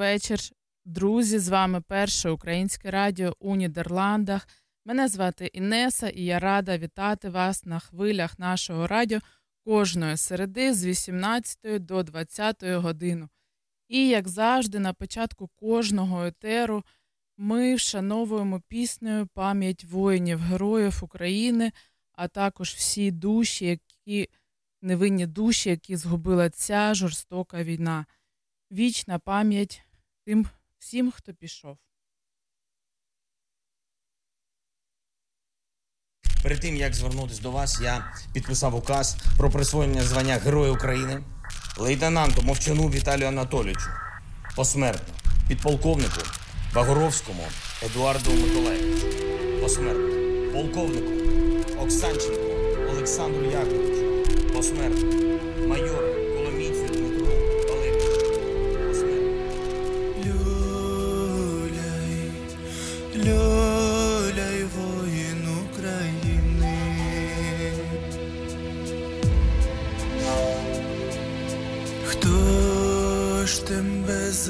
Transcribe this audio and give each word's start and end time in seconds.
Вечір, 0.00 0.38
друзі. 0.84 1.38
З 1.38 1.48
вами 1.48 1.80
перше 1.80 2.30
українське 2.30 2.90
радіо 2.90 3.36
у 3.40 3.56
Нідерландах. 3.56 4.48
Мене 4.84 5.08
звати 5.08 5.46
Інеса, 5.46 6.08
і 6.08 6.24
я 6.24 6.38
рада 6.38 6.78
вітати 6.78 7.28
вас 7.28 7.64
на 7.64 7.78
хвилях 7.78 8.38
нашого 8.38 8.86
радіо 8.86 9.18
кожної 9.64 10.16
середи 10.16 10.74
з 10.74 10.84
18 10.86 11.84
до 11.84 12.02
20 12.02 12.64
години. 12.64 13.28
І, 13.88 14.08
як 14.08 14.28
завжди, 14.28 14.78
на 14.78 14.92
початку 14.92 15.48
кожного 15.48 16.24
етеру 16.24 16.84
ми 17.36 17.74
вшановуємо 17.74 18.60
піснею 18.68 19.26
пам'ять 19.26 19.84
воїнів, 19.84 20.38
героїв 20.38 20.98
України, 21.02 21.72
а 22.12 22.28
також 22.28 22.68
всі 22.68 23.10
душі, 23.10 23.66
які 23.66 24.28
невинні 24.82 25.26
душі, 25.26 25.70
які 25.70 25.96
згубила 25.96 26.50
ця 26.50 26.94
жорстока 26.94 27.62
війна 27.62 28.06
вічна 28.70 29.18
пам'ять 29.18 29.82
тим 30.30 30.46
всім, 30.78 31.10
хто 31.10 31.34
пішов. 31.34 31.78
Перед 36.42 36.60
тим 36.60 36.76
як 36.76 36.94
звернутися 36.94 37.42
до 37.42 37.50
вас, 37.50 37.80
я 37.80 38.14
підписав 38.34 38.74
указ 38.74 39.16
про 39.38 39.50
присвоєння 39.50 40.02
звання 40.02 40.36
Героя 40.36 40.72
України 40.72 41.24
лейтенанту 41.78 42.42
Мовчану 42.42 42.88
Віталію 42.88 43.28
Анатолійовичу 43.28 43.90
посмертно, 44.56 45.14
підполковнику 45.48 46.20
Багоровському 46.74 47.42
Едуарду 47.82 48.30
Миколаєвичу, 48.30 49.06
посмертно, 49.60 50.52
полковнику 50.52 51.12
Оксанченку 51.80 52.42
Олександру 52.90 53.44
Яковлевичу, 53.44 54.52
посмертно, 54.54 55.10
майору 55.68 56.09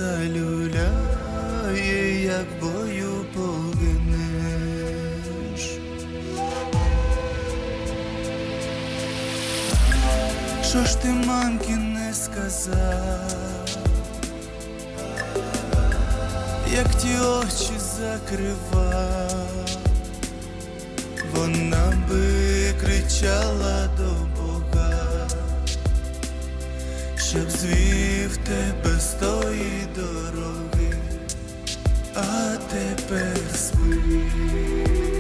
залюляє, 0.01 1.93
як 2.25 2.47
бою 2.61 3.25
погинеш? 3.35 4.51
Що 10.63 10.85
ж 10.85 11.03
ти 11.03 11.09
мамки 11.09 11.77
не 11.77 12.15
сказав? 12.15 13.51
як 16.73 16.95
ті 16.95 17.19
очі 17.19 17.73
закривав, 17.99 19.69
вона 21.35 21.93
би 22.09 22.73
кричала 22.81 23.89
до 23.99 24.40
щоб 27.31 27.51
звів 27.51 28.37
тебе 28.37 28.99
з 29.01 29.07
тої 29.15 29.87
дороги, 29.97 30.95
а 32.15 32.57
тепер 32.71 33.37
спи. 33.55 35.20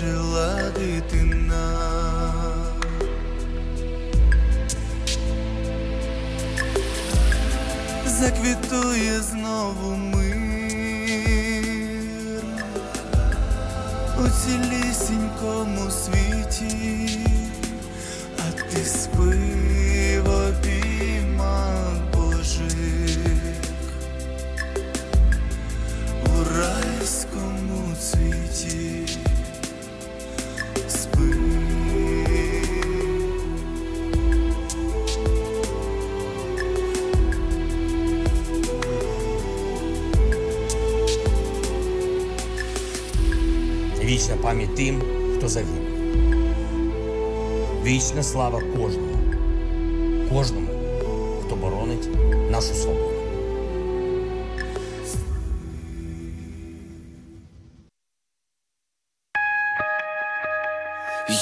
Жила 0.00 0.70
дитина, 0.78 1.78
заквітує 8.06 9.20
знову 9.20 9.96
мир 9.96 10.30
у 14.18 14.28
цілісінькому 14.28 15.90
світі, 15.90 17.18
а 18.38 18.52
ти 18.52 18.84
спи 18.84 20.20
в 20.20 20.28
тим, 44.80 45.02
хто 45.36 45.48
загинув. 45.48 45.84
Вічна 47.84 48.22
слава 48.22 48.60
кожному, 48.60 49.16
кожному, 50.32 50.68
хто 51.44 51.56
боронить 51.56 52.08
нашу 52.50 52.74
свободу. 52.74 53.10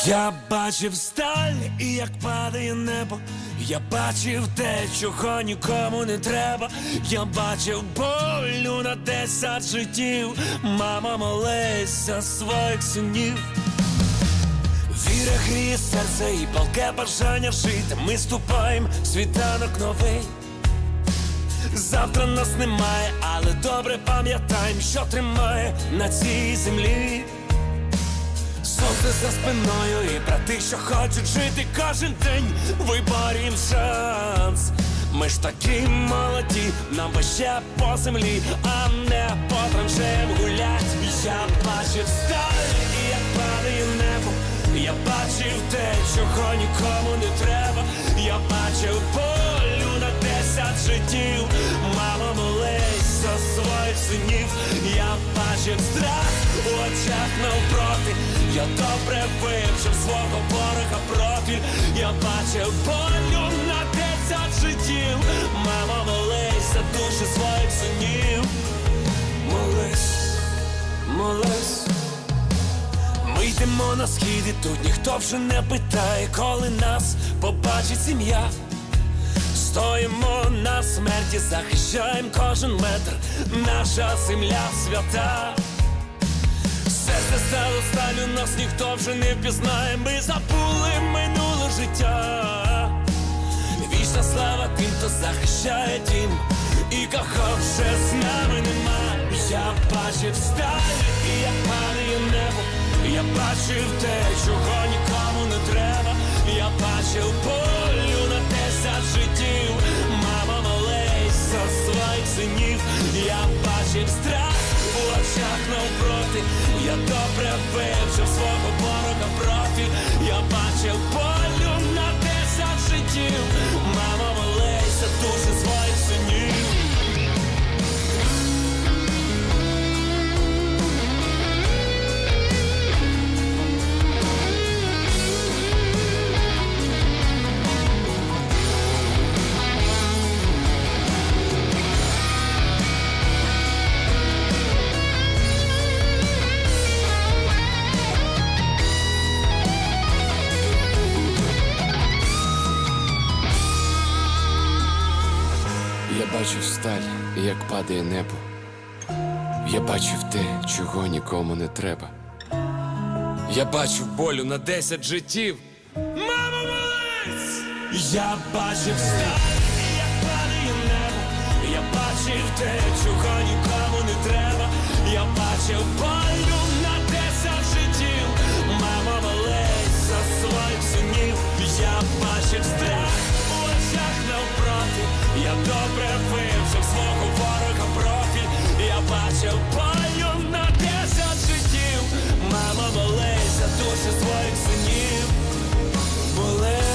Я 0.06 0.32
бачив 0.50 0.94
сталь, 0.94 1.54
і 1.80 1.94
як 1.94 2.10
падає 2.22 2.74
небо, 2.74 3.18
я 3.68 3.80
бачив 3.90 4.48
те, 4.56 4.78
чого 5.00 5.40
нікому 5.40 6.04
не 6.04 6.18
треба. 6.18 6.70
Я 7.04 7.24
бачив 7.24 7.82
болю 7.96 8.82
на 8.82 8.94
десять 8.94 9.66
життів. 9.66 10.28
Мама 10.62 11.16
молися 11.16 12.22
своїх 12.22 12.82
синів. 12.82 13.38
Віра 14.90 15.32
гріє 15.36 15.78
серце 15.78 16.34
і 16.34 16.46
палке 16.54 16.92
бажання 16.96 17.52
жити. 17.52 17.96
Ми 18.06 18.18
ступаємо 18.18 18.88
в 19.02 19.06
світанок 19.06 19.70
новий. 19.80 20.20
Завтра 21.74 22.26
нас 22.26 22.48
немає, 22.58 23.12
але 23.20 23.52
добре 23.62 23.98
пам'ятаємо, 24.06 24.80
що 24.80 25.00
тримає 25.10 25.74
на 25.92 26.08
цій 26.08 26.56
землі. 26.56 27.24
Сонце 29.02 29.18
за 29.22 29.30
спиною 29.30 30.16
і 30.16 30.26
брати, 30.26 30.60
що 30.68 30.76
хочуть 30.76 31.26
жити 31.26 31.66
кожен 31.76 32.14
день, 32.24 32.44
виборім 32.78 33.54
шанс. 33.70 34.70
Ми 35.12 35.28
ж 35.28 35.42
такі 35.42 35.80
молоді, 35.88 36.72
нам 36.90 37.12
би 37.12 37.22
ще 37.22 37.60
по 37.78 37.96
землі, 37.96 38.42
а 38.64 38.88
не 39.10 39.28
по 39.48 39.74
траншеям 39.74 40.30
гулять. 40.40 40.90
Я 41.24 41.40
бачив 41.66 42.06
сталь, 42.06 42.70
і 43.04 43.10
як 43.10 43.20
падає 43.36 43.84
небо. 43.98 44.30
Я 44.76 44.92
бачив 44.92 45.52
те, 45.70 45.94
чого 46.14 46.54
нікому 46.54 47.16
не 47.20 47.44
треба. 47.44 47.84
Я 48.18 48.38
бачив 48.38 49.02
полю 49.14 50.00
на 50.00 50.10
десять 50.22 50.86
життів. 50.86 51.46
Мама 51.96 52.32
молись 52.32 52.57
за 53.28 53.62
своїх 53.62 53.96
синів. 54.08 54.48
Я 54.96 55.16
бачив 55.36 55.80
страх 55.92 56.28
у 56.66 56.68
очах 56.68 57.30
навпроти. 57.42 58.12
Я 58.54 58.62
добре 58.62 59.24
вивчив 59.42 59.94
свого 60.04 60.38
ворога 60.50 60.98
профіль. 61.08 61.62
Я 61.96 62.12
бачив 62.12 62.72
болю 62.86 63.44
на 63.68 63.80
десять 63.92 64.60
життів. 64.62 65.18
Мама 65.54 66.04
молись 66.04 66.72
за 66.72 66.98
душі 66.98 67.24
своїх 67.34 67.70
синів. 67.80 68.44
Молись, 69.50 70.10
молись. 71.16 71.86
Ми 73.36 73.46
йдемо 73.46 73.96
на 73.96 74.06
схід 74.06 74.44
і 74.48 74.52
тут 74.62 74.84
ніхто 74.84 75.16
вже 75.18 75.38
не 75.38 75.62
питає, 75.62 76.28
коли 76.36 76.70
нас 76.70 77.16
побачить 77.40 78.02
сім'я. 78.06 78.50
Стоїмо 79.78 80.46
на 80.62 80.82
смерті, 80.82 81.38
захищаємо 81.38 82.28
кожен 82.38 82.72
метр, 82.72 83.12
наша 83.66 84.16
земля 84.26 84.68
свята. 84.84 85.56
Серце 86.84 87.44
стало 87.48 87.82
сталю, 87.92 88.26
нас 88.34 88.50
ніхто 88.58 88.94
вже 88.94 89.14
не 89.14 89.34
впізнає, 89.34 89.96
ми 89.96 90.20
забули 90.20 90.90
минуле 91.12 91.70
життя. 91.80 92.90
Вічна 93.92 94.22
слава 94.22 94.68
тим, 94.76 94.90
хто 94.98 95.08
захищає 95.08 96.00
дім, 96.10 96.38
і 96.90 97.06
кого 97.06 97.56
вже 97.56 97.90
з 98.08 98.12
нами 98.12 98.60
нема. 98.60 99.28
Я 99.50 99.74
бачив 99.94 100.36
сталь, 100.36 100.90
і 101.26 101.40
як 101.40 101.64
падає 101.68 102.18
небо. 102.32 102.62
Я 103.14 103.22
бачив 103.22 103.84
те, 104.00 104.22
чого 104.46 104.86
нікому 104.86 105.46
не 105.46 105.72
треба. 105.72 106.16
Я 106.56 106.68
бачив 106.80 107.32
болю 107.44 107.77
синів. 112.38 112.80
Я 113.26 113.40
бачив 113.66 114.08
страх 114.08 114.56
у 114.98 115.02
очах 115.16 115.60
навпроти. 115.70 116.40
Я 116.86 116.96
добре 116.96 117.52
вивчив 117.74 118.28
свого 118.36 118.68
ворога 118.80 119.28
проти, 119.38 119.84
Я 120.26 120.40
бачив 120.54 120.96
болю 121.12 121.72
на 121.94 122.08
десять 122.22 122.80
життів. 122.88 123.42
Мама 123.96 124.28
молися, 124.38 125.06
дуже 125.22 125.52
душі 125.62 125.97
бачив 156.38 156.64
сталь, 156.64 157.02
як 157.36 157.68
падає 157.68 158.02
небо. 158.02 158.34
Я 159.68 159.80
бачив 159.80 160.22
те, 160.32 160.44
чого 160.76 161.06
нікому 161.06 161.54
не 161.54 161.68
треба. 161.68 162.10
Я 163.52 163.64
бачив 163.64 164.06
болю 164.06 164.44
на 164.44 164.58
десять 164.58 165.04
життів. 165.04 165.56
Мама 165.96 166.60
молись! 166.62 167.62
Я 168.12 168.36
бачив 168.54 168.94
сталь, 168.98 169.48
як 169.96 170.12
падає 170.22 170.72
небо. 170.88 171.20
Я 171.72 171.80
бачив 171.80 172.44
те, 172.58 172.80
чого 173.04 173.38
нікому 173.40 173.98
не 174.08 174.30
треба. 174.30 174.68
Я 175.12 175.24
бачив 175.24 175.86
болю 175.98 176.58
на 176.82 176.94
десять 177.10 177.66
життів. 177.74 178.28
Мама 178.68 179.20
молись 179.22 179.98
за 180.08 180.20
своїх 180.40 180.82
синів. 180.82 181.34
Я 181.80 182.02
бачив 182.20 182.64
страх 182.64 183.27
навпроти. 184.88 185.02
Я 185.44 185.54
добре 185.54 186.08
вивчив 186.30 186.84
свого 186.92 187.26
ворога 187.38 187.86
профіль. 187.94 188.48
Я 188.86 189.00
бачив 189.10 189.58
бою 189.74 190.50
на 190.50 190.68
десять 190.78 191.40
життів. 191.46 192.02
Мама 192.52 192.88
молись 192.94 193.60
душі 193.78 194.12
своїх 194.20 194.56
синів. 194.66 195.28
Молись. 196.36 196.87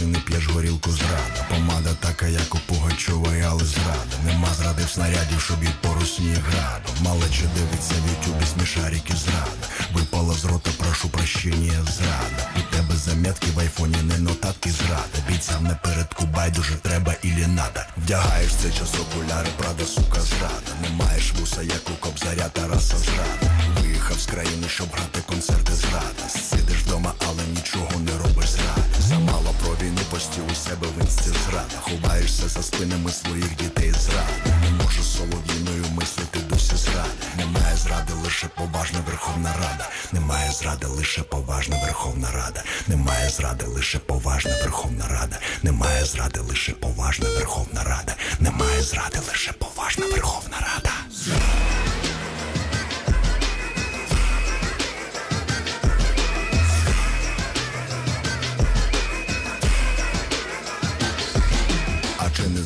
Не 0.00 0.06
не 0.06 0.18
п'єш 0.18 0.46
горілку 0.46 0.90
зрада. 0.90 1.46
Помада 1.48 1.90
така, 2.00 2.26
як 2.26 2.54
у 2.54 2.58
Пугачової, 2.58 3.42
але 3.42 3.64
зрада 3.64 4.16
Нема 4.24 4.48
зради 4.58 4.84
в 4.84 4.90
снарядів, 4.90 5.40
щоб 5.40 5.62
їх 5.62 5.72
порусні 5.72 6.32
градом. 6.32 6.94
Малече 7.02 7.44
дивиться 7.56 7.94
в 7.94 8.10
ютюбі 8.10 8.46
смішарики 8.54 9.14
зрада? 9.24 9.66
Випала 9.94 10.34
з 10.34 10.44
рота, 10.44 10.70
прошу 10.78 11.08
прощення, 11.08 11.84
зрада. 11.96 12.42
У 12.56 12.76
тебе 12.76 12.96
заметки 12.96 13.46
в 13.54 13.58
айфоні, 13.58 13.96
не 14.02 14.18
нотатки 14.18 14.70
зрада 14.70 15.18
Бійцям 15.28 15.64
напередку 15.64 16.26
байдуже 16.26 16.74
треба 16.82 17.14
ілі 17.22 17.46
надо. 17.46 17.80
Вдягаєш 17.96 18.54
цей 18.54 18.72
час 18.72 18.94
окуляри, 18.94 19.48
правда, 19.58 19.84
сука, 19.84 20.20
зрада. 20.20 20.70
Не 20.82 21.04
маєш 21.04 21.32
вуса, 21.32 21.62
як 21.62 21.90
у 21.90 21.94
кобзаря 22.00 22.48
Тараса 22.48 22.96
зрада. 22.98 23.54
Виїхав 23.80 24.20
з 24.20 24.26
країни, 24.26 24.66
щоб 24.68 24.88
грати 24.92 25.20
концерти 25.26 25.72
зрада. 25.72 26.28
Сидиш 26.50 26.76
вдома, 26.86 27.12
але 27.28 27.42
нічого 27.54 28.00
не 28.06 28.12
робиш 28.18 28.50
зрада 28.50 28.80
Війну 29.82 30.00
постів 30.10 30.44
у 30.52 30.54
себе 30.54 30.86
в 30.86 31.02
інсті 31.02 31.30
зрада 31.30 31.76
Ховаєшся 31.80 32.48
за 32.48 32.62
спинами 32.62 33.10
своїх 33.10 33.56
дітей 33.56 33.92
зрада 33.92 34.60
Не 34.62 34.84
можу 34.84 35.02
солов'їною 35.02 35.84
мислити 35.96 36.38
досі 36.38 36.76
зрада 36.76 37.10
Немає 37.36 37.76
зради, 37.76 38.12
лише 38.12 38.46
поважна 38.48 38.98
Верховна 39.06 39.52
Рада. 39.52 39.88
Немає 40.12 40.50
зради, 40.50 40.86
лише 40.86 41.22
поважна 41.22 41.76
Верховна 41.84 42.30
Рада. 42.30 42.62
Немає 42.88 43.30
зради, 43.30 43.66
лише 43.66 43.98
поважна 43.98 44.52
Верховна 44.62 45.08
Рада. 45.08 45.38
Немає 45.62 46.04
зради, 46.04 46.40
лише 46.40 46.72
поважна 46.72 47.28
Верховна 47.28 47.84
Рада. 47.84 48.16
Немає 48.40 48.82
зради, 48.82 49.18
лише 49.28 49.52
поважна 49.52 50.06
Верховна 50.06 50.56
Рада 50.60 50.90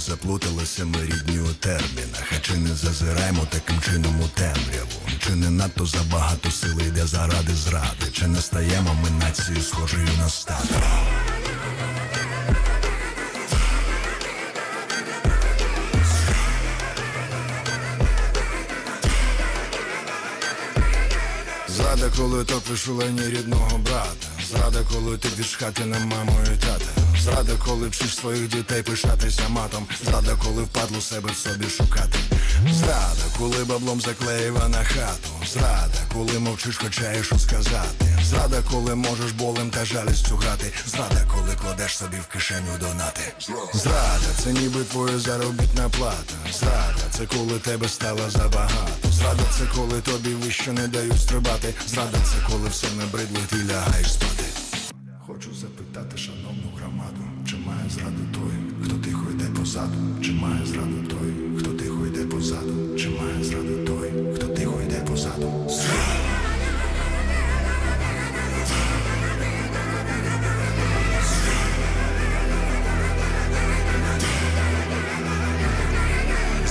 заплуталися 0.07 0.85
ми 0.85 0.99
рідні 1.03 1.39
у 1.39 1.53
термінах. 1.55 2.33
А 2.37 2.39
чи 2.41 2.57
не 2.57 2.75
зазираємо 2.75 3.47
таким 3.51 3.81
чином 3.81 4.21
у 4.21 4.29
темряву? 4.29 5.01
Чи 5.19 5.31
не 5.31 5.51
надто 5.51 5.87
забагато 5.87 6.51
сили 6.51 6.85
йде 6.85 7.07
заради 7.07 7.55
зради? 7.55 8.07
Чи 8.13 8.27
не 8.27 8.41
стаємо 8.41 8.97
ми 9.03 9.11
нацією 9.11 9.63
схожою 9.63 10.09
на 10.19 10.29
стадо? 10.29 10.75
Зрада, 21.69 22.11
коли 22.17 22.45
топиш 22.45 22.89
у 22.89 22.95
лені 22.95 23.23
рідного 23.23 23.79
брата. 23.79 24.29
Зрада, 24.51 24.79
коли 24.93 25.19
ти 25.19 25.29
від 25.39 25.47
хати 25.47 25.85
на 25.85 25.99
маму 25.99 26.39
і 26.55 26.57
тата. 26.57 27.04
Зрада, 27.23 27.53
коли 27.65 27.89
вчиш 27.89 28.17
своїх 28.17 28.49
дітей 28.49 28.83
пишатися 28.83 29.49
матом. 29.49 29.87
Зрада, 30.05 30.37
коли 30.45 30.63
впадло 30.63 31.01
себе 31.01 31.31
в 31.33 31.37
собі 31.37 31.69
шукати. 31.69 32.19
Зрада, 32.73 33.25
коли 33.39 33.65
баблом 33.65 34.01
заклеїва 34.01 34.69
на 34.69 34.85
хату. 34.85 35.31
Зрада, 35.53 35.99
коли 36.13 36.39
мовчиш, 36.39 36.79
хоча 36.83 37.13
є 37.13 37.23
що 37.23 37.39
сказати. 37.39 38.07
Зрада, 38.25 38.63
коли 38.71 38.95
можеш 38.95 39.33
болем 39.33 39.71
та 39.71 39.85
жалістю 39.85 40.37
грати. 40.37 40.73
Зрада, 40.87 41.27
коли 41.35 41.55
кладеш 41.63 41.97
собі 41.97 42.17
в 42.17 42.33
кишеню 42.33 42.79
донати. 42.81 43.23
Зрада, 43.75 44.27
це 44.45 44.53
ніби 44.53 44.85
твоя 44.85 45.19
заробітна 45.19 45.89
плата. 45.89 46.35
Зрада, 46.53 47.03
це 47.11 47.27
коли 47.27 47.59
тебе 47.59 47.89
стало 47.89 48.31
забагато. 48.31 49.11
Зрада, 49.13 49.43
це 49.59 49.65
коли 49.77 50.01
тобі 50.01 50.35
вище 50.35 50.73
не 50.73 50.89
дають 50.89 51.21
стрибати. 51.21 51.75
Зрада, 51.87 52.19
це 52.25 52.53
коли 52.53 52.69
все 52.69 52.87
набридло, 52.99 53.39
ти 53.51 53.57
лягаєш 53.57 54.13
спати. 54.13 54.45
Має 57.85 57.91
зраду 57.91 58.25
той, 58.33 58.85
хто 58.85 58.97
тихо 58.97 59.31
йде 59.31 59.45
позаду, 59.59 59.99
чи 60.23 60.33
має 60.33 60.67
зраду 60.67 61.03
той, 61.09 61.59
хто 61.59 61.71
тихо 61.71 62.07
йде 62.07 62.25
позаду, 62.25 62.99
чи 62.99 63.09
має 63.11 63.45
зраду 63.45 63.85
той, 63.87 64.35
хто 64.35 64.47
тихо 64.47 64.81
йде 64.87 65.01
позаду. 65.11 65.53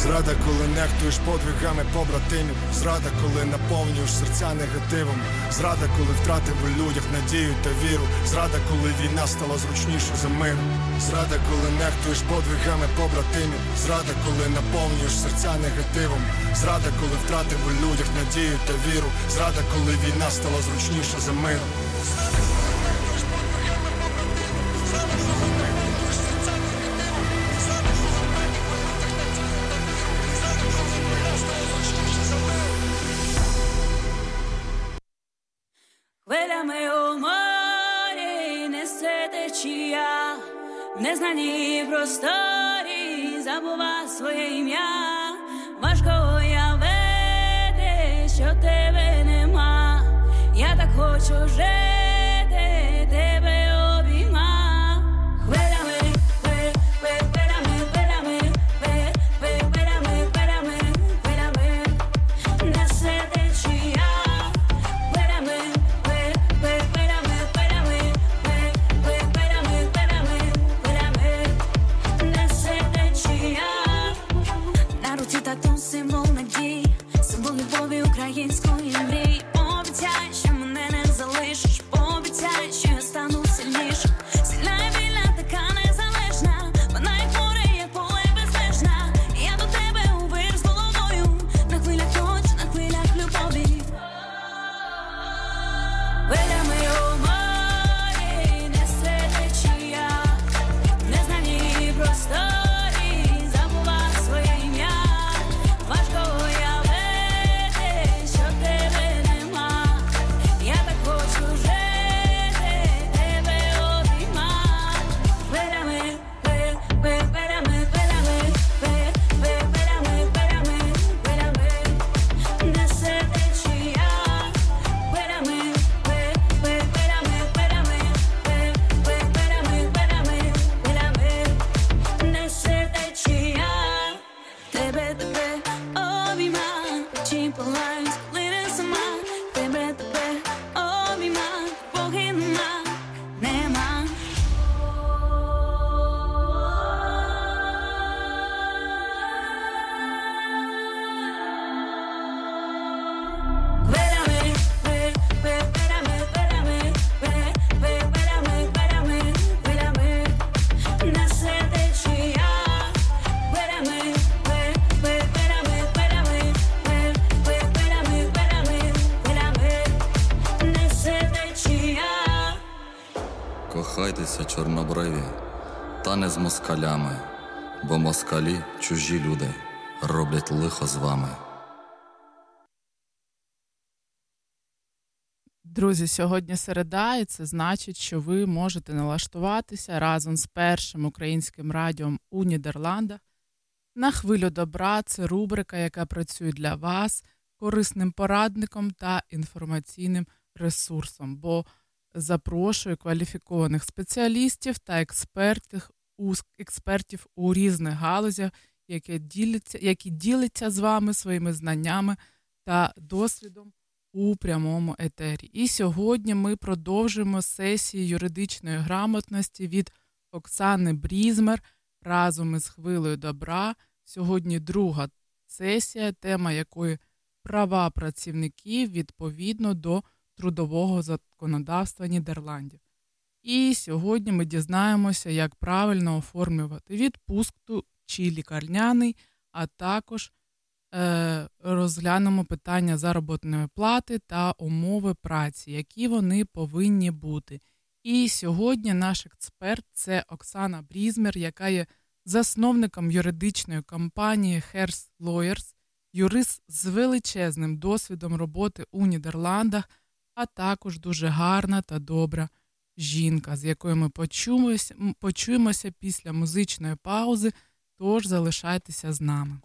Зрада, 0.04 0.34
коли 0.46 0.66
нехтуєш 0.68 1.18
подвигами 1.28 1.84
побратимів, 1.94 2.58
зрада, 2.80 3.10
коли 3.22 3.42
наповнюєш 3.46 4.12
серця 4.20 4.50
негативом, 4.62 5.20
зрада, 5.52 5.86
коли 5.98 6.12
втратив 6.20 6.56
у 6.66 6.68
людях 6.80 7.06
надію 7.16 7.54
та 7.64 7.70
віру, 7.82 8.06
зрада, 8.32 8.58
коли 8.70 8.90
війна 9.00 9.28
стала 9.28 9.56
зручніше 9.58 10.14
за 10.22 10.30
мир, 10.42 10.56
зрада, 11.08 11.36
коли 11.50 11.68
нехтуєш 11.80 12.20
подвигами 12.32 12.88
побратимів, 13.00 13.62
зрада, 13.84 14.14
коли 14.26 14.46
наповнюєш 14.58 15.14
серця 15.24 15.52
негативом, 15.66 16.22
зрада, 16.62 16.90
коли 17.00 17.16
втратив 17.24 17.60
у 17.68 17.72
людях 17.84 18.10
надію 18.20 18.56
та 18.68 18.74
віру, 18.86 19.10
зрада, 19.36 19.62
коли 19.74 19.92
війна 20.04 20.28
стала 20.38 20.60
зручніше 20.66 21.18
за 21.26 21.34
мир. 21.44 21.60
Незнаній 41.13 41.86
просторі 41.89 43.41
забува 43.43 44.08
своє 44.17 44.60
ім'я, 44.60 44.79
важко 45.82 46.38
уявити, 46.38 48.27
що 48.36 48.62
тебе 48.62 49.24
нема. 49.25 50.01
Я 50.55 50.75
так 50.77 50.89
хочу 50.98 51.48
жити, 51.48 51.93
роблять 180.84 180.90
з 180.90 180.96
вами. 180.96 181.30
Друзі, 185.63 186.08
сьогодні 186.08 186.58
середа, 186.58 187.16
і 187.16 187.25
це 187.25 187.46
значить, 187.46 187.98
що 187.98 188.20
ви 188.20 188.46
можете 188.46 188.94
налаштуватися 188.94 190.00
разом 190.00 190.38
з 190.38 190.48
першим 190.48 191.06
українським 191.06 191.72
радіом 191.72 192.20
у 192.32 192.44
Нідерландах 192.44 193.20
на 193.96 194.12
хвилю 194.12 194.50
добра. 194.50 195.02
Це 195.02 195.28
рубрика, 195.28 195.78
яка 195.78 196.06
працює 196.06 196.52
для 196.52 196.75
вас 196.75 197.24
корисним 197.58 198.12
порадником 198.12 198.92
та 198.92 199.24
інформаційним 199.30 200.28
ресурсом, 200.56 201.38
бо 201.38 201.66
запрошує 202.13 202.96
кваліфікованих 202.96 203.84
спеціалістів 203.84 204.80
та 204.80 205.02
експертів 205.02 205.90
у, 206.18 206.34
експертів 206.60 207.28
у 207.36 207.54
різних 207.54 207.94
галузях, 207.94 208.52
які 208.88 209.20
діляться, 209.20 209.80
які 209.82 210.10
діляться 210.10 210.72
з 210.72 210.80
вами 210.80 211.13
своїми 211.13 211.54
знаннями 211.54 212.16
та 212.66 212.94
досвідом 212.98 213.74
у 214.13 214.36
прямому 214.36 214.96
етері. 215.00 215.50
І 215.54 215.68
сьогодні 215.68 216.34
ми 216.36 216.56
продовжуємо 216.56 217.42
сесію 217.42 218.08
юридичної 218.08 218.78
грамотності 218.78 219.68
від 219.68 219.92
Оксани 220.32 220.94
Брізмер, 220.94 221.63
разом 222.02 222.56
із 222.56 222.68
хвилею 222.68 223.18
добра. 223.18 223.75
Сьогодні 224.04 224.60
друга 224.60 225.10
сесія, 225.48 226.12
тема 226.12 226.52
якої 226.52 226.98
права 227.44 227.90
працівників 227.90 228.92
відповідно 228.92 229.74
до 229.74 230.04
трудового 230.36 231.02
законодавства 231.02 232.08
Нідерландів. 232.08 232.80
І 233.44 233.74
сьогодні 233.75 234.32
ми 234.32 234.46
дізнаємося, 234.46 235.30
як 235.30 235.56
правильно 235.56 236.18
оформлювати 236.18 236.96
відпустку 236.96 237.84
чи 238.06 238.32
лікарняний, 238.32 239.16
а 239.52 239.68
також 239.68 240.32
е, 240.96 241.48
розглянемо 241.60 242.46
питання 242.46 242.98
заробітної 242.98 243.68
плати 243.76 244.20
та 244.20 244.52
умови 244.52 245.14
праці, 245.14 245.72
які 245.72 246.08
вони 246.08 246.46
повинні 246.46 247.12
бути. 247.12 247.62
І 248.04 248.30
сьогодні 248.30 248.94
наш 248.94 249.26
експерт 249.26 249.86
це 249.94 250.26
Оксана 250.28 250.82
Брізмер, 250.82 251.38
яка 251.38 251.70
є 251.70 251.86
засновником 252.26 253.12
юридичної 253.12 253.82
компанії 253.82 254.64
Hers 254.74 255.10
Lawyers, 255.20 255.74
юрист 256.14 256.62
з 256.68 256.86
величезним 256.86 257.78
досвідом 257.78 258.36
роботи 258.36 258.86
у 258.92 259.06
Нідерландах, 259.06 259.90
а 260.36 260.46
також 260.46 261.00
дуже 261.00 261.28
гарна 261.28 261.82
та 261.82 262.00
добра 262.00 262.50
жінка, 262.98 263.56
з 263.58 263.66
якою 263.66 263.96
ми 263.96 264.10
почуємося 265.20 265.92
після 266.00 266.34
музичної 266.34 266.96
паузи. 266.96 267.54
Тож 268.04 268.26
залишайтеся 268.26 269.14
з 269.14 269.22
нами. 269.22 269.60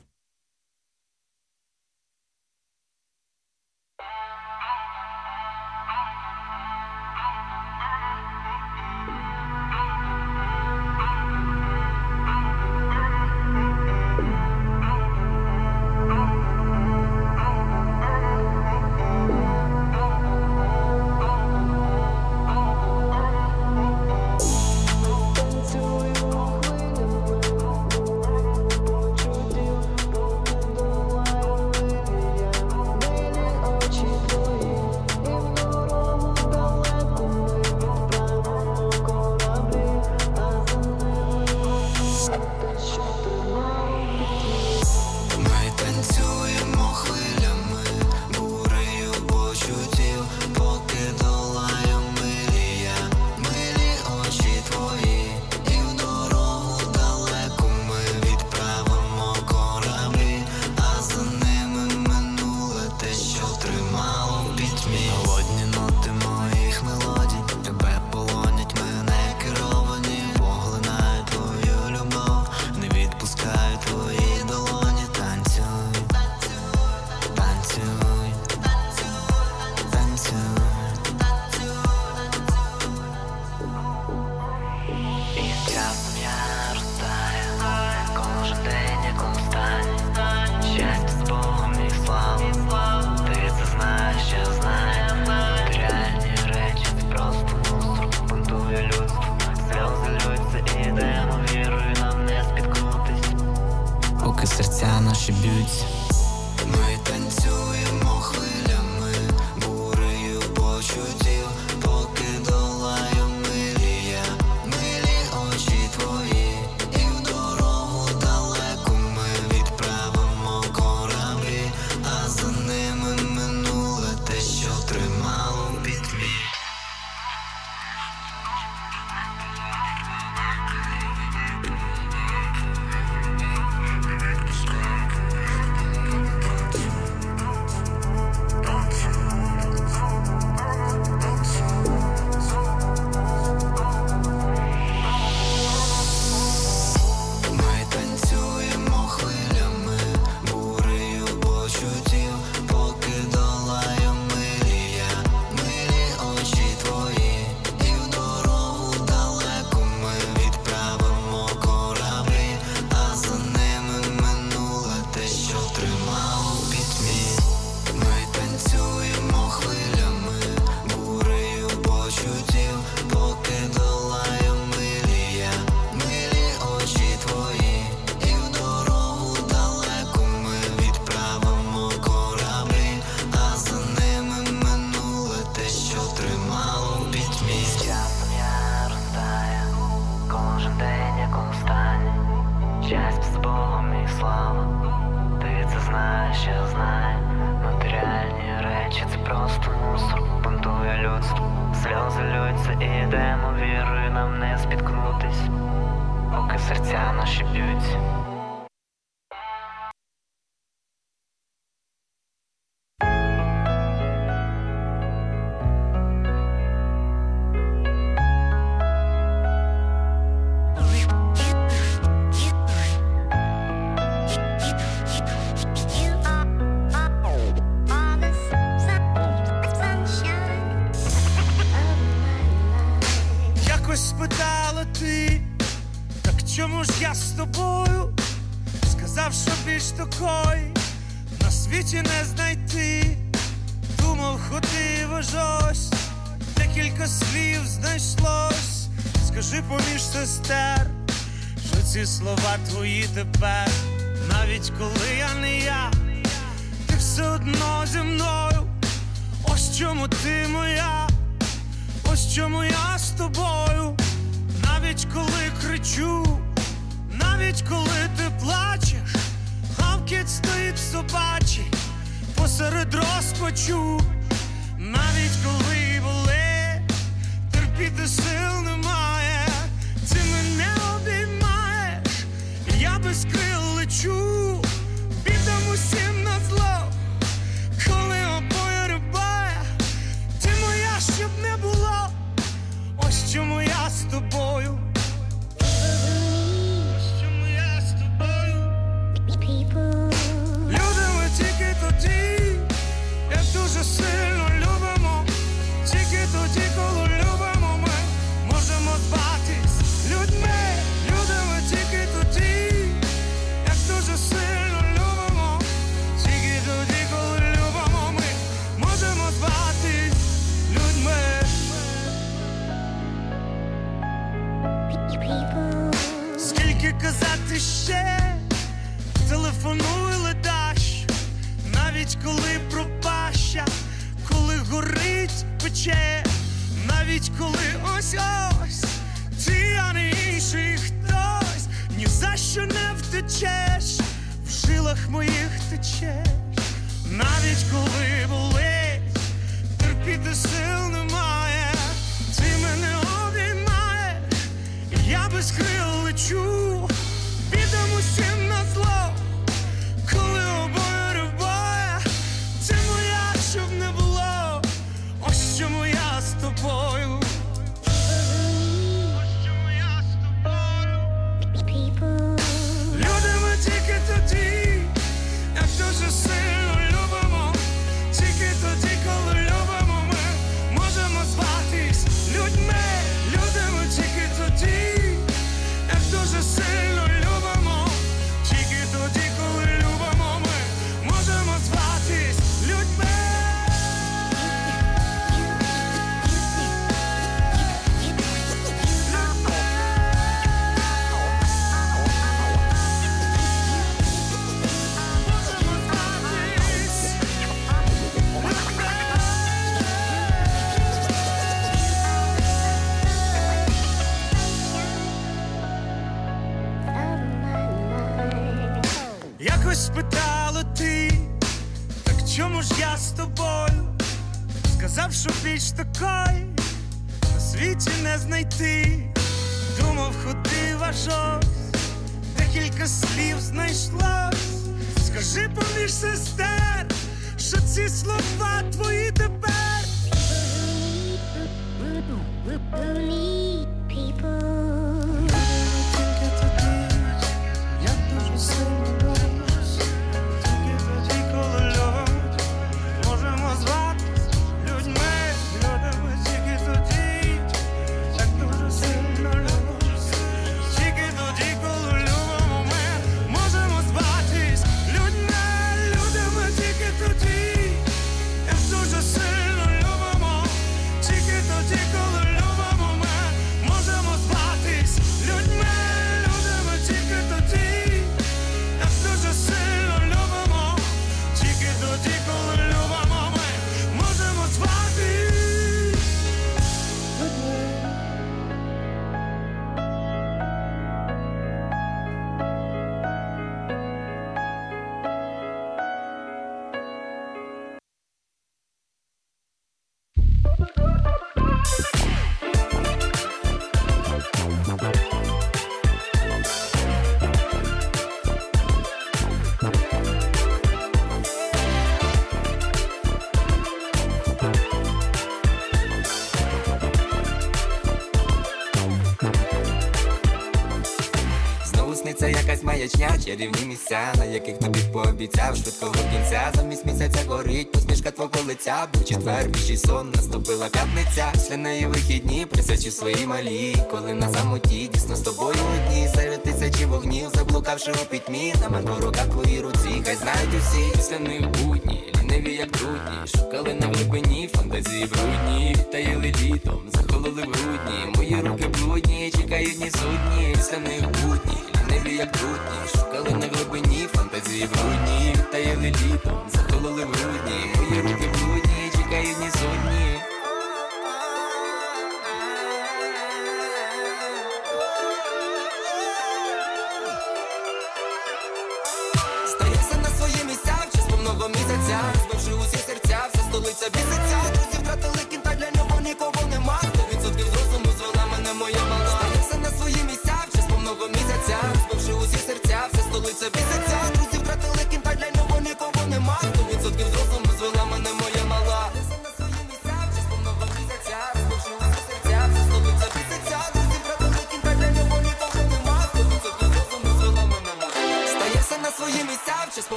маячня, 522.79 523.19
чарівні 523.25 523.67
місця, 523.67 524.01
на 524.19 524.25
яких 524.25 524.59
тобі 524.59 524.81
пообіцяв 524.93 525.57
швидкого 525.57 525.93
кінця. 525.93 526.53
Замість 526.55 526.87
місяця 526.87 527.19
горить, 527.29 527.73
посмішка 527.73 528.11
твого 528.11 528.31
лиця. 528.47 528.87
Був 528.95 529.05
четвер, 529.05 529.49
більший 529.49 529.77
сон 529.77 530.13
наступила 530.15 530.69
п'ятниця. 530.69 531.29
Після 531.33 531.57
неї 531.57 531.87
вихідні 531.87 532.47
присячі 532.47 532.91
свої 532.91 533.27
малі. 533.27 533.77
Коли 533.91 534.15
на 534.15 534.29
самоті 534.29 534.91
дійсно 534.95 535.17
з 535.17 535.21
тобою 535.21 535.57
одні 535.77 536.09
серед 536.09 536.43
тисячі 536.43 536.85
вогнів, 536.85 537.29
заблукавши 537.35 537.93
у 537.93 538.05
пітьмі, 538.11 538.55
на 538.61 538.69
мене 538.69 538.91
руках 539.01 539.27
твої 539.27 539.61
руці, 539.61 540.03
хай 540.05 540.17
знають 540.17 540.55
усі 540.59 540.97
після 540.97 541.19
них 541.19 541.51
будні, 541.51 542.13
ліниві, 542.23 542.55
як 542.55 542.71
трудні, 542.71 543.27
шукали 543.27 543.75
на 543.75 543.87
глибині 543.87 544.51
фантазії 544.57 545.07
брудні, 545.07 545.77
таїли 545.93 546.35
літом, 546.43 546.83
захололи 546.93 547.43
в 547.43 547.53
грудні. 547.53 548.17
Мої 548.17 548.43
руки 548.49 548.69
блудні, 548.69 549.31
чекають 549.31 549.81
ні 549.81 549.91
судні, 549.91 550.55
після 550.57 550.79
них 550.79 551.03
будні 551.23 551.68
небі, 551.99 552.17
як 552.17 552.33
трутні 552.33 552.89
Шукали 552.97 553.31
на 553.31 553.47
глибині, 553.47 554.07
фантазії 554.07 554.69
брудні. 554.73 555.37
Таїли 555.53 555.91
літом, 555.91 556.39
затулили 556.53 557.05
в 557.05 557.09
грудні. 557.09 557.89
Мої 557.91 558.03
руки 558.03 558.29
блудні, 558.29 558.91
чекають 558.93 559.41
ні 559.41 559.51
сотні. 559.51 560.28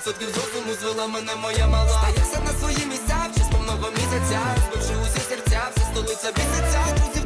відсотків 0.00 0.28
зовсім 0.34 0.74
звела 0.80 1.06
мене 1.06 1.34
моя 1.36 1.66
мала. 1.66 2.00
Та 2.16 2.22
все 2.22 2.40
на 2.40 2.52
свої 2.60 2.86
місця, 2.86 3.26
чи 3.36 3.44
з 3.44 3.48
повного 3.48 3.90
місяця 3.90 4.40
Розбивши 4.56 4.94
усі 5.02 5.20
серця, 5.28 5.60
вся 5.76 5.84
столиця 5.92 6.32
біситься, 6.36 6.80
друзів 6.96 7.24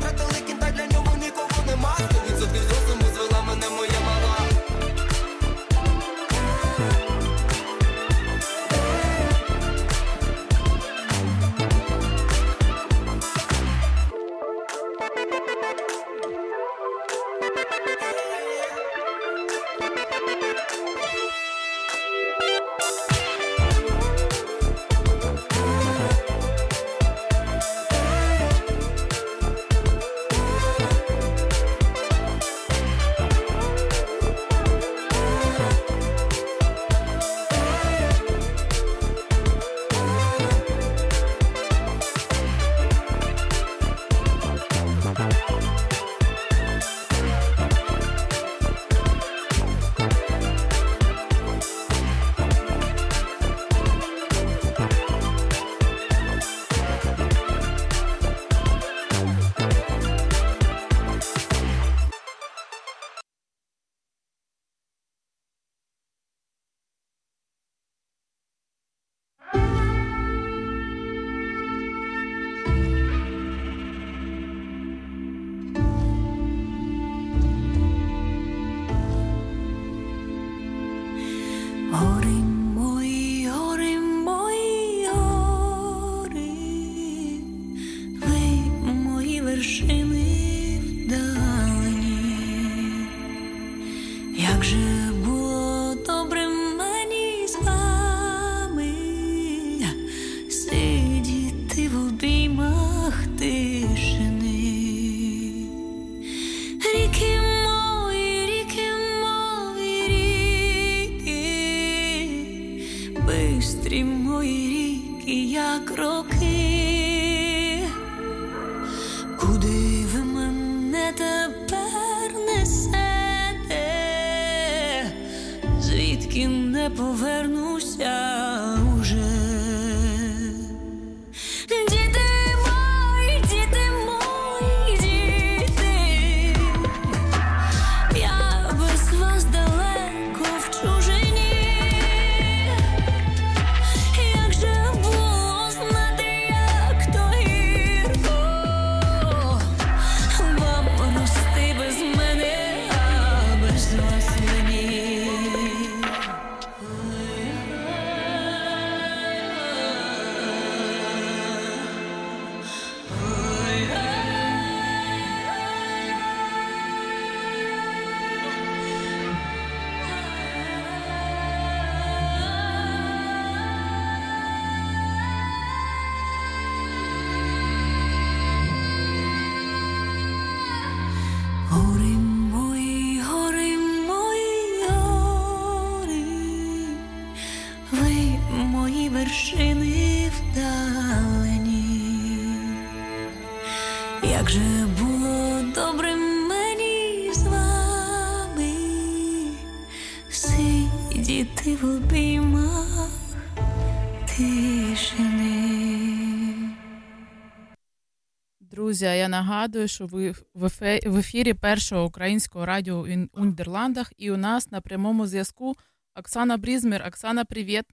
Друзі, 208.94 209.04
я 209.04 209.28
нагадую, 209.28 209.88
що 209.88 210.06
ви 210.06 210.34
в 210.54 211.18
ефірі 211.18 211.54
першого 211.54 212.04
українського 212.04 212.66
радіо 212.66 213.06
у 213.32 213.44
Нідерландах, 213.44 214.12
і 214.16 214.30
у 214.30 214.36
нас 214.36 214.70
на 214.70 214.80
прямому 214.80 215.26
зв'язку 215.26 215.76
Оксана 216.14 216.56
Брізмір. 216.56 217.02
Оксана, 217.06 217.44
привіт. 217.44 217.84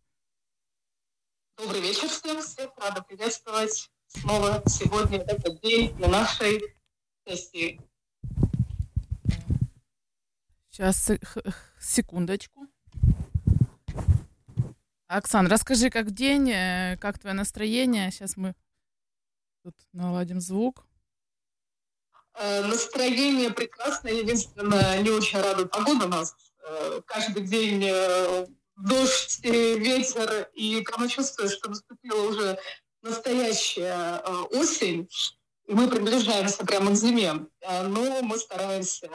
Добрый 1.57 1.81
вечер 1.81 2.09
всем. 2.09 2.39
Всех 2.39 2.69
рада 2.77 3.01
приветствовать 3.01 3.89
снова 4.07 4.63
сегодня, 4.67 5.17
в 5.17 5.21
этот 5.21 5.61
день, 5.61 5.95
на 5.99 6.07
нашей 6.07 6.61
сессии. 7.27 7.79
Сейчас, 10.69 11.11
секундочку. 11.79 12.67
Оксан, 15.07 15.47
расскажи, 15.47 15.89
как 15.89 16.11
день, 16.11 16.49
э, 16.49 16.97
как 16.97 17.17
твое 17.17 17.33
настроение? 17.33 18.11
Сейчас 18.11 18.37
мы 18.37 18.53
тут 19.63 19.75
наладим 19.93 20.39
звук. 20.39 20.90
Э, 22.43 22.65
настроение 22.65 23.51
прекрасное, 23.51 24.13
единственное, 24.13 24.99
не 25.03 25.11
очень 25.11 25.39
рада 25.39 25.67
погода 25.67 26.05
у 26.05 26.09
нас. 26.09 26.35
Э, 26.65 27.01
каждый 27.05 27.43
день 27.43 27.83
э, 27.87 28.47
дождь, 28.77 29.41
ветер, 29.43 30.49
и 30.55 30.81
прямо 30.81 31.07
чувствую, 31.07 31.49
что 31.49 31.69
наступила 31.69 32.21
уже 32.27 32.57
настоящая 33.03 34.23
осень, 34.49 35.07
и 35.67 35.73
мы 35.73 35.87
приближаемся 35.87 36.65
прямо 36.65 36.89
к 36.91 36.95
зиме. 36.95 37.45
Но 37.61 38.21
мы 38.23 38.39
стараемся 38.39 39.07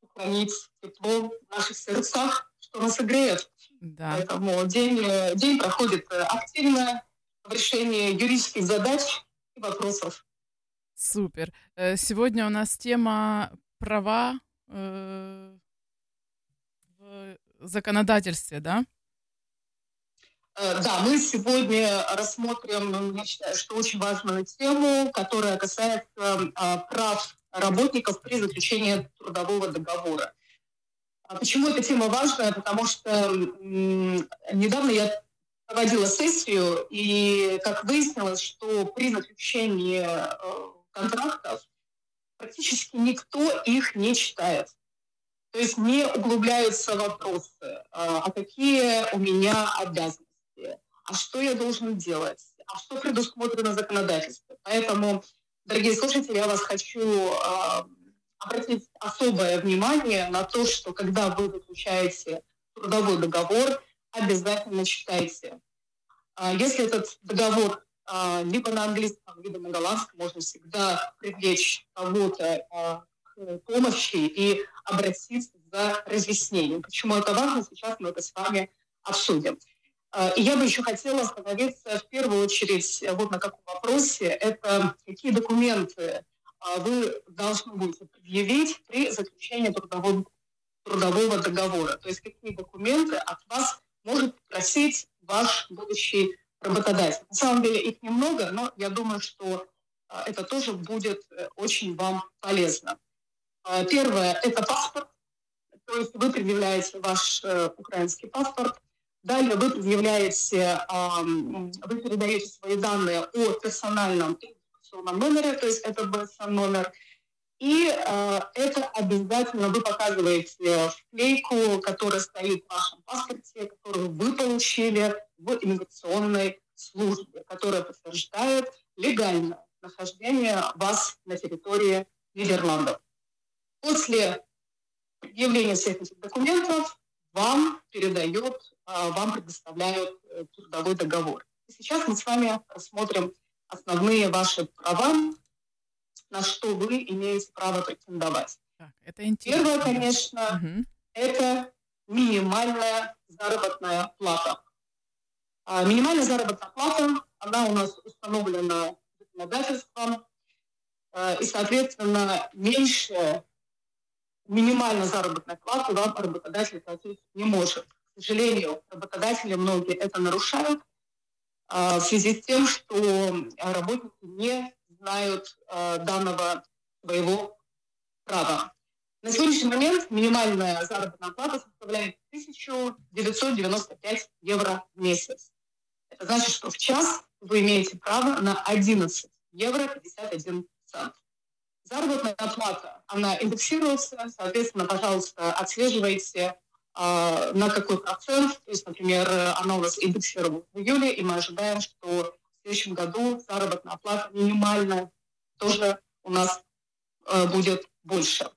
сохранить 0.00 0.52
тепло 0.82 1.28
в 1.28 1.54
наших 1.54 1.76
сердцах, 1.76 2.50
что 2.60 2.80
нас 2.80 2.96
согреет. 2.96 3.50
Да. 3.82 4.14
Поэтому 4.16 4.64
день, 4.64 5.04
день 5.34 5.58
проходит 5.58 6.06
активно 6.10 7.02
в 7.44 7.52
решении 7.52 8.12
юридических 8.12 8.64
задач 8.64 9.22
и 9.54 9.60
вопросов. 9.60 10.25
Супер. 10.96 11.52
Э, 11.76 11.96
сегодня 11.98 12.46
у 12.46 12.48
нас 12.48 12.78
тема 12.78 13.52
права 13.78 14.40
э, 14.68 15.54
в 16.98 17.68
законодательстве, 17.68 18.60
да? 18.60 18.82
Э, 20.54 20.82
да, 20.82 21.00
мы 21.00 21.18
сегодня 21.18 22.02
рассмотрим, 22.16 23.14
я 23.14 23.24
считаю, 23.26 23.54
что 23.56 23.76
очень 23.76 23.98
важную 23.98 24.46
тему, 24.46 25.12
которая 25.12 25.58
касается 25.58 26.50
прав 26.88 27.36
работников 27.52 28.22
при 28.22 28.40
заключении 28.40 29.06
трудового 29.18 29.68
договора. 29.68 30.32
А 31.24 31.36
почему 31.36 31.68
эта 31.68 31.82
тема 31.82 32.06
важная? 32.06 32.52
Потому 32.52 32.86
что 32.86 33.34
недавно 33.60 34.90
я 34.92 35.22
проводила 35.66 36.06
сессию, 36.06 36.86
и 36.88 37.60
как 37.64 37.84
выяснилось, 37.84 38.40
что 38.40 38.86
при 38.86 39.12
заключении 39.12 40.06
контрактов 40.96 41.62
практически 42.38 42.96
никто 42.96 43.62
их 43.62 43.94
не 43.94 44.14
читает. 44.14 44.68
То 45.52 45.58
есть 45.58 45.78
не 45.78 46.04
углубляются 46.06 46.96
вопросы, 46.96 47.84
а, 47.90 48.22
а 48.24 48.30
какие 48.30 49.14
у 49.14 49.18
меня 49.18 49.72
обязанности, 49.78 50.78
а 51.04 51.14
что 51.14 51.40
я 51.40 51.54
должен 51.54 51.96
делать, 51.96 52.44
а 52.66 52.78
что 52.78 52.96
предусмотрено 52.96 53.72
законодательством. 53.72 54.58
Поэтому, 54.62 55.24
дорогие 55.64 55.94
слушатели, 55.94 56.36
я 56.36 56.46
вас 56.46 56.60
хочу 56.60 57.32
а, 57.42 57.86
обратить 58.38 58.88
особое 59.00 59.60
внимание 59.60 60.28
на 60.28 60.44
то, 60.44 60.66
что 60.66 60.92
когда 60.92 61.30
вы 61.30 61.50
заключаете 61.50 62.42
трудовой 62.74 63.18
договор, 63.18 63.82
обязательно 64.10 64.84
читайте. 64.84 65.58
А, 66.34 66.52
если 66.52 66.84
этот 66.84 67.18
договор 67.22 67.85
либо 68.44 68.70
на 68.70 68.84
английском, 68.84 69.40
либо 69.42 69.58
на 69.58 69.70
голландском 69.70 70.18
можно 70.18 70.40
всегда 70.40 71.14
привлечь 71.18 71.86
кого-то 71.92 72.66
а, 72.70 73.04
к 73.24 73.58
помощи 73.66 74.16
и 74.16 74.64
обратиться 74.84 75.52
за 75.72 76.02
разъяснением. 76.06 76.82
Почему 76.82 77.16
это 77.16 77.34
важно, 77.34 77.64
сейчас 77.68 77.96
мы 77.98 78.10
это 78.10 78.22
с 78.22 78.32
вами 78.34 78.70
обсудим. 79.02 79.58
А, 80.12 80.30
и 80.30 80.42
я 80.42 80.56
бы 80.56 80.64
еще 80.64 80.82
хотела 80.82 81.22
остановиться 81.22 81.98
в 81.98 82.08
первую 82.08 82.44
очередь 82.44 83.04
вот 83.12 83.30
на 83.30 83.38
каком 83.38 83.60
вопросе. 83.66 84.26
Это 84.26 84.94
какие 85.04 85.32
документы 85.32 86.24
вы 86.78 87.20
должны 87.28 87.74
будете 87.74 88.06
предъявить 88.06 88.82
при 88.86 89.10
заключении 89.10 89.70
трудового, 89.70 90.24
трудового 90.84 91.38
договора. 91.38 91.96
То 91.98 92.08
есть 92.08 92.20
какие 92.20 92.54
документы 92.54 93.16
от 93.16 93.38
вас 93.46 93.80
может 94.04 94.36
просить 94.48 95.08
ваш 95.20 95.66
будущий 95.70 96.36
работодатель. 96.60 97.24
На 97.28 97.34
самом 97.34 97.62
деле 97.62 97.80
их 97.80 98.02
немного, 98.02 98.50
но 98.52 98.72
я 98.76 98.90
думаю, 98.90 99.20
что 99.20 99.66
а, 100.08 100.24
это 100.26 100.44
тоже 100.44 100.72
будет 100.72 101.22
э, 101.30 101.48
очень 101.56 101.96
вам 101.96 102.22
полезно. 102.40 102.98
А, 103.64 103.84
первое– 103.84 104.34
это 104.42 104.62
паспорт, 104.62 105.08
то 105.84 105.96
есть 105.96 106.12
вы 106.14 106.32
предъявляете 106.32 106.98
ваш 107.00 107.42
э, 107.44 107.70
украинский 107.76 108.28
паспорт, 108.28 108.80
далее 109.22 109.56
вы 109.56 109.70
предъявляете, 109.70 110.80
вы 110.88 112.00
передаете 112.00 112.46
свои 112.46 112.76
данные 112.76 113.22
о 113.22 113.52
персональном 113.54 114.38
номере, 114.92 115.52
то 115.54 115.66
есть 115.66 115.80
это 115.80 116.04
BSN 116.04 116.50
номер, 116.50 116.92
и 117.58 117.88
э, 117.88 118.40
это 118.54 118.84
обязательно 118.88 119.68
вы 119.68 119.80
показываете 119.80 120.90
вклейку, 120.90 121.80
которая 121.80 122.20
стоит 122.20 122.64
в 122.64 122.70
вашем 122.70 123.02
паспорте, 123.02 123.66
которую 123.66 124.10
вы 124.10 124.36
получили 124.36 125.16
в 125.38 125.52
иммиграционной 125.62 126.60
службе, 126.74 127.44
которая 127.44 127.82
подтверждает 127.82 128.70
легальное 128.96 129.64
нахождение 129.80 130.62
вас 130.74 131.16
на 131.24 131.36
территории 131.38 132.06
Нидерландов. 132.34 133.00
После 133.80 134.44
предъявления 135.20 135.74
всех 135.74 136.02
этих 136.02 136.18
документов 136.20 136.98
вам 137.32 137.80
передают, 137.90 138.72
а, 138.84 139.10
вам 139.10 139.32
предоставляют 139.32 140.18
э, 140.30 140.44
трудовой 140.54 140.94
договор. 140.94 141.46
И 141.68 141.72
сейчас 141.72 142.06
мы 142.06 142.16
с 142.16 142.24
вами 142.24 142.60
рассмотрим 142.68 143.32
основные 143.68 144.28
ваши 144.28 144.66
права, 144.66 145.14
на 146.30 146.42
что 146.42 146.74
вы 146.74 147.04
имеете 147.08 147.50
право 147.52 147.82
претендовать. 147.82 148.58
Так, 148.78 148.90
это 149.02 149.24
интересно. 149.24 149.64
Первое, 149.64 149.84
конечно, 149.84 150.60
угу. 150.62 150.84
это 151.14 151.72
минимальная 152.06 153.16
заработная 153.28 154.12
плата. 154.18 154.62
А 155.64 155.84
минимальная 155.84 156.24
заработная 156.24 156.70
плата, 156.70 157.24
она 157.38 157.66
у 157.66 157.72
нас 157.72 157.98
установлена 158.04 158.96
законодательством, 159.18 160.24
а, 161.12 161.34
и, 161.34 161.44
соответственно, 161.44 162.48
меньше 162.52 163.42
минимальной 164.46 165.06
заработной 165.06 165.56
платы 165.56 165.92
вам 165.92 166.14
работодатель 166.14 166.80
платить 166.80 167.20
не 167.34 167.44
может. 167.44 167.86
К 167.86 168.20
сожалению, 168.20 168.82
работодатели 168.90 169.54
многие 169.54 169.94
это 169.94 170.20
нарушают 170.20 170.82
а, 171.68 171.98
в 171.98 172.02
связи 172.02 172.40
с 172.40 172.44
тем, 172.44 172.66
что 172.66 173.48
работники 173.58 174.14
не 174.22 174.72
знают 174.98 175.58
данного 175.70 176.64
своего 177.04 177.56
права. 178.24 178.72
На 179.22 179.32
сегодняшний 179.32 179.70
момент 179.70 180.10
минимальная 180.10 180.84
заработная 180.84 181.30
плата 181.30 181.58
составляет 181.58 182.16
1995 182.30 184.30
евро 184.42 184.84
в 184.94 185.00
месяц. 185.00 185.50
Это 186.10 186.26
значит, 186.26 186.50
что 186.50 186.70
в 186.70 186.78
час 186.78 187.22
вы 187.40 187.60
имеете 187.60 187.96
право 187.96 188.40
на 188.40 188.62
11 188.62 189.30
евро 189.52 189.88
51 189.88 190.66
цент. 190.84 191.14
Заработная 191.84 192.34
плата, 192.34 193.02
она 193.06 193.36
индексируется, 193.40 194.28
соответственно, 194.28 194.86
пожалуйста, 194.86 195.52
отслеживайте, 195.52 196.56
э, 196.96 197.52
на 197.52 197.70
какой 197.70 198.00
процент. 198.00 198.60
То 198.64 198.70
есть, 198.70 198.86
например, 198.86 199.28
она 199.56 199.76
у 199.76 199.80
нас 199.80 199.98
индексировалась 199.98 200.66
в 200.72 200.78
июле, 200.78 201.12
и 201.12 201.22
мы 201.22 201.36
ожидаем, 201.36 201.80
что 201.80 202.34
следующем 202.66 202.94
году 202.94 203.38
заработная 203.38 203.96
плата 203.96 204.28
минимальная 204.32 205.12
тоже 205.56 206.00
у 206.24 206.30
нас 206.30 206.64
э, 207.26 207.46
будет 207.46 207.88
больше. 208.02 208.50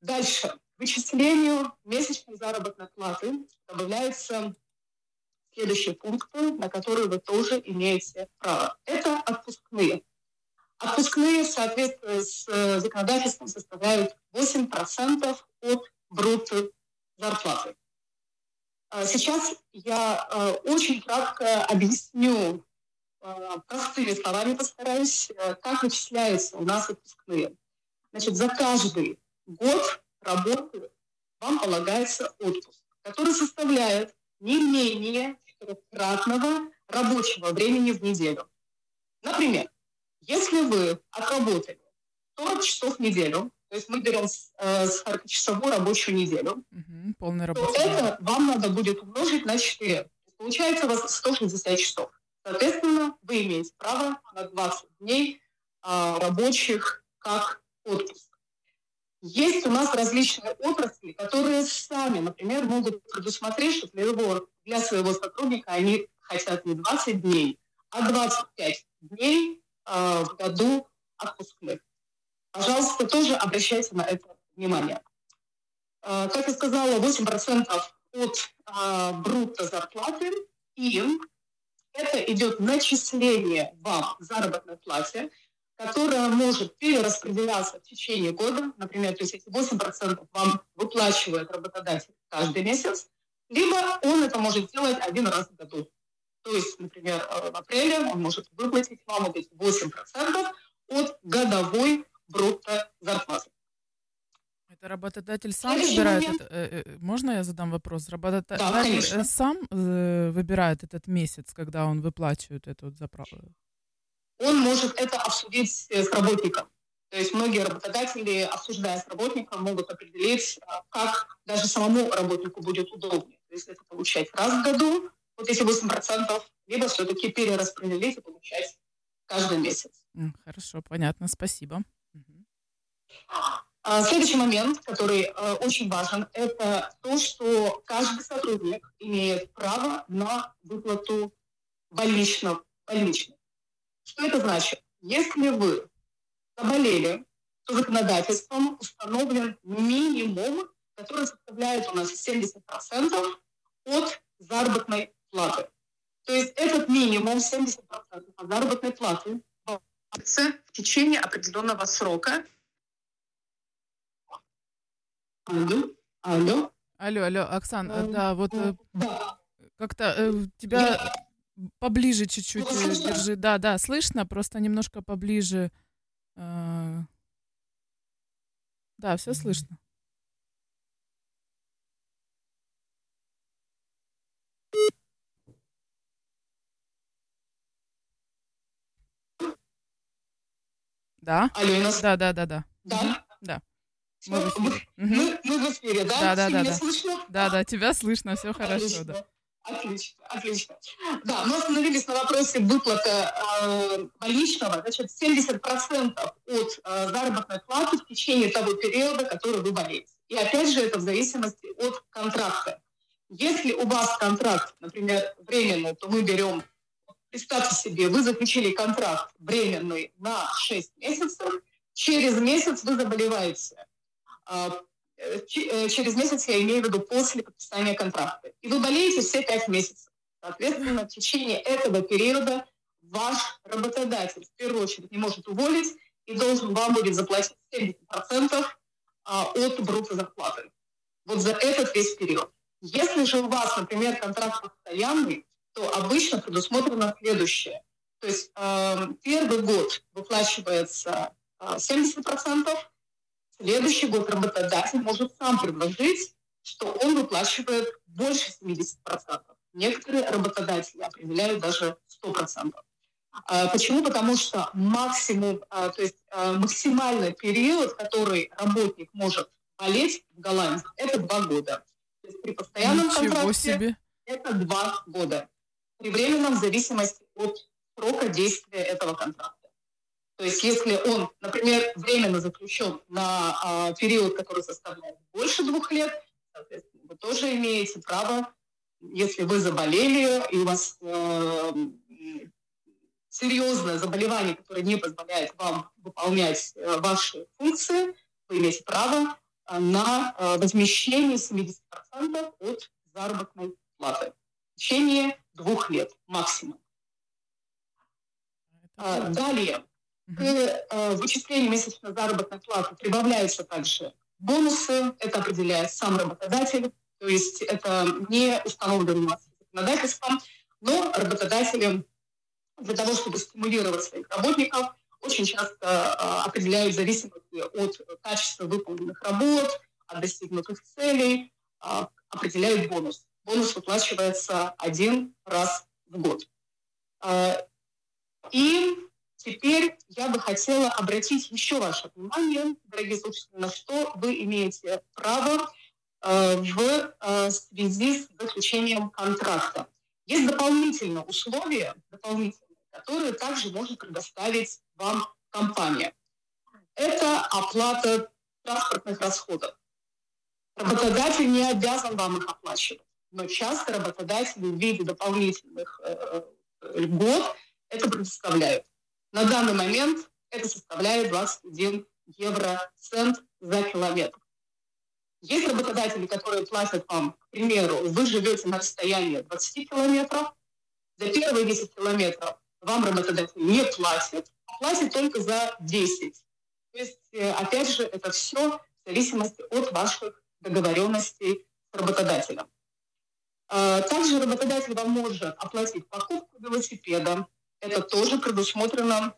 Дальше. 0.00 0.48
К 0.48 0.80
вычислению 0.80 1.72
месячной 1.84 2.36
заработной 2.36 2.88
платы 2.88 3.46
добавляется 3.68 4.56
следующие 5.54 5.94
пункты, 5.94 6.52
на 6.54 6.68
которые 6.68 7.06
вы 7.06 7.20
тоже 7.20 7.62
имеете 7.64 8.28
право. 8.38 8.76
Это 8.86 9.18
отпускные. 9.20 10.02
Отпускные 10.78 11.44
в 11.44 11.46
соответствии 11.46 12.20
с 12.20 12.48
э, 12.48 12.80
законодательством 12.80 13.46
составляют 13.46 14.16
8% 14.32 15.38
от 15.60 15.82
брутто 16.10 16.70
зарплаты. 17.18 17.76
А 18.90 19.06
сейчас 19.06 19.54
я 19.72 20.28
э, 20.28 20.70
очень 20.70 21.00
кратко 21.00 21.64
объясню, 21.66 22.56
э, 22.56 22.71
простыми 23.66 24.14
словами 24.14 24.54
постараюсь, 24.54 25.30
как 25.62 25.82
вычисляются 25.82 26.56
у 26.56 26.64
нас 26.64 26.90
отпускные. 26.90 27.54
Значит, 28.10 28.36
за 28.36 28.48
каждый 28.48 29.18
год 29.46 30.02
работы 30.20 30.90
вам 31.40 31.58
полагается 31.58 32.34
отпуск, 32.38 32.82
который 33.02 33.34
составляет 33.34 34.14
не 34.40 34.60
менее 34.60 35.36
четырехкратного 35.44 36.70
рабочего 36.88 37.52
времени 37.52 37.92
в 37.92 38.02
неделю. 38.02 38.48
Например, 39.22 39.70
если 40.20 40.60
вы 40.62 41.00
отработали 41.10 41.80
40 42.36 42.62
часов 42.62 42.96
в 42.96 43.00
неделю, 43.00 43.50
то 43.68 43.76
есть 43.76 43.88
мы 43.88 44.00
берем 44.00 44.26
э, 44.58 44.86
40-часовую 44.86 45.70
рабочую 45.70 46.16
неделю, 46.16 46.64
угу, 46.70 47.14
полный 47.18 47.46
то 47.46 47.72
это 47.74 48.18
вам 48.20 48.48
надо 48.48 48.68
будет 48.68 49.00
умножить 49.00 49.46
на 49.46 49.58
4. 49.58 50.08
Получается 50.36 50.86
у 50.86 50.88
вас 50.90 51.16
160 51.16 51.78
часов. 51.78 52.10
Соответственно, 52.44 53.16
вы 53.22 53.44
имеете 53.44 53.72
право 53.76 54.20
на 54.34 54.44
20 54.48 54.98
дней 55.00 55.40
э, 55.84 56.18
рабочих 56.18 57.04
как 57.18 57.62
отпуск. 57.84 58.28
Есть 59.20 59.66
у 59.66 59.70
нас 59.70 59.94
различные 59.94 60.52
отрасли, 60.54 61.12
которые 61.12 61.64
сами, 61.64 62.18
например, 62.18 62.64
могут 62.64 63.02
предусмотреть, 63.08 63.76
что 63.76 63.88
для, 63.88 64.04
его, 64.04 64.48
для 64.64 64.80
своего 64.80 65.12
сотрудника 65.12 65.70
они 65.70 66.08
хотят 66.18 66.66
не 66.66 66.74
20 66.74 67.20
дней, 67.20 67.60
а 67.90 68.10
25 68.10 68.86
дней 69.02 69.62
в 69.84 70.34
году 70.36 70.88
отпускных. 71.18 71.80
Пожалуйста, 72.50 73.06
тоже 73.06 73.34
обращайте 73.34 73.94
на 73.94 74.02
это 74.02 74.36
внимание. 74.56 75.00
Как 76.00 76.48
я 76.48 76.52
сказала, 76.52 76.98
8% 76.98 77.66
от 78.12 79.22
брутто 79.22 79.64
зарплаты, 79.64 80.32
и 80.74 81.18
это 81.92 82.18
идет 82.32 82.60
начисление 82.60 83.74
вам 83.80 84.16
заработной 84.20 84.76
плате, 84.76 85.30
которая 85.76 86.28
может 86.28 86.78
перераспределяться 86.78 87.78
в 87.78 87.82
течение 87.82 88.32
года. 88.32 88.72
Например, 88.76 89.12
то 89.14 89.22
есть 89.22 89.34
эти 89.34 89.48
8% 89.48 90.28
вам 90.32 90.62
выплачивает 90.74 91.50
работодатель 91.50 92.14
каждый 92.28 92.62
месяц, 92.62 93.08
либо 93.48 93.76
он 94.02 94.22
это 94.22 94.38
может 94.38 94.70
делать 94.70 94.98
один 95.00 95.26
раз 95.26 95.48
в 95.48 95.56
году. 95.56 95.90
То 96.42 96.54
есть, 96.54 96.78
например, 96.80 97.22
э, 97.22 97.50
в 97.50 97.56
апреле 97.56 98.00
он 98.00 98.20
может 98.20 98.48
выплатить 98.52 99.00
вам 99.06 99.24
вот 99.24 99.36
эти 99.36 99.52
8% 99.54 100.50
от 100.88 101.18
годовой 101.22 102.04
брутто 102.28 102.90
зарплаты. 103.00 103.50
Работодатель 104.82 105.52
сам 105.52 105.74
Следующий 105.74 105.96
выбирает 105.96 106.22
момент. 106.22 106.42
это? 106.42 106.54
Э, 106.54 106.82
э, 106.84 106.96
можно 106.98 107.30
я 107.30 107.44
задам 107.44 107.70
вопрос? 107.70 108.08
Работодатель 108.08 109.14
да, 109.14 109.24
сам 109.24 109.58
выбирает 109.70 110.82
этот 110.82 111.06
месяц, 111.06 111.52
когда 111.54 111.86
он 111.86 112.00
выплачивает 112.00 112.66
эту 112.66 112.90
заправку? 112.90 113.54
Он 114.38 114.58
может 114.58 115.00
это 115.00 115.18
обсудить 115.18 115.86
с 115.88 116.12
работником. 116.12 116.68
То 117.10 117.18
есть 117.18 117.32
многие 117.32 117.62
работодатели, 117.62 118.40
обсуждая 118.40 118.98
с 118.98 119.06
работником, 119.06 119.62
могут 119.62 119.88
определить, 119.88 120.58
как 120.88 121.38
даже 121.46 121.68
самому 121.68 122.10
работнику 122.10 122.60
будет 122.60 122.90
удобнее. 122.90 123.38
То 123.48 123.54
есть 123.54 123.68
это 123.68 123.84
получать 123.84 124.34
раз 124.34 124.50
в 124.50 124.64
году, 124.64 125.10
вот 125.36 125.48
эти 125.48 125.62
8%, 125.62 126.42
либо 126.66 126.88
все-таки 126.88 127.30
перераспределить 127.30 128.16
и 128.16 128.20
получать 128.20 128.76
каждый 129.26 129.58
месяц. 129.58 129.92
Хорошо, 130.44 130.82
понятно, 130.82 131.28
спасибо. 131.28 131.84
А, 133.84 134.02
следующий 134.02 134.36
момент, 134.36 134.80
который 134.80 135.22
э, 135.22 135.52
очень 135.54 135.90
важен, 135.90 136.28
это 136.34 136.94
то, 137.00 137.18
что 137.18 137.82
каждый 137.84 138.22
сотрудник 138.22 138.86
имеет 139.00 139.52
право 139.52 140.04
на 140.06 140.54
выплату 140.62 141.34
больничного. 141.90 142.62
больничного. 142.86 143.38
Что 144.04 144.26
это 144.26 144.40
значит? 144.40 144.82
Если 145.00 145.48
вы 145.48 145.88
заболели, 146.56 147.24
то 147.64 147.74
законодательством 147.74 148.76
установлен 148.80 149.58
минимум, 149.64 150.68
который 150.94 151.26
составляет 151.26 151.88
у 151.88 151.96
нас 151.96 152.12
70% 152.28 153.36
от 153.86 154.22
заработной 154.38 155.12
платы. 155.30 155.68
То 156.24 156.32
есть 156.32 156.52
этот 156.56 156.88
минимум 156.88 157.38
70% 157.38 157.78
от 158.10 158.24
заработной 158.48 158.92
платы 158.92 159.40
в 159.66 160.72
течение 160.72 161.20
определенного 161.20 161.84
срока. 161.86 162.44
Алло, 165.44 165.82
алло. 166.22 166.72
Алло, 166.98 167.22
алло, 167.24 167.42
Оксан, 167.50 167.90
э, 167.90 168.12
да, 168.12 168.34
вот 168.34 168.54
э, 168.54 168.74
да. 168.92 169.38
как-то 169.76 170.14
э, 170.16 170.32
тебя 170.56 171.12
поближе 171.80 172.26
чуть-чуть 172.26 172.64
ну, 172.64 173.08
держи. 173.08 173.34
Да, 173.34 173.58
да, 173.58 173.76
слышно, 173.78 174.24
просто 174.24 174.60
немножко 174.60 175.02
поближе. 175.02 175.72
Э, 176.36 177.00
да, 178.98 179.16
все 179.16 179.34
слышно. 179.34 179.76
Да? 191.20 191.50
Алло, 191.54 191.82
нас... 191.82 192.00
Да, 192.00 192.16
да, 192.16 192.32
да, 192.32 192.46
да. 192.46 192.64
Да? 192.84 193.24
Да. 193.40 193.62
Мы 194.26 194.40
в 194.40 194.48
эфире. 194.48 194.86
Мы, 194.96 195.40
мы 195.44 195.58
в 195.58 195.72
эфире, 195.72 196.04
да? 196.04 196.20
Да, 196.20 196.36
да, 196.36 196.50
да. 196.50 196.64
да. 196.64 196.74
слышно? 196.74 197.18
Да, 197.28 197.50
да, 197.50 197.64
тебя 197.64 197.94
слышно, 197.94 198.36
все 198.36 198.52
хорошо, 198.52 199.04
да. 199.04 199.26
Отлично, 199.64 200.24
отлично. 200.28 200.76
Да, 201.24 201.44
мы 201.44 201.56
остановились 201.56 202.06
на 202.08 202.14
вопросе 202.14 202.58
выплаты 202.58 203.10
э, 203.10 204.06
больничного. 204.18 204.80
Значит, 204.80 205.08
70% 205.22 206.18
от 206.18 206.40
э, 206.48 207.08
заработной 207.10 207.60
платы 207.60 207.98
в 207.98 208.06
течение 208.06 208.50
того 208.50 208.72
периода, 208.74 209.24
который 209.24 209.60
вы 209.60 209.70
болеете. 209.70 210.12
И 210.26 210.34
опять 210.34 210.68
же, 210.72 210.80
это 210.80 210.98
в 210.98 211.02
зависимости 211.02 211.68
от 211.80 212.02
контракта. 212.10 212.82
Если 213.28 213.72
у 213.72 213.86
вас 213.86 214.16
контракт, 214.18 214.74
например, 214.80 215.32
временный, 215.46 215.94
то 215.94 216.08
мы 216.08 216.22
берем 216.22 216.64
Представьте 217.32 217.74
себе, 217.74 218.08
вы 218.08 218.22
заключили 218.22 218.72
контракт 218.72 219.34
временный 219.38 220.12
на 220.18 220.46
6 220.54 220.98
месяцев, 220.98 221.50
через 221.94 222.38
месяц 222.38 222.84
вы 222.84 222.94
заболеваете. 222.94 223.86
А, 224.46 224.80
э, 225.16 225.38
э, 225.38 225.88
через 225.88 226.14
месяц 226.16 226.48
я 226.48 226.60
имею 226.62 226.82
в 226.82 226.86
виду 226.86 227.00
после 227.00 227.42
подписания 227.42 227.94
контракта. 227.94 228.52
И 228.60 228.68
вы 228.68 228.80
болеете 228.80 229.20
все 229.20 229.42
5 229.42 229.68
месяцев. 229.68 230.12
Соответственно, 230.42 231.04
в 231.04 231.08
течение 231.08 231.60
этого 231.60 232.02
периода 232.02 232.64
ваш 233.02 233.38
работодатель 233.64 234.44
в 234.44 234.56
первую 234.56 234.82
очередь 234.82 235.10
не 235.12 235.18
может 235.18 235.46
уволить 235.46 235.96
и 236.26 236.34
должен 236.34 236.74
вам 236.74 236.94
будет 236.94 237.14
заплатить 237.14 237.56
70% 237.74 238.64
а, 239.24 239.44
от 239.52 239.80
брута 239.80 240.14
зарплаты. 240.14 240.70
Вот 241.24 241.38
за 241.38 241.52
этот 241.52 241.94
весь 241.94 242.14
период. 242.16 242.50
Если 242.80 243.24
же 243.24 243.38
у 243.38 243.48
вас, 243.48 243.76
например, 243.76 244.16
контракт 244.16 244.62
постоянный, 244.62 245.46
то 245.72 245.88
обычно 245.94 246.40
предусмотрено 246.40 247.14
следующее. 247.20 247.82
То 248.18 248.26
есть 248.26 248.50
э, 248.56 249.06
первый 249.22 249.62
год 249.62 250.04
выплачивается 250.12 251.32
э, 251.60 251.76
70%, 251.76 252.76
следующий 253.60 254.08
год 254.08 254.28
работодатель 254.30 255.00
может 255.00 255.34
сам 255.36 255.58
предложить, 255.58 256.34
что 256.62 256.92
он 257.02 257.16
выплачивает 257.16 257.88
больше 258.06 258.52
70%. 258.62 258.96
Некоторые 259.74 260.28
работодатели 260.28 261.02
определяют 261.02 261.60
даже 261.60 261.96
100%. 262.24 262.72
Э, 263.50 263.68
почему? 263.70 264.04
Потому 264.04 264.36
что 264.36 264.68
максимум, 264.74 265.62
э, 265.70 265.90
то 265.94 266.02
есть 266.02 266.22
э, 266.30 266.52
максимальный 266.52 267.32
период, 267.32 267.94
который 267.94 268.50
работник 268.58 269.08
может 269.14 269.50
болеть 269.78 270.24
в 270.36 270.40
Голландии, 270.40 270.84
это 270.96 271.18
два 271.18 271.40
года. 271.40 271.84
То 272.20 272.28
есть 272.28 272.42
при 272.42 272.52
постоянном 272.52 273.08
Ничего 273.08 273.22
контракте 273.22 273.54
себе. 273.54 273.96
это 274.26 274.52
два 274.52 275.02
года 275.06 275.48
при 276.02 276.10
временном 276.10 276.56
в 276.56 276.60
зависимости 276.60 277.24
от 277.34 277.56
срока 277.96 278.28
действия 278.28 278.80
этого 278.80 279.14
контракта. 279.14 279.61
То 280.42 280.46
есть 280.46 280.64
если 280.64 280.96
он, 281.08 281.30
например, 281.40 281.92
временно 281.94 282.40
заключен 282.40 283.00
на 283.06 283.56
а, 283.62 283.92
период, 283.92 284.36
который 284.36 284.64
составляет 284.64 285.16
больше 285.32 285.62
двух 285.62 285.92
лет, 285.92 286.12
соответственно, 286.52 287.04
вы 287.08 287.16
тоже 287.16 287.54
имеете 287.54 288.00
право, 288.00 288.52
если 289.00 289.44
вы 289.44 289.60
заболели 289.60 290.42
и 290.50 290.58
у 290.58 290.64
вас 290.64 290.98
э, 291.00 291.72
серьезное 293.28 293.98
заболевание, 293.98 294.56
которое 294.56 294.82
не 294.82 294.96
позволяет 294.96 295.54
вам 295.58 295.88
выполнять 295.98 296.72
э, 296.74 296.98
ваши 296.98 297.46
функции, 297.56 298.12
вы 298.48 298.58
имеете 298.58 298.82
право 298.82 299.38
э, 299.68 299.78
на 299.78 300.34
э, 300.36 300.58
возмещение 300.58 301.36
70% 301.36 301.76
от 302.58 302.90
заработной 303.14 303.76
платы 303.96 304.32
в 304.74 304.80
течение 304.80 305.40
двух 305.54 305.88
лет 305.88 306.10
максимум. 306.26 306.80
А, 308.96 309.28
далее, 309.28 309.84
к 310.36 310.40
э, 310.40 311.16
вычислению 311.16 311.70
месячной 311.70 312.12
заработной 312.12 312.60
платы 312.60 312.94
прибавляются 312.96 313.64
также 313.64 314.12
бонусы, 314.38 315.14
это 315.18 315.40
определяет 315.40 315.90
сам 315.92 316.16
работодатель, 316.16 316.92
то 317.18 317.28
есть 317.28 317.62
это 317.62 318.06
не 318.28 318.60
установлено 318.64 319.38
законодательством, 319.60 320.40
но 320.80 321.12
работодатели 321.12 322.04
для 322.80 322.96
того, 322.96 323.14
чтобы 323.14 323.38
стимулировать 323.38 324.02
своих 324.02 324.28
работников, 324.30 324.94
очень 325.20 325.44
часто 325.44 325.86
э, 325.86 326.46
определяют 326.48 326.94
зависимости 326.94 327.58
от 327.58 328.20
качества 328.22 328.64
выполненных 328.64 329.22
работ, 329.22 329.80
от 330.06 330.20
достигнутых 330.20 330.82
целей, 330.82 331.52
э, 331.84 332.06
определяют 332.30 332.88
бонус 332.88 333.24
бонус 333.44 333.74
выплачивается 333.74 334.70
один 334.78 335.34
раз 335.44 335.86
в 336.06 336.20
год. 336.20 336.46
А, 337.20 337.66
и 338.50 338.96
теперь 339.42 339.96
я 340.08 340.28
бы 340.28 340.38
хотела 340.38 340.88
обратить 340.90 341.50
еще 341.50 341.78
ваше 341.78 342.10
внимание, 342.14 342.76
дорогие 342.84 343.18
слушатели, 343.18 343.58
на 343.58 343.70
что 343.70 344.12
вы 344.16 344.42
имеете 344.44 345.02
право 345.14 345.72
а, 346.20 346.56
в 346.56 347.14
а, 347.20 347.50
связи 347.50 348.22
с 348.22 348.28
заключением 348.38 349.10
контракта. 349.10 349.88
Есть 350.26 350.46
дополнительные 350.46 351.24
условия, 351.24 351.94
дополнительные, 352.10 352.76
которые 352.90 353.32
также 353.32 353.70
может 353.72 353.98
предоставить 353.98 354.80
вам 354.96 355.26
компания. 355.50 356.14
Это 356.94 357.40
оплата 357.46 358.30
транспортных 358.62 359.20
расходов. 359.20 359.74
Работодатель 360.76 361.50
не 361.50 361.68
обязан 361.68 362.16
вам 362.16 362.38
их 362.38 362.46
оплачивать 362.46 363.02
но 363.32 363.46
часто 363.46 363.94
работодатели 363.94 364.66
в 364.66 364.78
виде 364.78 365.02
дополнительных 365.02 366.00
э, 366.04 366.42
льгот 366.94 367.56
это 367.88 368.08
предоставляют. 368.08 368.84
На 369.32 369.44
данный 369.44 369.72
момент 369.72 370.30
это 370.50 370.68
составляет 370.68 371.30
21 371.30 372.06
евроцент 372.26 373.42
за 373.60 373.82
километр. 373.82 374.38
Есть 375.40 375.66
работодатели, 375.66 376.26
которые 376.26 376.66
платят 376.66 377.04
вам, 377.08 377.32
к 377.32 377.50
примеру, 377.50 378.08
вы 378.10 378.26
живете 378.26 378.68
на 378.68 378.78
расстоянии 378.78 379.40
20 379.40 379.88
километров, 379.88 380.54
за 381.18 381.30
первые 381.30 381.66
10 381.66 381.94
километров 381.94 382.56
вам 382.80 383.04
работодатель 383.04 383.52
не 383.56 383.84
платит, 383.84 384.52
а 384.66 384.78
платит 384.78 385.12
только 385.12 385.40
за 385.40 385.76
10. 385.80 386.34
То 386.92 386.98
есть, 386.98 387.18
э, 387.32 387.50
опять 387.52 387.88
же, 387.88 388.02
это 388.04 388.30
все 388.30 388.70
в 388.70 388.80
зависимости 389.06 389.62
от 389.70 389.92
ваших 389.92 390.42
договоренностей 390.60 391.66
с 391.92 391.98
работодателем. 391.98 392.68
А, 393.68 394.02
также 394.02 394.38
работодатель 394.38 394.94
вам 394.94 395.10
может 395.10 395.54
оплатить 395.58 396.08
покупку 396.08 396.58
велосипеда. 396.58 397.46
Это 397.82 398.00
тоже 398.00 398.38
предусмотрено 398.38 399.34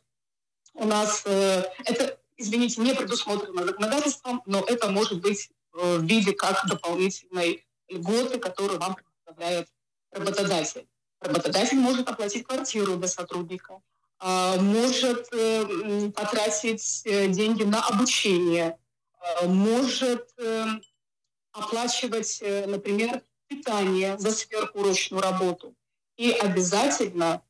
у 0.74 0.86
нас. 0.86 1.22
Э, 1.26 1.64
это, 1.84 2.18
извините, 2.36 2.80
не 2.80 2.94
предусмотрено 2.94 3.66
законодательством, 3.66 4.42
но 4.46 4.60
это 4.60 4.88
может 4.90 5.20
быть 5.20 5.50
Э, 5.74 5.96
в 5.98 6.04
виде 6.04 6.32
как 6.32 6.66
дополнительной 6.66 7.66
льготы, 7.88 8.38
которую 8.38 8.78
вам 8.78 8.94
предоставляет 8.94 9.68
работодатель. 10.12 10.86
Работодатель 11.20 11.78
может 11.78 12.08
оплатить 12.08 12.46
квартиру 12.46 12.96
для 12.96 13.08
сотрудника, 13.08 13.80
а, 14.18 14.56
может 14.56 15.26
э, 15.32 16.10
потратить 16.10 17.02
деньги 17.04 17.64
на 17.64 17.84
обучение, 17.86 18.78
может 19.44 20.28
оплачивать, 21.52 22.42
например, 22.66 23.22
питание 23.48 24.18
за 24.18 24.32
сверхурочную 24.32 25.22
работу. 25.22 25.74
И 26.18 26.30
обязательно, 26.30 27.42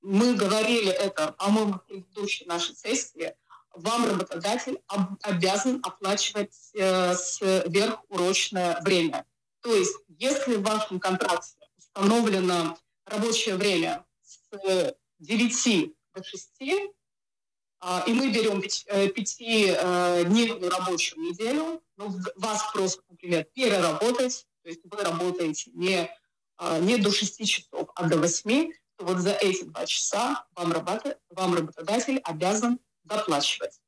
мы 0.00 0.34
говорили 0.34 0.90
это, 0.90 1.32
по-моему, 1.32 1.74
в 1.74 1.86
предыдущей 1.86 2.44
нашей 2.46 2.74
сессии, 2.74 3.34
вам 3.74 4.06
работодатель 4.06 4.80
обязан 5.22 5.80
оплачивать 5.82 6.56
э, 6.74 7.14
сверхурочное 7.14 8.80
время. 8.82 9.24
То 9.60 9.74
есть, 9.74 9.94
если 10.08 10.56
в 10.56 10.62
вашем 10.62 10.98
контракте 10.98 11.56
установлено 11.76 12.78
рабочее 13.04 13.56
время 13.56 14.04
с 14.22 14.94
9 15.18 15.94
до 16.14 16.24
6, 16.24 16.48
а, 17.80 18.02
и 18.06 18.12
мы 18.12 18.30
берем 18.30 18.60
э, 18.60 19.08
пятидневную 19.08 20.70
рабочую 20.70 21.22
неделю, 21.22 21.82
но 21.96 22.12
вас 22.36 22.72
просят, 22.72 23.02
например, 23.08 23.44
переработать, 23.54 24.46
то 24.62 24.68
есть 24.68 24.80
вы 24.84 25.02
работаете 25.02 25.70
не, 25.74 26.10
а, 26.56 26.78
не 26.80 26.96
до 26.96 27.12
6 27.12 27.46
часов, 27.46 27.88
а 27.94 28.08
до 28.08 28.18
8, 28.18 28.72
то 28.72 28.74
вот 28.98 29.18
за 29.18 29.30
эти 29.30 29.64
два 29.64 29.86
часа 29.86 30.44
вам, 30.54 30.72
работа, 30.72 31.18
вам 31.30 31.54
работодатель 31.54 32.18
обязан 32.24 32.78
доплачивать. 33.04 33.80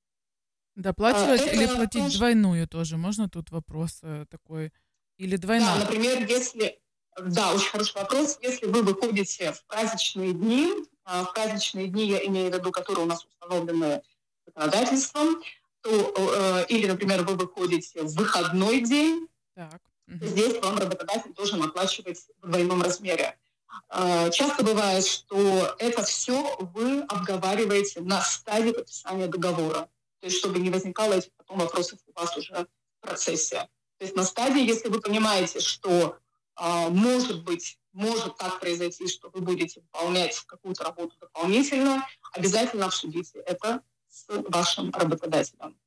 Доплачивать 0.77 1.43
а, 1.43 1.51
или 1.51 1.67
платить 1.67 2.05
тоже... 2.05 2.19
двойную 2.19 2.69
тоже? 2.69 2.97
Можно 2.97 3.29
тут 3.29 3.51
вопрос 3.51 3.99
э, 4.03 4.25
такой? 4.31 4.73
Или 5.19 5.37
двойная? 5.37 5.75
Да, 5.75 5.81
например, 5.81 6.27
если... 6.27 6.81
Да, 7.21 7.53
очень 7.53 7.69
хороший 7.69 7.95
вопрос. 7.97 8.39
Если 8.41 8.67
вы 8.67 8.83
выходите 8.83 9.53
в 9.53 9.65
праздничные 9.67 10.33
дни, 10.33 10.73
а, 11.05 11.25
в 11.25 11.35
праздничные 11.35 11.89
дни, 11.89 12.07
я 12.07 12.25
имею 12.27 12.51
в 12.51 12.55
виду, 12.55 12.71
которые 12.71 13.05
у 13.05 13.09
нас 13.09 13.25
установлены 13.25 14.01
законодательством, 14.47 15.43
то, 15.83 16.15
э, 16.17 16.67
или, 16.69 16.87
например, 16.87 17.23
вы 17.25 17.35
выходите 17.35 18.03
в 18.03 18.15
выходной 18.15 18.81
день, 18.81 19.29
так. 19.55 19.81
здесь 20.07 20.61
вам 20.63 20.79
работодатель 20.79 21.33
должен 21.35 21.63
оплачивать 21.63 22.21
в 22.41 22.49
двойном 22.49 22.83
размере. 22.83 23.37
А, 23.89 24.31
часто 24.31 24.63
бывает, 24.63 25.05
что 25.05 25.75
это 25.79 26.03
все 26.03 26.57
вы 26.59 27.01
обговариваете 27.03 28.01
на 28.01 28.21
стадии 28.23 28.73
подписания 28.73 29.27
договора. 29.27 29.89
То 30.21 30.27
есть, 30.27 30.39
чтобы 30.39 30.59
не 30.59 30.71
возникало 30.71 31.15
этих 31.15 31.33
потом 31.33 31.59
вопросов 31.59 31.99
у 32.07 32.21
вас 32.21 32.37
уже 32.37 32.55
в 32.55 33.01
процессе. 33.01 33.69
То 33.99 34.05
есть 34.05 34.17
на 34.17 34.25
стадии, 34.25 34.65
если 34.65 34.89
вы 34.89 35.01
понимаете, 35.01 35.61
что 35.61 36.19
а, 36.55 36.89
может 36.89 37.43
быть, 37.45 37.79
может 37.93 38.37
так 38.37 38.61
произойти, 38.61 39.09
что 39.09 39.31
вы 39.31 39.41
будете 39.41 39.81
выполнять 39.81 40.39
какую-то 40.47 40.85
работу 40.85 41.17
дополнительно, 41.19 42.07
обязательно 42.33 42.87
обсудите 42.87 43.41
это 43.41 43.83
с 44.09 44.27
вашим 44.29 44.91
работодателем. 44.93 45.79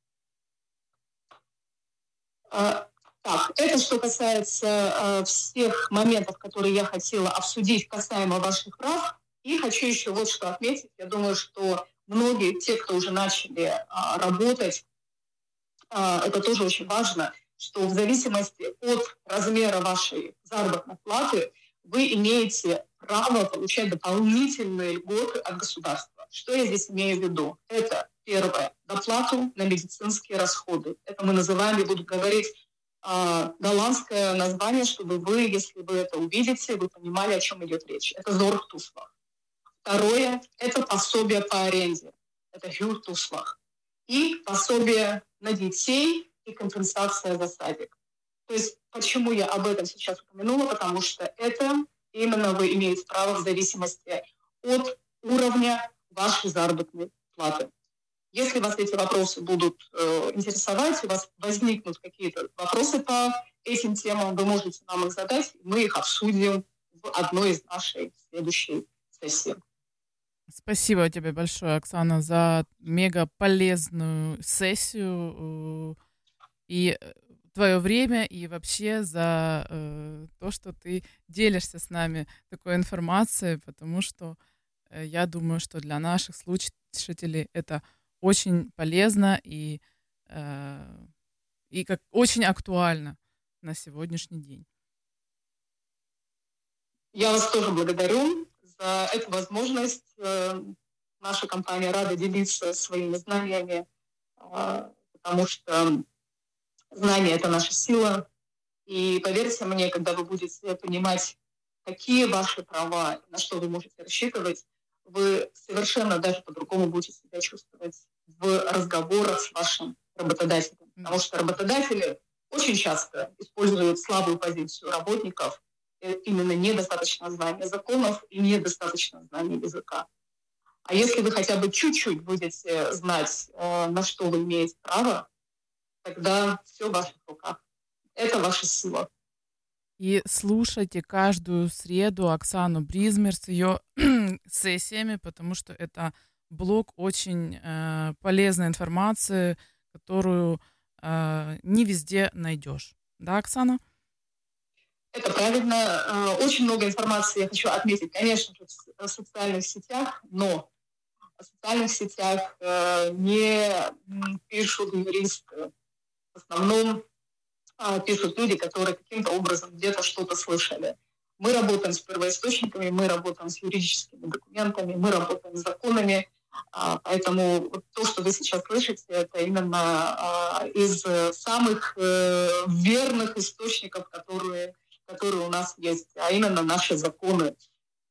Так, 3.24 3.54
это 3.56 3.78
что 3.78 4.00
касается 4.00 4.68
э, 4.68 5.24
всех 5.24 5.90
моментов, 5.92 6.38
которые 6.38 6.76
я 6.76 6.84
хотела 6.84 7.30
обсудить 7.30 7.88
касаемо 7.88 8.40
ваших 8.40 8.78
прав. 8.78 9.16
И 9.44 9.58
хочу 9.58 9.88
еще 9.88 10.12
вот 10.12 10.30
что 10.30 10.52
отметить. 10.52 10.90
Я 10.98 11.06
думаю, 11.06 11.34
что 11.36 11.88
многие, 12.08 12.60
те, 12.60 12.76
кто 12.76 12.96
уже 12.96 13.12
начали 13.12 13.64
э, 13.64 13.84
работать, 14.18 14.86
э, 15.90 16.20
это 16.26 16.42
тоже 16.42 16.66
очень 16.66 16.86
важно, 16.86 17.34
что 17.56 17.88
в 17.88 17.94
зависимости 17.94 18.76
от 18.82 19.18
размера 19.26 19.80
вашей 19.80 20.36
заработной 20.44 20.98
платы 21.04 21.54
вы 21.86 22.14
имеете 22.16 22.84
право 22.98 23.46
получать 23.46 23.90
дополнительные 23.90 24.96
льготы 24.96 25.40
от 25.40 25.58
государства. 25.60 26.28
Что 26.30 26.54
я 26.54 26.66
здесь 26.66 26.92
имею 26.92 27.20
в 27.20 27.24
виду? 27.24 27.58
Это 27.70 28.10
первое, 28.26 28.74
доплату 28.86 29.54
на 29.56 29.64
медицинские 29.64 30.40
расходы. 30.40 30.98
Это 31.06 31.26
мы 31.26 31.32
называем, 31.32 31.78
я 31.78 31.86
буду 31.86 32.04
говорить 32.04 32.48
а, 33.06 33.54
голландское 33.60 34.34
название, 34.34 34.86
чтобы 34.86 35.20
вы, 35.20 35.42
если 35.42 35.82
вы 35.82 35.98
это 35.98 36.18
увидите, 36.18 36.78
вы 36.78 36.88
понимали, 36.88 37.34
о 37.34 37.40
чем 37.40 37.64
идет 37.66 37.86
речь. 37.86 38.14
Это 38.16 38.32
зорхтуслах. 38.32 39.14
Второе– 39.82 40.42
это 40.58 40.84
пособие 40.84 41.42
по 41.42 41.64
аренде. 41.64 42.14
Это 42.52 42.72
хюртуслах. 42.72 43.60
И 44.08 44.36
пособие 44.46 45.22
на 45.42 45.52
детей 45.52 46.32
и 46.46 46.54
компенсация 46.54 47.38
за 47.38 47.48
садик. 47.48 47.98
То 48.48 48.54
есть 48.54 48.78
почему 48.90 49.34
я 49.34 49.48
об 49.48 49.68
этом 49.68 49.86
сейчас 49.86 50.22
упомянула? 50.22 50.68
Потому 50.68 51.02
что 51.02 51.34
это 51.38 51.76
именно 52.14 52.54
вы 52.54 52.74
имеете 52.74 53.06
право 53.06 53.34
в 53.34 53.42
зависимости 53.42 54.24
от 54.64 54.98
уровня 55.22 55.92
вашей 56.10 56.50
заработной 56.50 57.12
платы. 57.36 57.70
Если 58.34 58.60
вас 58.60 58.78
эти 58.80 58.96
вопросы 58.96 59.42
будут 59.42 59.90
э, 59.94 60.32
интересовать, 60.34 61.04
у 61.04 61.08
вас 61.08 61.30
возникнут 61.38 62.00
какие-то 62.00 62.50
вопросы 62.58 63.00
по 63.00 63.32
этим 63.64 63.94
темам, 63.94 64.36
вы 64.36 64.44
можете 64.44 64.84
нам 64.88 65.06
их 65.06 65.14
задать, 65.14 65.54
мы 65.64 65.84
их 65.84 65.96
обсудим 65.96 66.66
в 66.94 67.10
одной 67.12 67.52
из 67.52 67.64
нашей 67.66 68.12
следующей 68.30 68.88
сессий. 69.12 69.54
Спасибо 70.52 71.12
тебе 71.12 71.32
большое, 71.32 71.76
Оксана, 71.76 72.24
за 72.24 72.66
мега 72.80 73.30
полезную 73.38 74.42
сессию 74.42 75.96
э, 75.96 76.04
и 76.68 76.98
твое 77.54 77.78
время, 77.78 78.26
и 78.26 78.48
вообще 78.48 79.04
за 79.04 79.68
э, 79.70 80.28
то, 80.40 80.50
что 80.50 80.74
ты 80.74 81.04
делишься 81.28 81.78
с 81.78 81.92
нами 81.92 82.28
такой 82.50 82.76
информацией, 82.76 83.58
потому 83.58 84.02
что 84.02 84.38
э, 84.90 85.06
я 85.06 85.28
думаю, 85.28 85.60
что 85.60 85.80
для 85.80 86.00
наших 86.00 86.36
слушателей 86.36 87.48
это 87.54 87.84
очень 88.24 88.72
полезно 88.78 89.40
и, 89.44 89.82
э, 90.30 91.06
и 91.70 91.84
как, 91.84 92.00
очень 92.10 92.46
актуально 92.46 93.18
на 93.62 93.76
сегодняшний 93.76 94.42
день. 94.42 94.66
Я 97.12 97.34
вас 97.34 97.52
тоже 97.52 97.72
благодарю 97.72 98.48
за 98.62 99.10
эту 99.14 99.30
возможность. 99.30 100.14
Э, 100.20 100.64
наша 101.20 101.48
компания 101.48 101.92
рада 101.92 102.16
делиться 102.16 102.74
своими 102.74 103.18
знаниями, 103.18 103.86
э, 104.38 104.90
потому 105.12 105.46
что 105.46 106.04
знание— 106.92 107.32
это 107.36 107.50
наша 107.50 107.74
сила. 107.74 108.32
И 108.86 109.20
поверьте 109.22 109.66
мне, 109.66 109.90
когда 109.90 110.14
вы 110.14 110.24
будете 110.24 110.76
понимать, 110.76 111.38
какие 111.84 112.24
ваши 112.24 112.64
права, 112.64 113.22
на 113.28 113.38
что 113.38 113.60
вы 113.60 113.68
можете 113.68 114.02
рассчитывать, 114.02 114.66
вы 115.04 115.52
совершенно 115.54 116.20
даже 116.20 116.42
по-другому 116.42 116.88
будете 116.88 117.12
себя 117.12 117.42
чувствовать 117.42 118.08
в 118.28 118.72
разговорах 118.72 119.40
с 119.40 119.52
вашим 119.52 119.96
работодателем. 120.16 120.90
Потому 120.96 121.20
что 121.20 121.38
работодатели 121.38 122.20
очень 122.50 122.76
часто 122.76 123.34
используют 123.40 124.00
слабую 124.00 124.38
позицию 124.38 124.92
работников, 124.92 125.62
э, 126.02 126.14
именно 126.26 126.52
недостаточно 126.52 127.32
знания 127.32 127.68
законов 127.68 128.24
и 128.30 128.40
недостаточно 128.40 129.24
знания 129.26 129.56
языка. 129.56 130.08
А 130.84 130.94
если 130.94 131.22
вы 131.22 131.32
хотя 131.32 131.58
бы 131.58 131.72
чуть-чуть 131.72 132.22
будете 132.22 132.92
знать, 132.94 133.50
э, 133.54 133.88
на 133.88 134.04
что 134.04 134.30
вы 134.30 134.44
имеете 134.44 134.76
право, 134.82 135.30
тогда 136.04 136.60
все 136.66 136.90
в 136.90 136.92
ваших 136.92 137.16
руках. 137.26 137.64
Это 138.16 138.40
ваша 138.40 138.66
сила. 138.66 139.10
И 139.98 140.22
слушайте 140.28 141.02
каждую 141.02 141.70
среду 141.70 142.30
Оксану 142.30 142.82
Бризмер 142.82 143.36
с 143.36 143.48
ее 143.48 143.80
сессиями, 144.52 145.16
потому 145.16 145.56
что 145.56 145.74
это 145.74 146.14
блок 146.50 146.94
очень 146.96 147.60
э, 147.62 148.14
полезной 148.22 148.68
информации, 148.68 149.58
которую 149.92 150.62
э, 151.02 151.58
не 151.64 151.86
везде 151.86 152.30
найдешь. 152.34 152.96
Да, 153.20 153.38
Оксана? 153.38 153.80
Это 155.12 155.32
правильно. 155.32 155.76
Э, 155.76 156.46
очень 156.46 156.66
много 156.66 156.88
информации 156.88 157.42
я 157.42 157.50
хочу 157.50 157.70
отметить, 157.70 158.12
конечно 158.12 158.54
же, 158.56 158.66
в 158.98 159.08
социальных 159.08 159.66
сетях, 159.66 160.24
но 160.30 160.70
в 161.38 161.44
социальных 161.44 161.92
сетях 161.92 162.58
не 163.14 163.70
пишут 164.48 164.94
юристы. 164.94 165.72
В 166.34 166.38
основном 166.38 167.04
пишут 168.06 168.38
люди, 168.38 168.56
которые 168.56 168.96
каким-то 168.96 169.32
образом 169.32 169.72
где-то 169.72 170.04
что-то 170.04 170.36
слышали. 170.36 170.96
Мы 171.40 171.54
работаем 171.54 171.94
с 171.94 172.00
первоисточниками, 172.00 172.90
мы 172.90 173.08
работаем 173.08 173.50
с 173.50 173.62
юридическими 173.62 174.26
документами, 174.28 174.96
мы 174.96 175.12
работаем 175.12 175.56
с 175.56 175.64
законами, 175.64 176.30
а, 176.72 177.00
поэтому 177.00 177.72
то, 177.94 178.06
что 178.06 178.22
вы 178.22 178.32
сейчас 178.32 178.64
слышите, 178.66 179.06
это 179.08 179.40
именно 179.40 179.80
а, 179.80 180.68
из 180.68 181.04
самых 181.36 181.98
э, 181.98 182.50
верных 182.68 183.38
источников, 183.38 184.08
которые, 184.10 184.76
которые 185.06 185.46
у 185.46 185.50
нас 185.50 185.74
есть, 185.78 186.10
а 186.16 186.32
именно 186.32 186.62
наши 186.62 186.96
законы, 186.96 187.56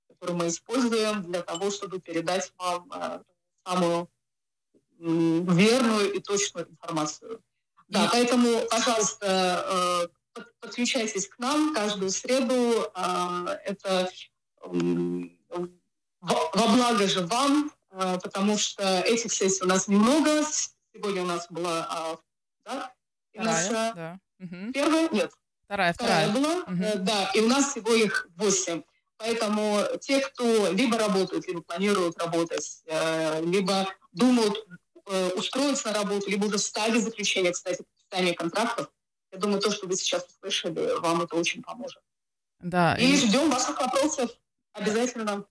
которые 0.08 0.36
мы 0.36 0.48
используем 0.48 1.22
для 1.22 1.42
того, 1.42 1.70
чтобы 1.70 2.00
передать 2.00 2.52
вам 2.58 2.90
а, 2.92 3.22
самую 3.64 4.08
верную 4.98 6.12
и 6.12 6.20
точную 6.20 6.68
информацию. 6.68 7.42
Да, 7.88 8.08
поэтому, 8.10 8.62
пожалуйста, 8.70 10.08
э, 10.08 10.08
подключайтесь 10.60 11.28
к 11.28 11.38
нам 11.38 11.74
каждую 11.74 12.10
среду. 12.10 12.90
Это 12.94 14.10
во 14.60 16.68
благо 16.68 17.08
же 17.08 17.26
вам, 17.26 17.72
а, 17.90 18.18
потому 18.18 18.56
что 18.56 19.00
этих 19.00 19.32
сессий 19.32 19.64
у 19.64 19.66
нас 19.66 19.88
немного. 19.88 20.44
Сегодня 20.94 21.22
у 21.22 21.26
нас 21.26 21.48
была 21.50 22.20
да, 22.64 22.92
вторая, 23.32 23.94
да. 23.94 24.18
Угу. 24.38 24.72
Первая? 24.72 25.08
Нет. 25.10 25.32
Вторая, 25.64 25.92
вторая. 25.92 26.28
вторая 26.28 26.30
была, 26.30 26.62
угу. 26.64 27.04
да, 27.04 27.30
и 27.34 27.40
у 27.40 27.48
нас 27.48 27.70
всего 27.70 27.94
их 27.94 28.28
восемь. 28.36 28.82
Поэтому 29.16 29.80
те, 30.00 30.20
кто 30.20 30.72
либо 30.72 30.98
работают, 30.98 31.46
либо 31.46 31.62
планируют 31.62 32.18
работать, 32.18 32.82
э, 32.86 33.40
либо 33.44 33.88
думают 34.12 34.66
э, 35.06 35.30
устроиться 35.36 35.88
на 35.88 35.94
работу, 35.94 36.28
либо 36.28 36.46
уже 36.46 36.58
стали 36.58 36.98
заключение, 36.98 37.52
кстати, 37.52 37.84
подписания 37.84 38.34
контрактов, 38.34 38.90
я 39.32 39.38
думаю, 39.38 39.60
то, 39.60 39.70
что 39.70 39.86
вы 39.86 39.96
сейчас 39.96 40.26
услышали, 40.26 41.00
вам 41.00 41.22
это 41.22 41.36
очень 41.36 41.62
поможет. 41.62 42.02
Да. 42.60 42.94
И, 42.96 43.12
и... 43.12 43.16
ждем 43.16 43.50
ваших 43.50 43.80
вопросов 43.80 44.30
обязательно. 44.72 45.44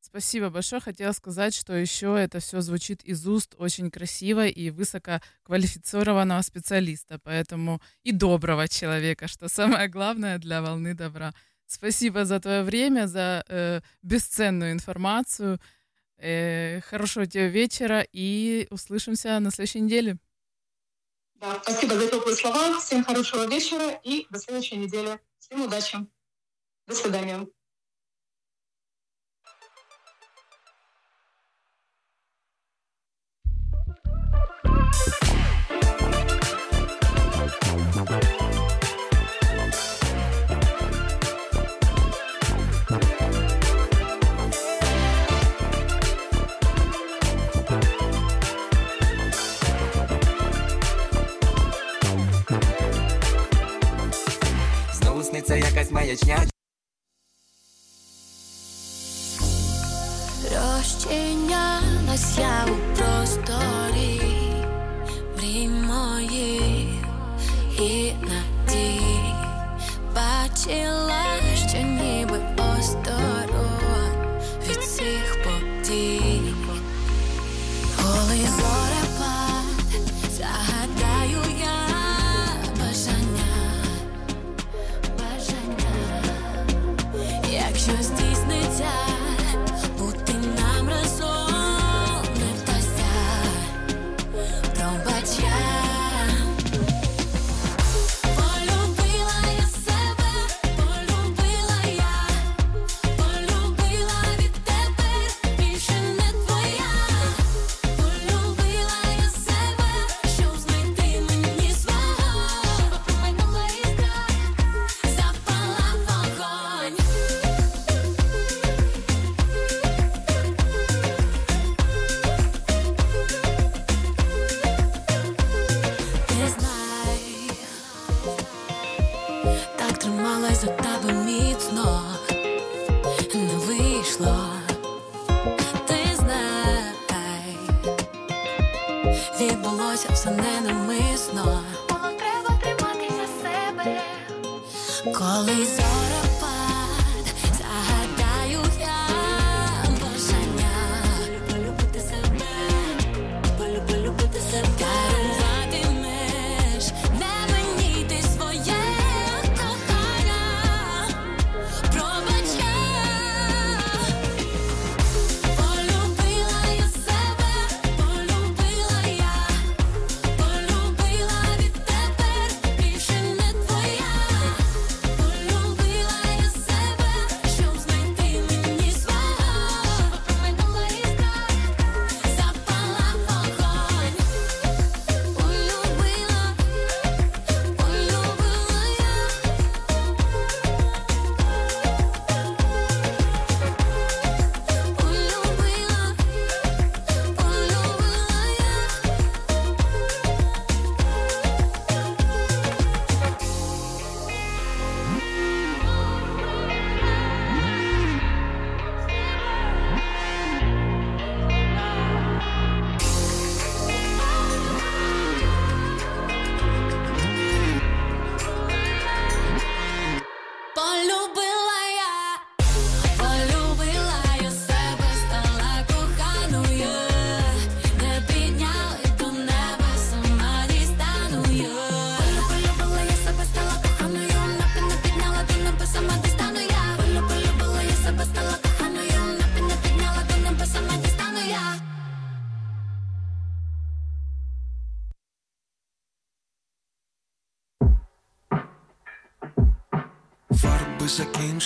Спасибо 0.00 0.50
большое. 0.50 0.80
Хотела 0.80 1.12
сказать, 1.12 1.54
что 1.54 1.74
еще 1.74 2.16
это 2.18 2.38
все 2.38 2.60
звучит 2.60 3.02
из 3.04 3.26
уст 3.26 3.54
очень 3.58 3.90
красиво 3.90 4.46
и 4.46 4.70
высококвалифицированного 4.70 6.42
специалиста, 6.42 7.18
поэтому 7.22 7.82
и 8.04 8.12
доброго 8.12 8.68
человека, 8.68 9.26
что 9.28 9.48
самое 9.48 9.88
главное 9.88 10.38
для 10.38 10.62
волны 10.62 10.94
добра. 10.94 11.34
Спасибо 11.66 12.24
за 12.24 12.38
твое 12.38 12.62
время, 12.62 13.06
за 13.06 13.44
э, 13.48 13.80
бесценную 14.02 14.72
информацию. 14.72 15.60
Э, 16.18 16.80
хорошего 16.82 17.26
тебе 17.26 17.48
вечера 17.48 18.06
и 18.12 18.68
услышимся 18.70 19.40
на 19.40 19.50
следующей 19.50 19.80
неделе. 19.80 20.18
Да, 21.40 21.60
спасибо 21.62 21.94
за 21.94 22.08
теплые 22.08 22.36
слова. 22.36 22.78
Всем 22.80 23.04
хорошего 23.04 23.46
вечера 23.46 23.90
и 24.02 24.26
до 24.30 24.38
следующей 24.38 24.76
недели. 24.76 25.20
Всем 25.38 25.62
удачи. 25.62 25.98
До 26.86 26.94
свидания. 26.94 27.46
Сниться 55.46 55.68
якась 55.68 55.90
маячня. 55.90 56.38
Розчиня 60.42 61.80
нас 62.06 62.38
я 62.38 62.66
у 62.66 62.96
просторі 62.96 64.20
мрій 65.36 65.68
моїх 65.68 67.04
і 67.80 68.12
надій 68.12 69.00
бачила, 70.14 71.24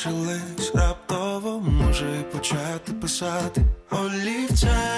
закінчились 0.05 0.75
раптово, 0.75 1.61
може 1.61 2.23
почати 2.33 2.93
писати 2.93 3.63
олівцем 3.91 4.90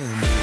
Mann. 0.00 0.40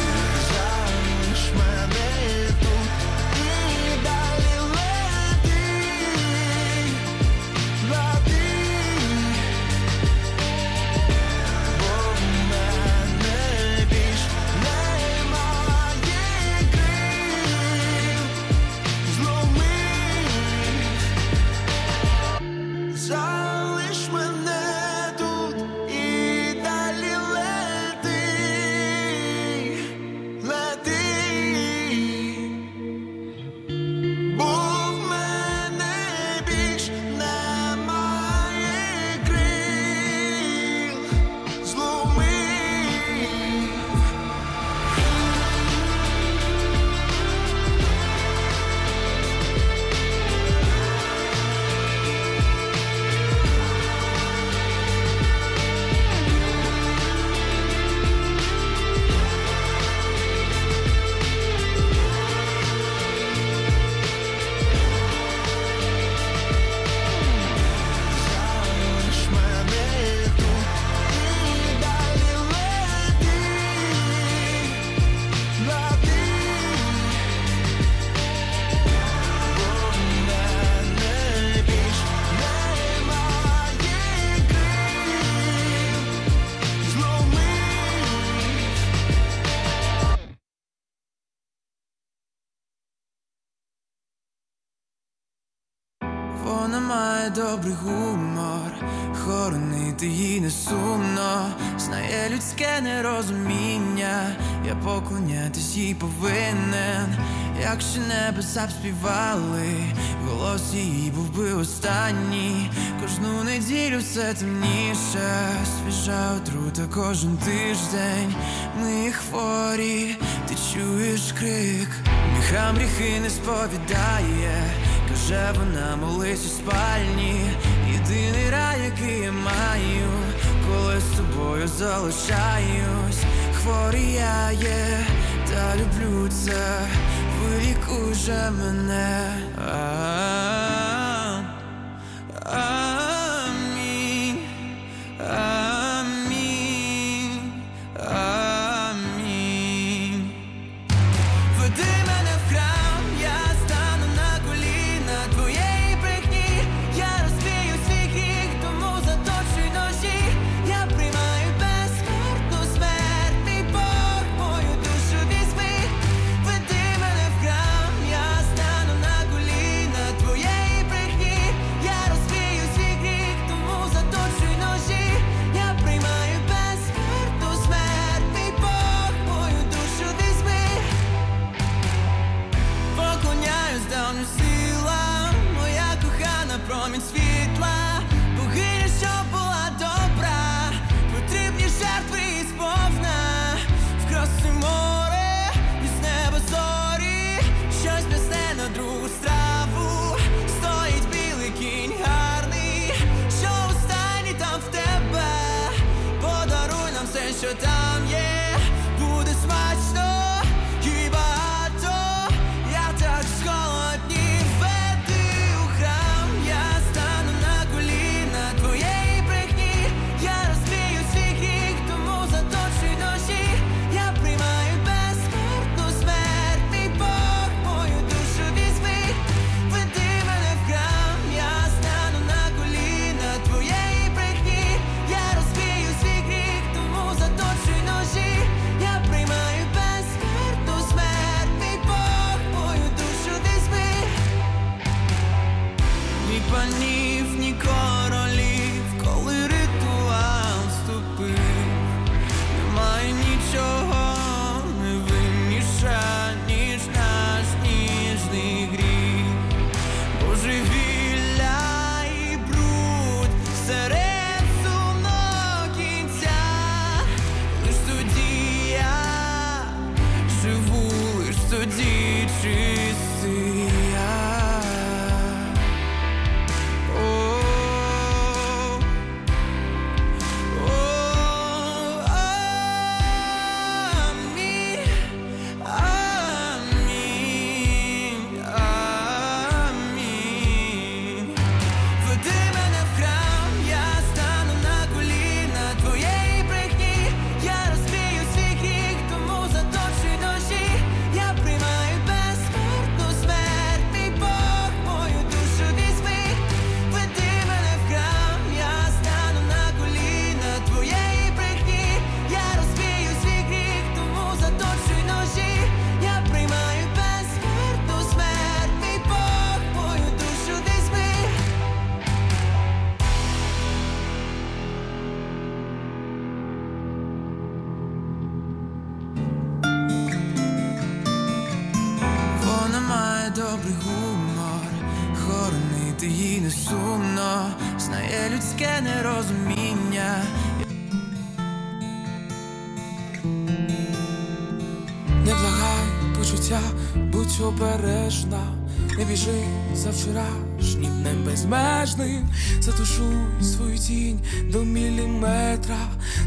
є 102.75 102.81
нерозуміння, 102.81 104.35
я 104.67 104.75
поклонятись 104.75 105.75
їй 105.75 105.93
повинен, 105.95 107.15
якщо 107.61 107.99
небеса 107.99 108.67
б 108.67 108.71
співали, 108.71 109.73
голос 110.25 110.73
її 110.73 111.11
був 111.11 111.35
би 111.35 111.53
останній, 111.53 112.71
кожну 113.01 113.43
неділю 113.43 113.99
все 113.99 114.33
темніше, 114.33 115.49
свіжа 115.65 116.31
отрута 116.37 116.81
кожен 116.93 117.37
тиждень, 117.37 118.35
ми 118.81 119.11
хворі, 119.11 120.15
ти 120.47 120.55
чуєш 120.73 121.31
крик, 121.39 121.89
Міхам 122.35 122.75
гріхи 122.75 123.19
не 123.21 123.29
сповідає, 123.29 124.63
каже 125.09 125.53
вона 125.59 125.95
молись 125.95 126.45
у 126.45 126.49
спальні, 126.49 127.41
єдиний 127.91 128.49
рай, 128.49 128.81
який 128.85 129.19
я 129.21 129.31
маю 129.31 130.26
коли 130.67 130.99
з 130.99 131.17
собою 131.17 131.67
залишаюсь, 131.67 133.23
хворія 133.53 134.51
є, 134.51 135.05
та 135.49 135.75
люблю 135.75 136.29
це, 136.29 136.79
вилікуй 137.41 138.13
же 138.13 138.51
мене. 138.51 139.33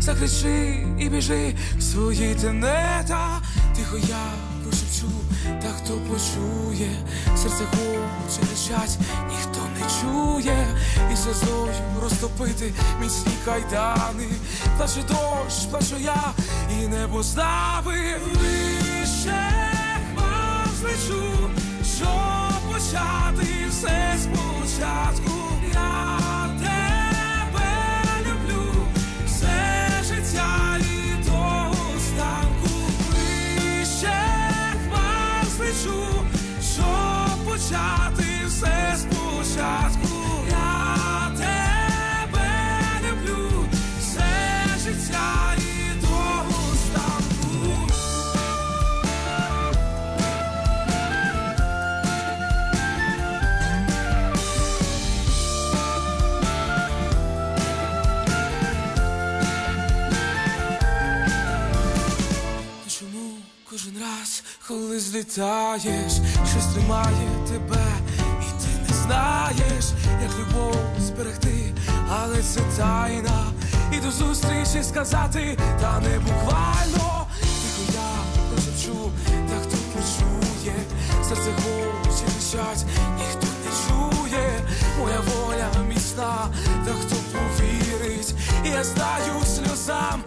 закричи 0.01 0.87
і 0.99 1.09
біжи 1.09 1.55
в 1.79 1.83
свої 1.83 2.35
тенета, 2.35 3.43
тихо 3.77 3.97
я 4.09 4.33
прошепчу, 4.63 5.11
та 5.63 5.69
хто 5.69 5.93
почує, 5.93 6.91
серце 7.37 7.65
хоче 7.65 8.41
кричать, 8.41 8.99
ніхто 9.31 9.61
не 9.75 9.87
чує, 10.01 10.67
і 11.13 11.17
за 11.17 11.47
розтопити 12.03 12.73
міцні 13.01 13.33
кайдани, 13.45 14.29
плаче 14.77 15.03
дощ, 15.09 15.67
плачу 15.71 15.97
я, 16.01 16.33
і 16.81 16.87
небо 16.87 17.23
знави 17.23 18.21
вище 18.35 19.51
хмар 20.15 20.69
злечу, 20.81 21.51
що 21.97 22.09
почати 22.69 23.47
все 23.71 24.17
спочатку. 24.23 25.40
злітаєш, 65.11 66.13
щось 66.51 66.67
тримає 66.75 67.29
тебе, 67.49 67.87
і 68.41 68.63
ти 68.63 68.69
не 68.89 68.95
знаєш, 68.95 69.85
як 70.23 70.31
любов 70.39 70.77
зберегти, 71.01 71.75
але 72.11 72.43
це 72.43 72.61
тайна, 72.77 73.53
і 73.93 74.01
до 74.01 74.11
зустрічі 74.11 74.83
сказати, 74.83 75.59
та 75.81 76.01
не 76.01 76.19
буквально, 76.19 77.27
тихо 77.41 77.93
я 77.95 78.11
розчу, 78.55 79.11
та 79.27 79.61
хто 79.63 79.77
почує, 79.93 80.75
серце 81.29 81.51
хоче 81.63 82.25
кричать, 82.25 82.85
ніхто 83.19 83.47
не 83.65 83.71
чує, 83.83 84.61
моя 84.99 85.21
воля 85.21 85.69
міцна, 85.89 86.49
та 86.87 86.93
хто 86.93 87.17
повірить, 87.33 88.35
і 88.65 88.69
я 88.69 88.85
знаю 88.85 89.33
сльозам. 89.45 90.23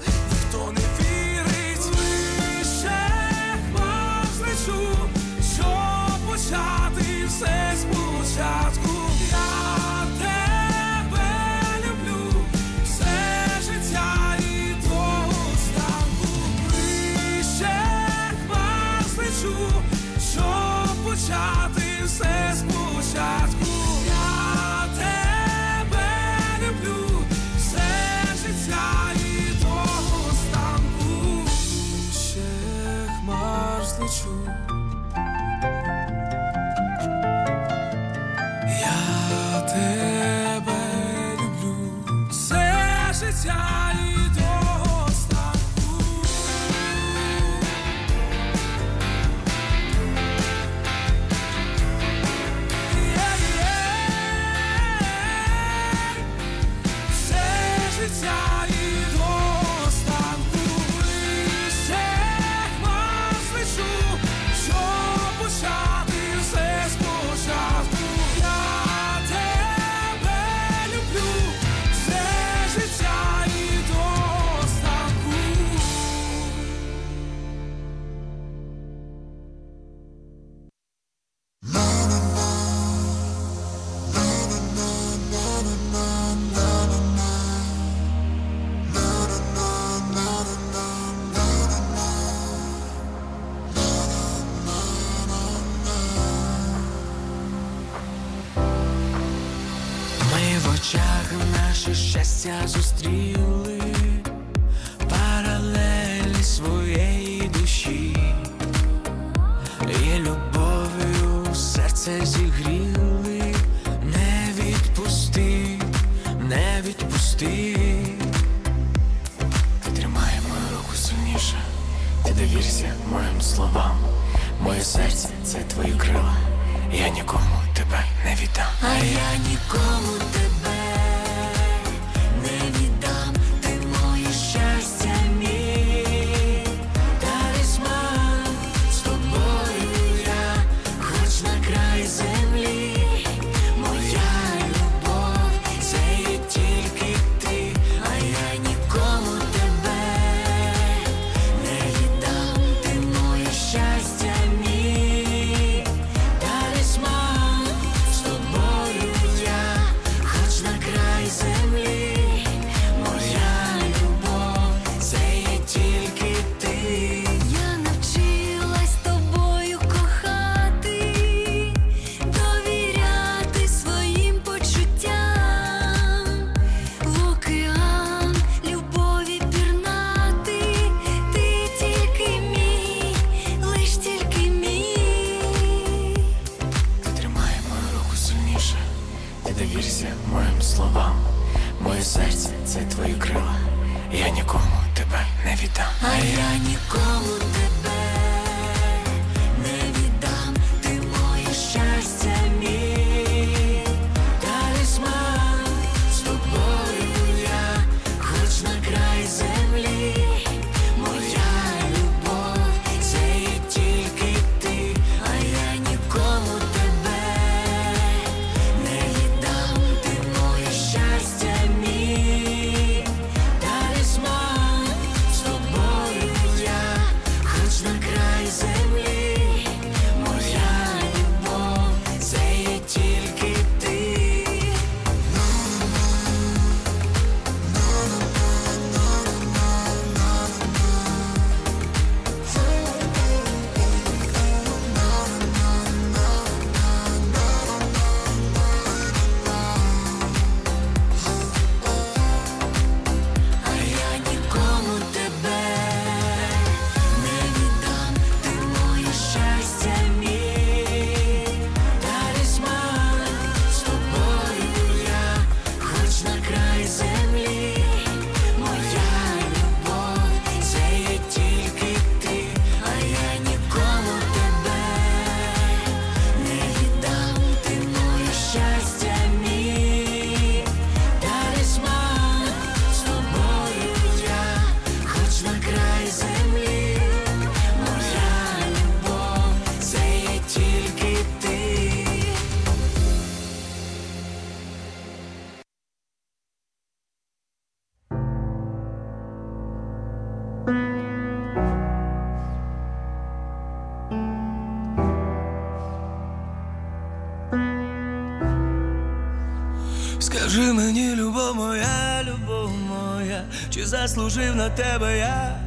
Заслужив 313.93 314.55
на 314.55 314.69
тебе 314.69 315.17
я, 315.17 315.59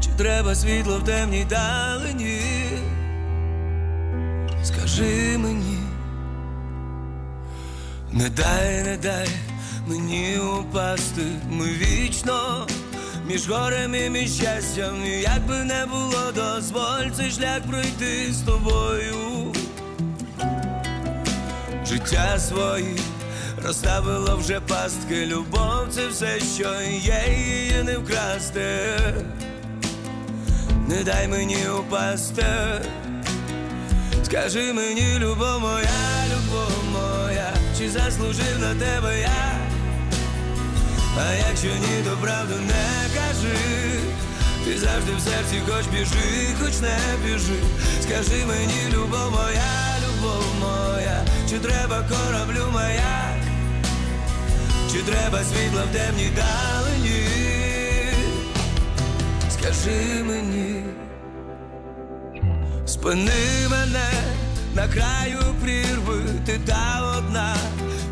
чи 0.00 0.10
треба 0.16 0.54
світло 0.54 0.98
в 0.98 1.04
темній 1.04 1.44
далині? 1.44 2.40
Скажи 4.62 5.38
мені, 5.38 5.78
не 8.12 8.28
дай, 8.28 8.82
не 8.82 8.96
дай 8.96 9.28
мені 9.86 10.38
упасти, 10.38 11.22
ми 11.50 11.66
вічно 11.66 12.66
між 13.26 13.48
горем 13.48 13.94
і 13.94 14.10
між 14.10 14.34
щастям, 14.34 15.04
як 15.04 15.46
би 15.46 15.64
не 15.64 15.86
було, 15.86 16.32
дозволь 16.34 17.10
цей 17.16 17.30
шлях 17.30 17.60
пройти 17.68 18.32
з 18.32 18.42
тобою. 18.42 19.52
Життя 21.86 22.38
свої 22.38 22.96
розставило 23.70 24.36
вже 24.36 24.60
пастки, 24.60 25.26
любов 25.26 25.88
це 25.90 26.08
все, 26.08 26.40
що 26.40 26.74
є, 26.90 27.24
її 27.28 27.82
не 27.82 27.98
вкрасти. 27.98 28.60
Не 30.88 31.04
дай 31.04 31.28
мені 31.28 31.68
упасти, 31.78 32.44
скажи 34.22 34.72
мені, 34.72 35.18
любов 35.18 35.60
моя, 35.60 36.24
любов 36.32 36.72
моя, 36.92 37.52
чи 37.78 37.90
заслужив 37.90 38.58
на 38.60 38.74
тебе 38.74 39.20
я, 39.20 39.52
а 41.18 41.34
якщо 41.48 41.68
ні, 41.68 42.04
то 42.04 42.16
правду 42.16 42.54
не 42.66 43.20
кажи. 43.20 43.56
Ти 44.64 44.78
завжди 44.78 45.12
в 45.16 45.20
серці 45.20 45.62
хоч 45.68 45.86
біжи, 45.86 46.54
хоч 46.60 46.80
не 46.80 46.98
біжи. 47.24 47.60
Скажи 48.02 48.44
мені, 48.46 48.94
любов 48.94 49.30
моя, 49.30 49.96
любов 50.04 50.44
моя, 50.60 51.24
чи 51.50 51.58
треба 51.58 52.04
кораблю 52.08 52.72
маяк, 52.72 53.29
чи 54.92 55.02
треба 55.02 55.38
світло 55.44 55.80
в 55.90 55.96
темній 55.96 56.30
далині? 56.36 57.26
Скажи 59.50 60.24
мені, 60.24 60.84
спини 62.86 63.68
мене 63.70 64.10
на 64.74 64.88
краю 64.88 65.38
прірви, 65.62 66.22
ти 66.46 66.60
та 66.66 67.14
одна, 67.18 67.56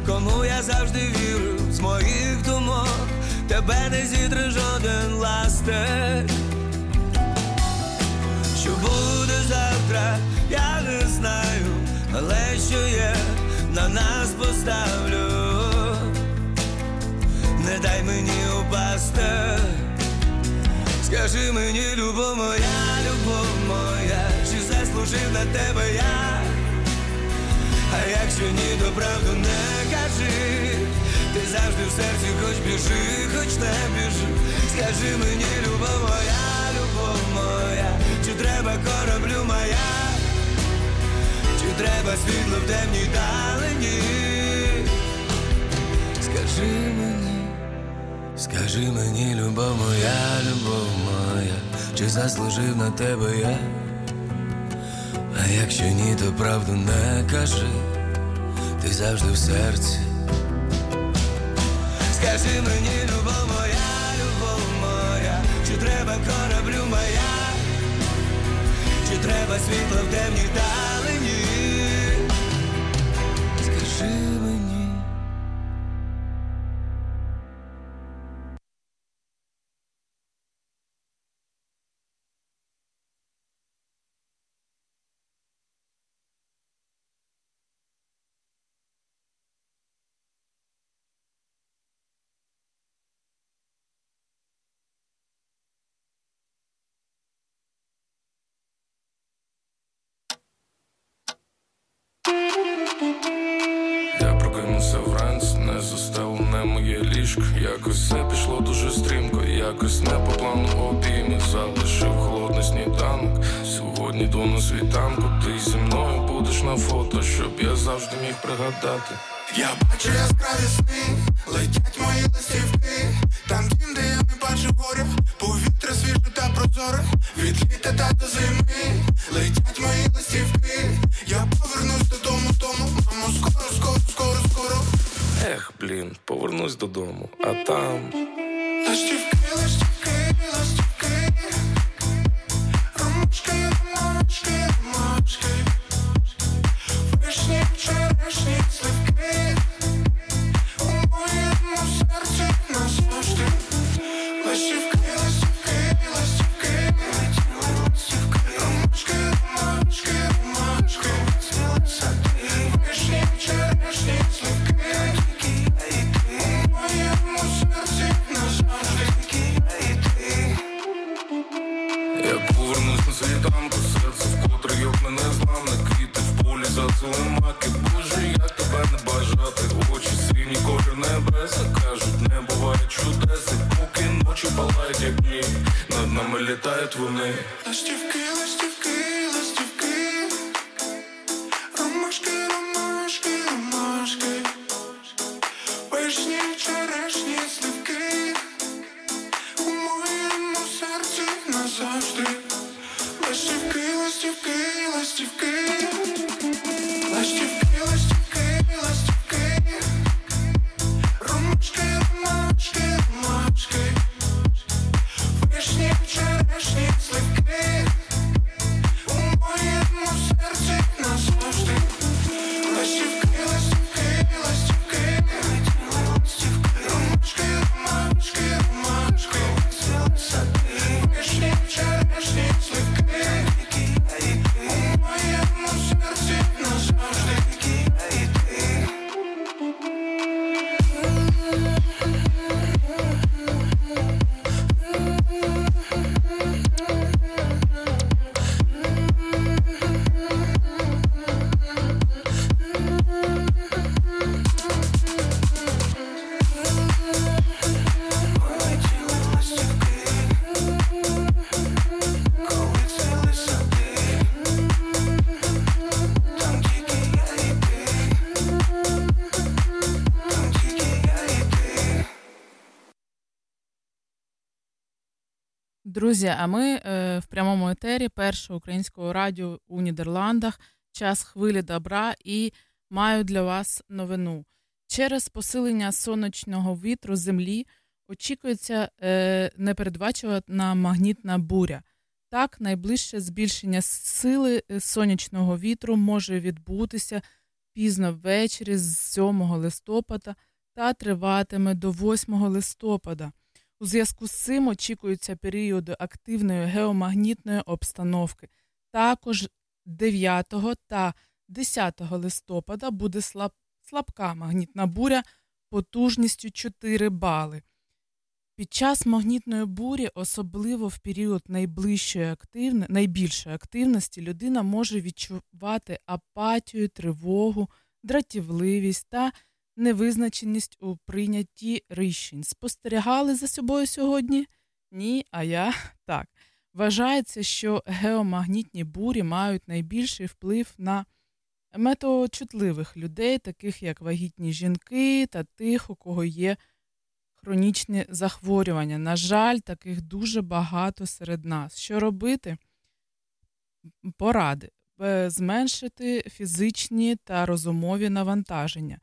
кому 0.07 0.45
я 0.45 0.62
завжди 0.62 0.99
вірю, 0.99 1.59
з 1.72 1.81
моїх 1.81 2.43
думок 2.45 3.09
тебе 3.49 3.89
не 3.91 4.07
зітре 4.07 4.51
жоден 4.51 5.12
ластер. 5.12 6.24
Що 8.61 8.70
буде 8.70 9.39
завтра, 9.49 10.18
я 10.51 10.81
не 10.83 11.07
знаю, 11.07 11.66
але 12.14 12.59
що 12.68 12.87
є, 12.89 13.16
на 13.74 13.89
нас 13.89 14.29
поставлю. 14.39 15.47
Дай 17.83 18.03
мені 18.03 18.41
упасти. 18.61 19.59
Скажи 21.05 21.53
мені, 21.53 21.85
любов 21.97 22.37
моя, 22.37 22.79
любов 23.07 23.47
моя, 23.68 24.31
чи 24.51 24.62
заслужив 24.62 25.33
на 25.33 25.45
тебе 25.45 25.95
я? 25.95 26.43
А 27.95 28.11
якщо 28.11 28.43
ні, 28.43 28.81
то 28.81 28.93
правду 28.93 29.33
не 29.33 29.91
кажи. 29.91 30.33
Ти 31.35 31.41
завжди 31.51 31.85
в 31.89 31.91
серці 31.91 32.29
хоч 32.41 32.57
біжи, 32.57 33.29
хоч 33.35 33.57
не 33.57 33.74
біжи. 33.95 34.29
Скажи 34.68 35.16
мені, 35.16 35.47
любов 35.66 36.01
моя, 36.03 36.47
любов 36.76 37.20
моя, 37.35 37.91
чи 38.24 38.33
треба 38.33 38.72
кораблю 38.85 39.45
моя, 39.45 39.89
чи 41.61 41.85
треба 41.85 42.16
світло 42.16 42.59
в 42.64 42.66
темній 42.66 43.09
далині? 43.14 44.38
Скажи 48.79 48.93
мені, 48.93 49.35
любов 49.35 49.76
моя, 49.76 50.41
любов 50.43 50.89
моя, 51.05 51.55
чи 51.95 52.09
заслужив 52.09 52.76
на 52.76 52.91
тебе 52.91 53.39
я? 53.39 53.59
А 55.43 55.47
якщо 55.62 55.85
ні, 55.85 56.16
то 56.18 56.33
правду 56.33 56.72
не 56.72 57.24
кажи, 57.31 57.66
ти 58.83 58.89
завжди 58.89 59.33
в 59.33 59.37
серці. 59.37 59.99
Скажи 62.12 62.62
мені, 62.62 63.05
любов 63.05 63.49
моя, 63.49 64.14
любов 64.20 64.61
моя, 64.81 65.43
чи 65.66 65.72
треба 65.76 66.12
кораблю 66.12 66.87
моя, 66.91 67.33
чи 69.11 69.18
треба 69.18 69.59
світло 69.59 70.03
в 70.09 70.14
темній 70.14 70.49
далині? 70.55 70.88
Ліжко, 107.29 107.43
якось 107.61 107.97
все 107.97 108.24
пішло 108.31 108.61
дуже 108.61 108.91
стрімко, 108.91 109.43
якось 109.43 110.01
не 110.01 110.11
по 110.11 110.33
плану. 110.33 110.68
Обійми 110.68 111.41
залишив 111.51 112.12
холодний 112.12 112.62
сніданок. 112.62 113.45
Сьогодні 113.64 114.26
до 114.26 114.47
на 114.47 114.61
світанку, 114.61 115.22
ти 115.45 115.70
зі 115.70 115.76
мною 115.76 116.22
будеш 116.22 116.62
на 116.62 116.76
фото, 116.76 117.22
щоб 117.22 117.53
я 117.61 117.76
завжди 117.76 118.16
міг 118.22 118.35
пригадати. 118.43 119.14
Я 119.57 119.68
бачу 119.83 120.09
яскраві 120.09 120.68
сни, 120.76 121.03
летять 121.47 122.01
мої 122.01 122.22
листівки, 122.22 123.14
там 123.49 123.68
дім, 123.68 123.95
де 123.95 124.01
я 124.01 124.16
не 124.16 124.35
бачу 124.43 124.70
горя, 124.79 125.07
повітря 125.39 125.95
свіже 125.95 126.31
та 126.35 126.49
прозоре, 126.49 127.05
від 127.39 127.62
літа 127.62 127.93
та 127.93 128.12
до 128.12 128.26
зими, 128.26 128.64
летять 129.33 129.81
мої 129.81 130.07
листівки, 130.14 130.58
Ех, 135.55 135.72
блін, 135.80 136.16
повернусь 136.24 136.76
додому, 136.76 137.28
а 137.40 137.55
там. 137.55 138.12
Ромашки, 142.99 143.53
ромашки, 143.94 144.51
ромашки, 144.84 145.49
Друзі, 275.99 276.26
а 276.26 276.46
ми 276.46 276.64
е, 276.64 277.18
в 277.18 277.26
прямому 277.26 277.70
етері 277.70 278.08
першого 278.08 278.57
українського 278.57 279.12
радіо 279.12 279.61
у 279.68 279.80
Нідерландах. 279.80 280.61
Час 280.92 281.22
хвилі 281.22 281.62
добра 281.62 282.14
і 282.25 282.53
маю 282.91 283.25
для 283.25 283.42
вас 283.42 283.83
новину. 283.88 284.45
Через 284.87 285.29
посилення 285.29 285.92
сонячного 285.92 286.76
вітру 286.76 287.16
землі 287.16 287.66
очікується 288.08 288.91
е, 289.03 289.50
непередбачувана 289.57 290.75
магнітна 290.75 291.38
буря. 291.38 291.83
Так, 292.30 292.61
найближче 292.61 293.20
збільшення 293.20 293.83
сили 293.83 294.62
е, 294.70 294.80
сонячного 294.80 295.58
вітру 295.58 295.96
може 295.96 296.41
відбутися 296.41 297.22
пізно 297.72 298.12
ввечері 298.12 298.76
з 298.76 298.99
7 298.99 299.42
листопада 299.42 300.34
та 300.75 300.92
триватиме 300.92 301.75
до 301.75 301.91
8 301.91 302.34
листопада. 302.34 303.33
У 303.80 303.87
зв'язку 303.87 304.26
з 304.26 304.33
цим 304.33 304.68
очікуються 304.68 305.37
періоди 305.37 305.96
активної 305.99 306.67
геомагнітної 306.67 307.61
обстановки. 307.61 308.49
Також 308.91 309.49
9 309.87 310.55
та 310.87 311.14
10 311.49 312.00
листопада 312.11 312.91
буде 312.91 313.21
слаб, 313.21 313.53
слабка 313.83 314.34
магнітна 314.34 314.87
буря 314.87 315.22
потужністю 315.71 316.50
4 316.50 317.09
бали. 317.09 317.63
Під 318.57 318.72
час 318.72 319.07
магнітної 319.07 319.64
бурі, 319.64 320.09
особливо 320.14 320.88
в 320.88 320.99
період 320.99 321.42
найближчої 321.49 322.25
активни, 322.25 322.87
найбільшої 322.88 323.55
активності, 323.55 324.22
людина 324.22 324.63
може 324.63 325.00
відчувати 325.00 325.99
апатію, 326.07 326.88
тривогу, 326.88 327.68
дратівливість 328.03 329.07
та 329.11 329.33
невизначеність 329.79 330.76
у 330.80 330.96
прийнятті 330.96 331.84
рішень. 331.88 332.45
Спостерігали 332.45 333.34
за 333.34 333.49
собою 333.49 333.87
сьогодні? 333.87 334.46
Ні, 334.91 335.26
а 335.30 335.42
я 335.42 335.75
так. 336.05 336.29
Вважається, 336.75 337.42
що 337.42 337.83
геомагнітні 337.87 338.84
бурі 338.84 339.22
мають 339.22 339.68
найбільший 339.68 340.26
вплив 340.26 340.75
на 340.79 341.05
метеочутливих 341.76 342.96
людей, 342.96 343.38
таких 343.38 343.83
як 343.83 344.00
вагітні 344.00 344.53
жінки 344.53 345.26
та 345.26 345.45
тих, 345.45 345.91
у 345.91 345.95
кого 345.95 346.25
є 346.25 346.57
хронічні 347.34 348.07
захворювання. 348.09 348.99
На 348.99 349.17
жаль, 349.17 349.59
таких 349.59 350.03
дуже 350.03 350.42
багато 350.42 351.07
серед 351.07 351.45
нас. 351.45 351.76
Що 351.76 352.00
робити? 352.00 352.57
Поради. 354.17 354.71
Е, 355.00 355.30
Зменшити 355.30 356.21
фізичні 356.21 357.17
та 357.17 357.46
розумові 357.46 358.09
навантаження. 358.09 358.99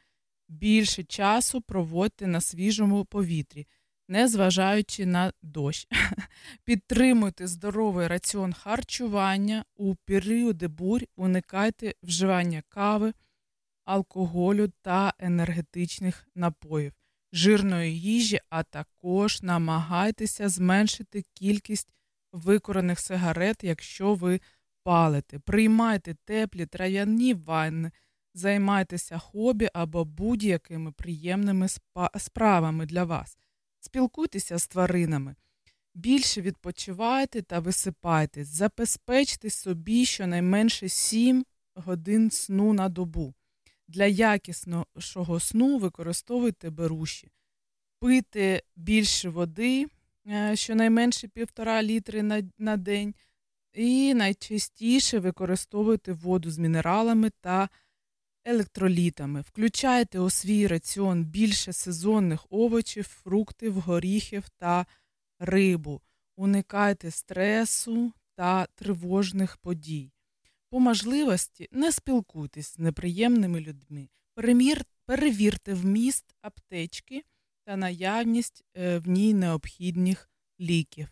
Більше 0.48 1.04
часу 1.04 1.62
проводьте 1.62 2.28
на 2.28 2.42
свіжому 2.42 3.06
повітрі, 3.06 3.68
незважаючи 4.08 5.06
на 5.06 5.34
дощ. 5.42 5.88
Підтримуйте 6.64 7.48
здоровий 7.48 8.08
раціон 8.08 8.54
харчування 8.54 9.66
у 9.76 9.96
періоди 9.96 10.68
бурь, 10.68 11.04
уникайте 11.16 11.94
вживання 12.04 12.64
кави, 12.70 13.14
алкоголю 13.86 14.72
та 14.82 15.14
енергетичних 15.20 16.28
напоїв, 16.36 16.94
жирної 17.34 18.02
їжі, 18.02 18.40
а 18.50 18.64
також 18.64 19.42
намагайтеся 19.42 20.50
зменшити 20.50 21.24
кількість 21.34 21.94
викорених 22.32 23.00
сигарет, 23.00 23.64
якщо 23.64 24.14
ви 24.14 24.42
палите. 24.84 25.40
Приймайте 25.40 26.16
теплі 26.26 26.66
трав'яні 26.66 27.34
ванни, 27.34 27.92
Займайтеся 28.38 29.18
хобі 29.18 29.70
або 29.74 30.06
будь-якими 30.06 30.92
приємними 30.92 31.68
справами 32.18 32.86
для 32.86 33.04
вас. 33.04 33.38
Спілкуйтеся 33.80 34.58
з 34.58 34.68
тваринами. 34.68 35.36
Більше 35.94 36.42
відпочивайте 36.42 37.42
та 37.42 37.60
висипайтесь, 37.60 38.48
забезпечте 38.48 39.50
собі 39.50 40.06
щонайменше 40.06 40.90
7 40.90 41.46
годин 41.76 42.32
сну 42.32 42.74
на 42.74 42.90
добу. 42.90 43.34
Для 43.88 44.06
якісного 44.06 45.40
сну 45.40 45.78
використовуйте 45.78 46.70
беруші, 46.70 47.32
пийте 48.00 48.62
більше 48.76 49.30
води, 49.30 49.88
е, 50.28 50.56
щонайменше 50.56 51.28
1,5 51.28 51.84
літри 51.84 52.24
на, 52.24 52.44
на 52.58 52.78
день, 52.78 53.16
і 53.74 54.14
найчастіше 54.14 55.20
використовуйте 55.20 56.14
воду 56.14 56.52
з 56.52 56.58
мінералами 56.58 57.32
та 57.42 57.70
електролітами. 58.46 59.42
Включайте 59.42 60.20
у 60.20 60.30
свій 60.30 60.68
раціон 60.68 61.24
більше 61.24 61.74
сезонних 61.74 62.46
овочів, 62.50 63.04
фруктів, 63.04 63.74
горіхів 63.74 64.50
та 64.50 64.86
рибу. 65.40 66.02
Уникайте 66.36 67.12
стресу 67.12 68.14
та 68.36 68.66
тривожних 68.76 69.58
подій. 69.58 70.12
По 70.70 70.80
можливості 70.80 71.68
не 71.72 71.92
спілкуйтесь 71.92 72.74
з 72.74 72.80
неприємними 72.80 73.60
людьми. 73.60 74.10
Перевірте 75.06 75.74
вміст 75.74 76.26
аптечки 76.42 77.24
та 77.66 77.76
наявність 77.76 78.64
е, 78.78 78.98
в 78.98 79.08
ній 79.08 79.34
необхідних 79.34 80.30
ліків. 80.60 81.08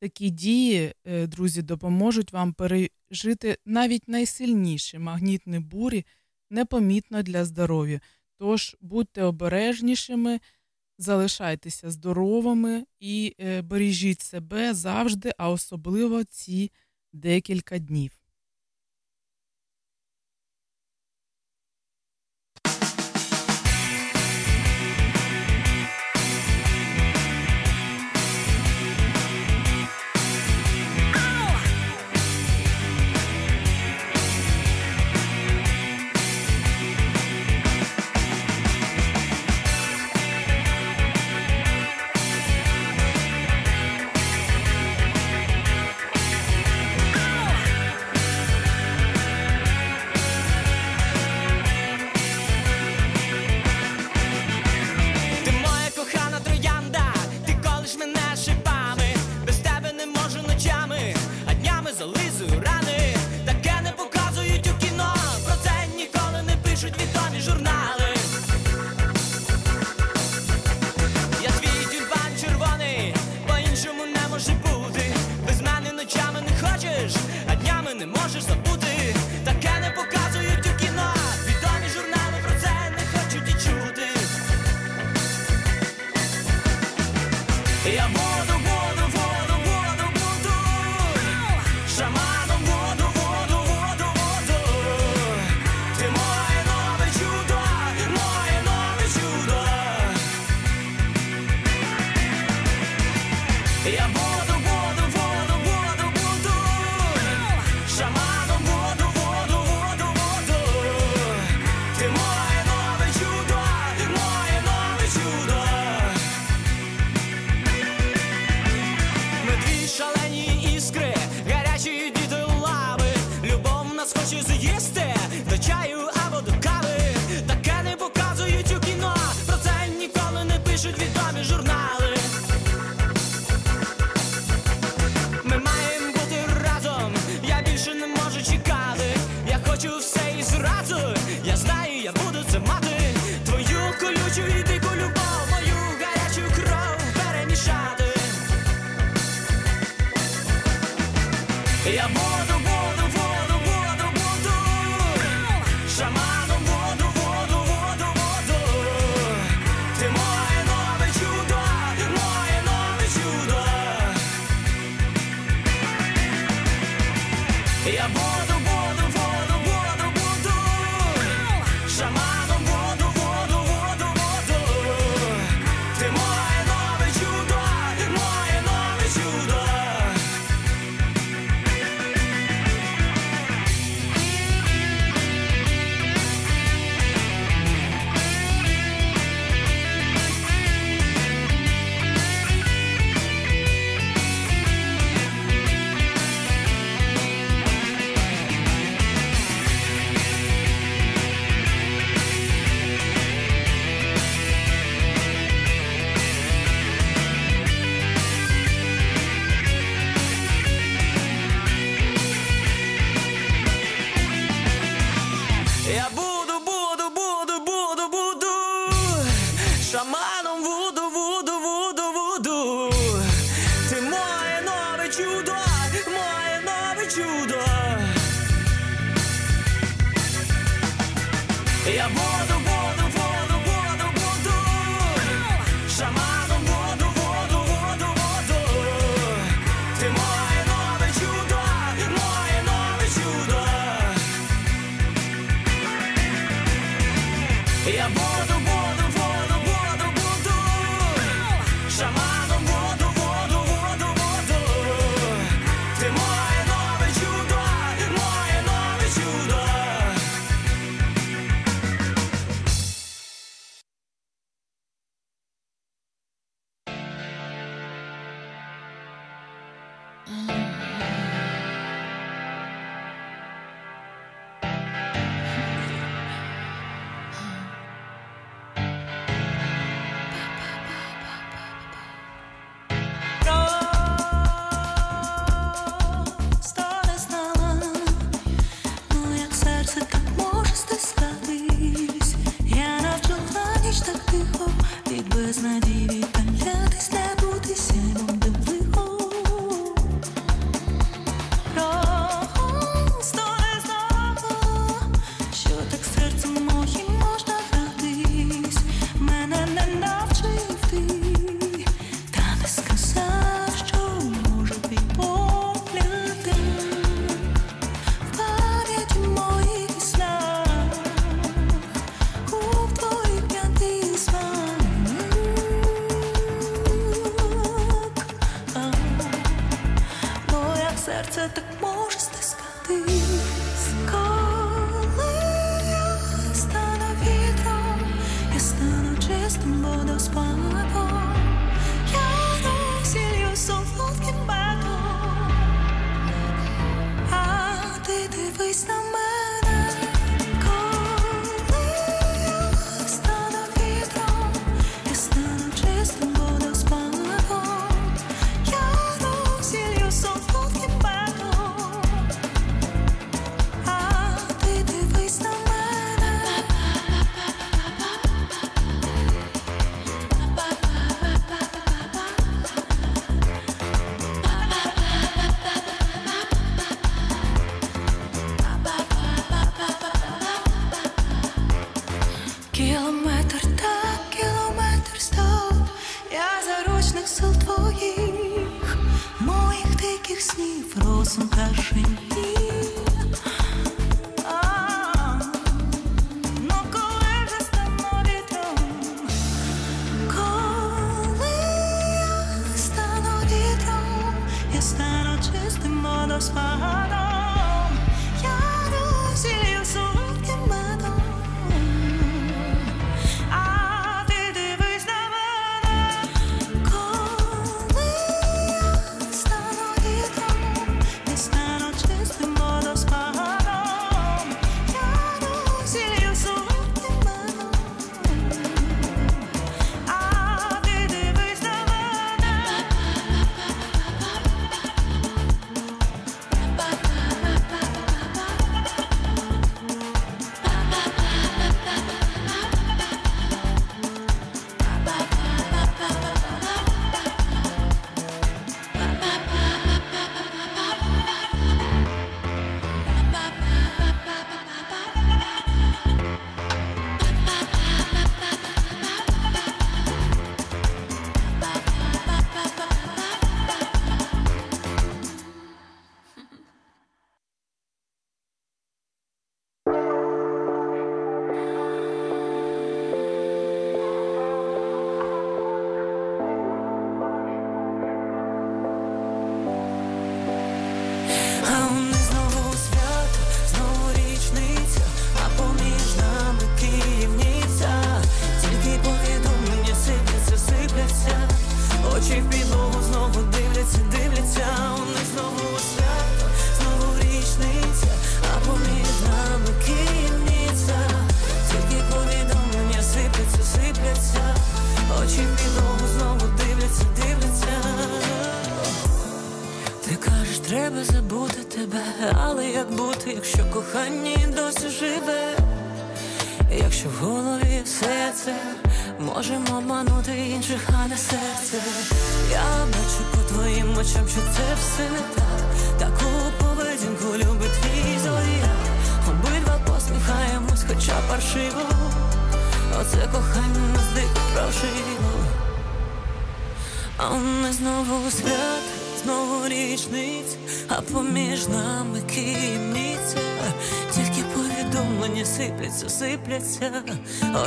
Такі 0.00 0.30
дії, 0.30 0.94
е, 1.04 1.26
друзі, 1.26 1.62
допоможуть 1.62 2.32
вам 2.32 2.52
пережити 2.52 3.58
навіть 3.66 4.08
найсильніші 4.08 4.98
магнітні 4.98 5.58
бурі 5.58 6.04
непомітно 6.54 7.22
для 7.22 7.44
здоров'я. 7.44 8.00
Тож 8.38 8.76
будьте 8.80 9.22
обережнішими, 9.22 10.40
залишайтеся 10.98 11.90
здоровими 11.90 12.84
і 13.00 13.34
е, 13.40 13.62
бережіть 13.62 14.20
себе 14.20 14.74
завжди, 14.74 15.32
а 15.38 15.50
особливо 15.50 16.24
ці 16.24 16.70
декілька 17.12 17.78
днів. 17.78 18.23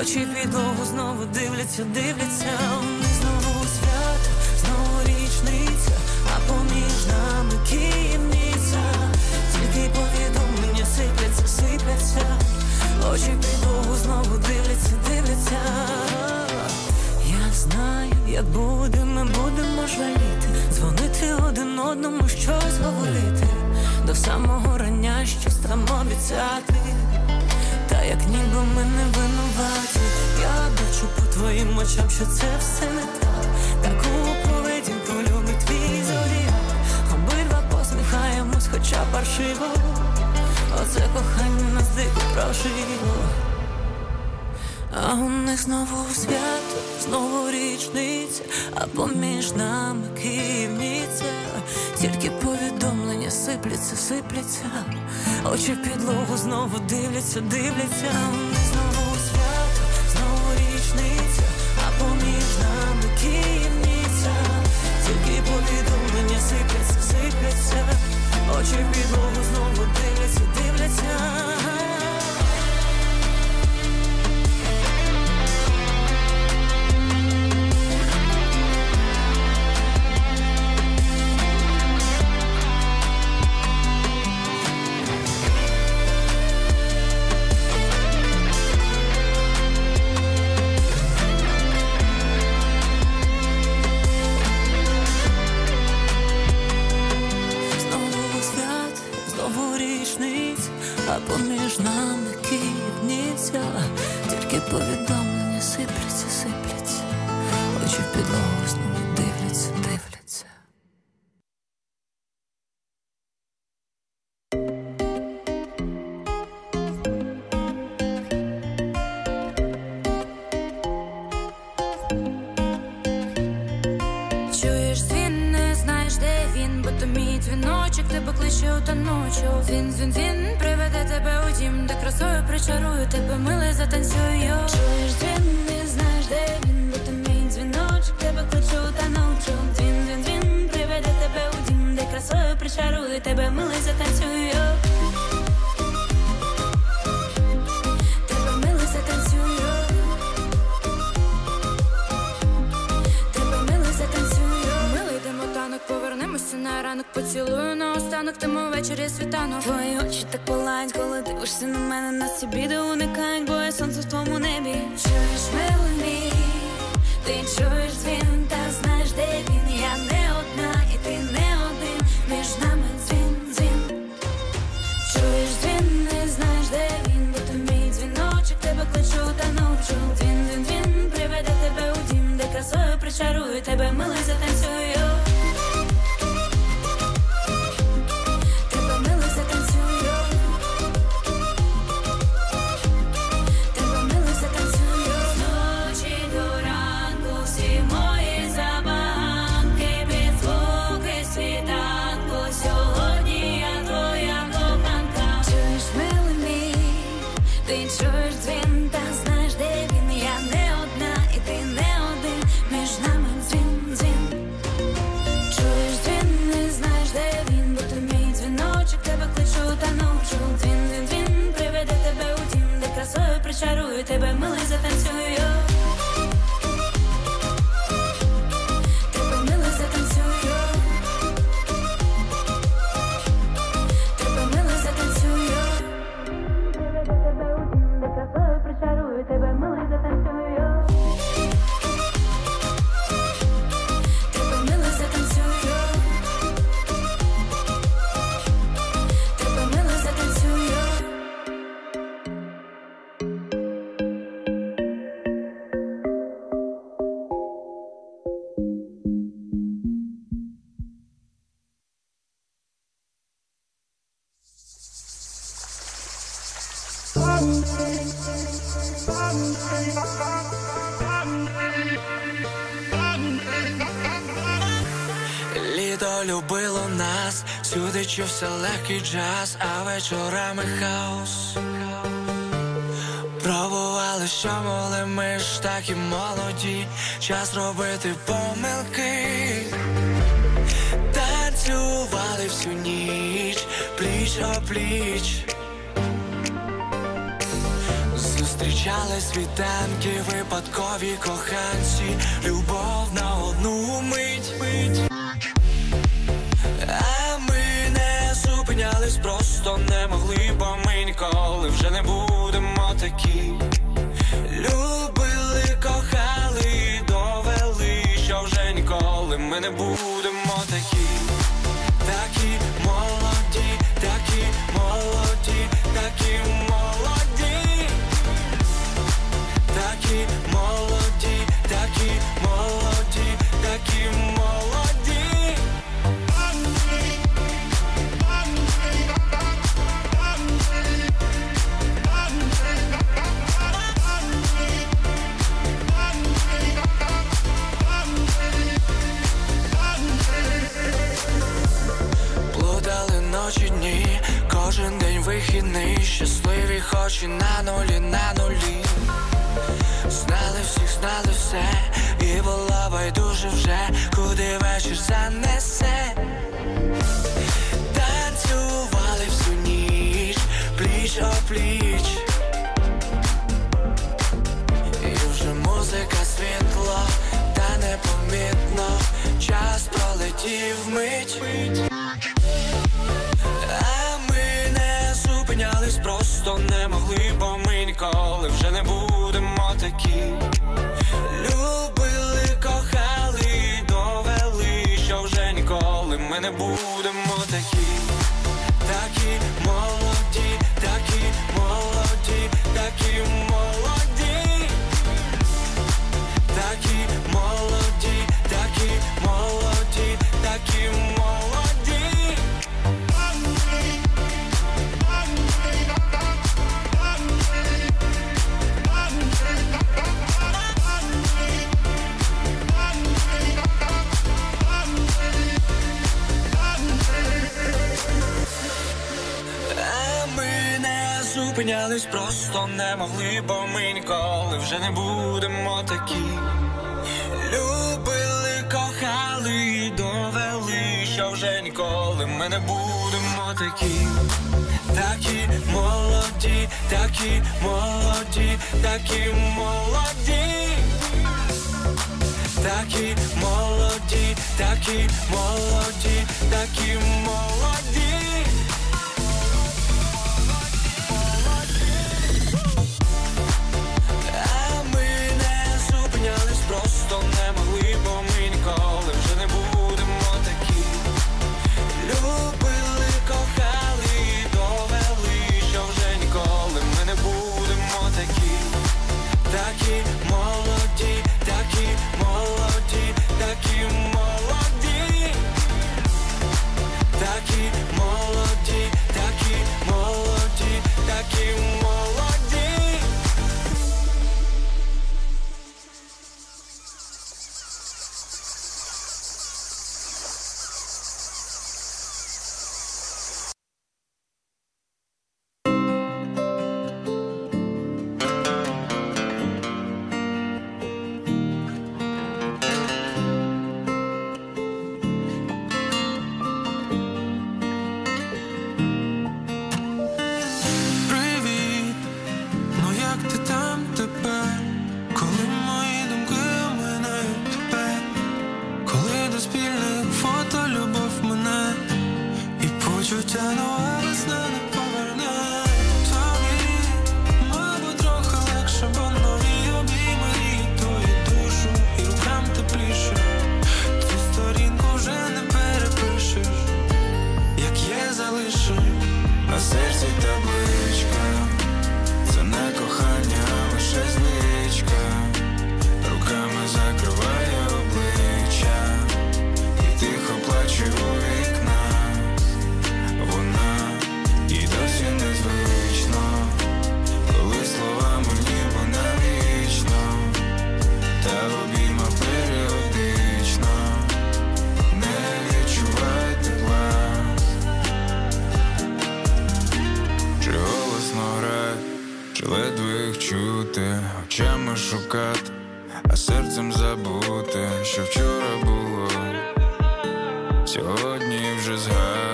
Очі 0.08 0.28
підлогу 0.42 0.86
знову 0.86 1.26
дивляться, 1.34 1.84
дивляться. 1.84 2.27
Ранок 156.88 157.06
Поцілую 157.14 157.76
на 157.76 157.94
останок, 157.94 158.38
тому 158.38 158.60
ввечері 158.60 159.10
світанок. 159.10 159.62
Твої 159.64 159.98
очі 159.98 160.26
так 160.32 160.46
палають, 160.46 160.92
коли 160.92 161.22
дивишся 161.22 161.66
на 161.66 161.80
мене 161.80 162.12
Нас 162.12 162.40
ці 162.40 162.48
біди 162.48 162.80
уникають, 162.80 163.48
бо 163.48 163.54
я 163.54 163.72
сонце 163.72 164.02
в 164.02 164.06
твоєму 164.06 164.40
небі. 164.40 164.76
Чуєш 165.04 165.44
милий, 165.56 166.34
ти 167.26 167.34
чуєш 167.34 167.94
дзвін 167.94 168.48
Та 168.50 168.72
знаєш, 168.82 169.12
де 169.12 169.28
він, 169.50 169.80
я 169.82 169.98
не 169.98 170.24
одна 170.40 170.72
І 170.94 170.98
ти 171.06 171.10
не 171.10 171.50
один, 171.68 172.00
між 172.30 172.48
нами 172.62 172.88
дзвін, 173.06 173.54
дзвін. 173.54 173.82
Чуєш 175.12 175.50
дзвін, 175.62 176.04
не 176.04 176.28
знаєш, 176.28 176.68
де 176.72 176.90
він, 177.08 177.34
бо 177.34 177.40
то 177.40 177.54
мій 177.54 177.92
дзвіночок 177.92 178.60
тебе 178.62 178.86
кличу 178.94 179.26
та 179.38 179.48
ночу. 179.62 179.98
Дзвін, 180.18 180.48
дзвін, 180.48 180.66
дзвін, 180.66 181.12
приведе 181.16 181.52
тебе 181.64 181.94
у 181.94 182.14
дім, 182.14 182.38
де 182.38 182.44
красою 182.54 182.98
причарую 183.02 183.62
тебе, 183.62 183.92
милий 183.92 184.24
затанцюю. 184.28 185.07
Чувся 278.18 278.50
легкий 278.50 279.00
джаз, 279.02 279.58
а 279.60 279.84
вечорами 279.84 280.64
хаос. 280.80 281.58
Пробували, 283.44 284.28
що 284.28 284.50
могли, 284.64 285.06
ми 285.06 285.40
ж 285.40 285.62
такі 285.62 285.96
молоді, 285.96 286.88
час 287.20 287.56
робити 287.56 288.14
помилки. 288.26 289.66
Танцювали 291.14 292.48
всю 292.48 292.76
ніч, 292.76 293.68
пліч 293.98 294.40
о 294.42 294.62
пліч. 294.68 295.46
Зустрічали 298.16 299.22
світанки, 299.22 300.24
випадкові 300.32 301.14
коханці, 301.26 302.18
любов 302.46 303.14
на 303.14 303.36
одну 303.36 304.02
мить. 304.02 304.54
мить. 304.62 305.17
Зупинялись, 309.08 309.18
просто 309.18 309.78
не 309.78 310.08
могли, 310.08 310.52
бо 310.60 310.78
ми 310.86 311.06
ніколи 311.06 311.70
вже 311.70 311.92
не 311.92 312.02
будемо 312.02 312.92
такі. 313.00 313.54
Любили, 314.52 315.17
щасливі 356.78 357.06
очі 357.06 357.28
на 357.28 357.64
нулі, 357.64 358.00
на 358.00 358.34
нулі. 358.38 358.86
Знали 360.10 360.62
всіх, 360.64 360.90
знали 361.00 361.32
все, 361.32 361.64
і 362.20 362.42
було 362.42 362.90
байдуже 362.92 363.50
вже, 363.50 363.80
куди 364.16 364.58
вечір 364.58 364.96
занесе. 364.96 366.07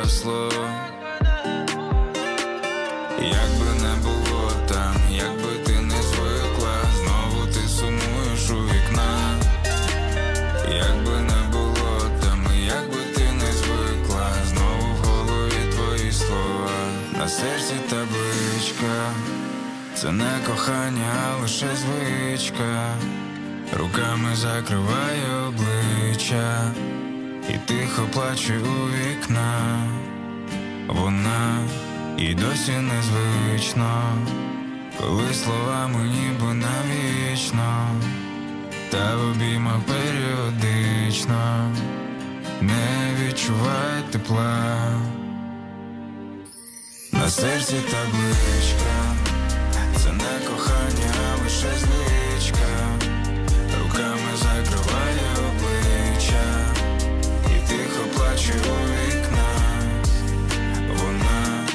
Згасло. 0.03 0.49
Як 3.21 3.49
не 3.81 3.95
було 4.03 4.51
там, 4.67 4.95
як 5.11 5.35
би 5.35 5.63
ти 5.65 5.81
не 5.81 6.01
звикла, 6.01 6.75
знову 6.97 7.45
ти 7.45 7.67
сумуєш 7.67 8.49
у 8.49 8.55
вікна. 8.55 9.39
Як 10.75 11.03
би 11.05 11.21
не 11.21 11.49
було 11.51 12.01
там, 12.21 12.47
і 12.57 12.65
як 12.65 12.89
би 12.89 13.13
ти 13.15 13.31
не 13.31 13.51
звикла, 13.51 14.31
знову 14.45 14.93
в 14.93 15.05
голові 15.05 15.71
твої 15.75 16.11
слова, 16.11 16.71
на 17.19 17.27
серці 17.27 17.73
табличка, 17.89 19.11
це 19.95 20.11
не 20.11 20.39
кохання, 20.47 21.13
а 21.31 21.41
лише 21.41 21.67
звичка, 21.75 22.95
руками 23.77 24.35
закриває 24.35 25.47
обличчя, 25.47 26.71
і 27.53 27.57
тихо 27.57 28.07
плаче 28.13 28.53
у 28.59 28.89
вікна, 28.89 29.87
вона 30.87 31.67
і 32.17 32.33
досі 32.33 32.71
незвично, 32.71 34.17
коли 34.99 35.33
словами 35.33 35.99
ніби 36.03 36.53
навічно 36.53 37.87
та 38.89 39.15
в 39.15 39.29
обіймах 39.31 39.79
періодично 39.79 41.71
не 42.61 43.15
відчуває 43.19 44.03
тепла. 44.11 44.77
На 47.11 47.29
серці 47.29 47.75
табличка, 47.91 49.15
це 49.95 50.11
не 50.11 50.47
кохання, 50.47 51.13
а 51.33 51.43
лише 51.43 51.67
звичка, 51.79 52.12
плаче 58.43 58.59
у 58.59 58.75
вікна, 58.91 59.47
вона 60.87 61.67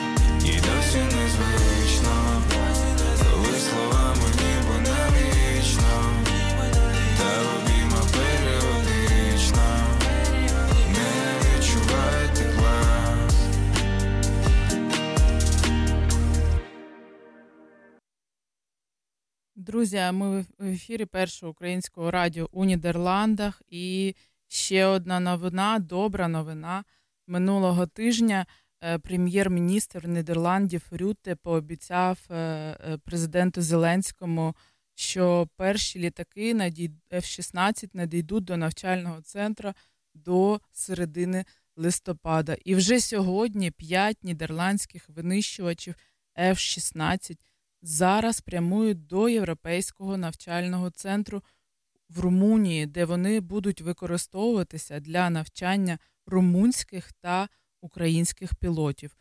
і 0.44 0.52
досі 0.60 0.98
незвично, 0.98 2.42
коли 3.30 3.58
словами 3.58 4.28
ніби 4.30 4.90
навічно. 4.90 6.24
Та 7.18 7.42
в 7.42 7.56
обіймах 7.56 8.06
періодично 8.12 9.62
не 10.92 11.10
відчуває 11.40 12.28
тепла. 12.34 13.18
Друзі, 19.56 20.00
ми 20.12 20.40
в 20.40 20.64
ефірі 20.64 21.04
першого 21.04 21.50
українського 21.52 22.10
радіо 22.10 22.48
у 22.52 22.64
Нідерландах. 22.64 23.62
І 23.70 24.14
ще 24.48 24.86
одна 24.86 25.20
новина, 25.20 25.78
добра 25.78 26.28
новина. 26.28 26.84
Минулого 27.26 27.86
тижня 27.86 28.46
е, 28.80 28.98
прем'єр-міністр 28.98 30.08
Нідерландів 30.08 30.82
Рюте 30.90 31.36
пообіцяв 31.36 32.18
е, 32.30 32.34
е, 32.34 32.98
президенту 33.04 33.62
Зеленському, 33.62 34.54
що 34.94 35.48
перші 35.56 35.98
літаки 35.98 36.54
F-16 36.54 37.90
надійдуть 37.92 38.44
до 38.44 38.56
навчального 38.56 39.20
центру 39.20 39.72
до 40.14 40.60
середини 40.72 41.44
листопада. 41.76 42.56
І 42.64 42.74
вже 42.74 43.00
сьогодні 43.00 43.70
п'ять 43.70 44.24
нідерландських 44.24 45.08
винищувачів 45.08 45.94
F-16 46.38 47.38
зараз 47.82 48.40
прямують 48.40 49.06
до 49.06 49.28
Європейського 49.28 50.16
навчального 50.16 50.90
центру 50.90 51.42
в 52.08 52.20
Румунії, 52.20 52.86
де 52.86 53.04
вони 53.04 53.40
будуть 53.40 53.80
використовуватися 53.80 55.00
для 55.00 55.30
навчання 55.30 55.98
румунських 56.26 57.12
та 57.12 57.48
українських 57.80 58.54
пілотів. 58.54 59.16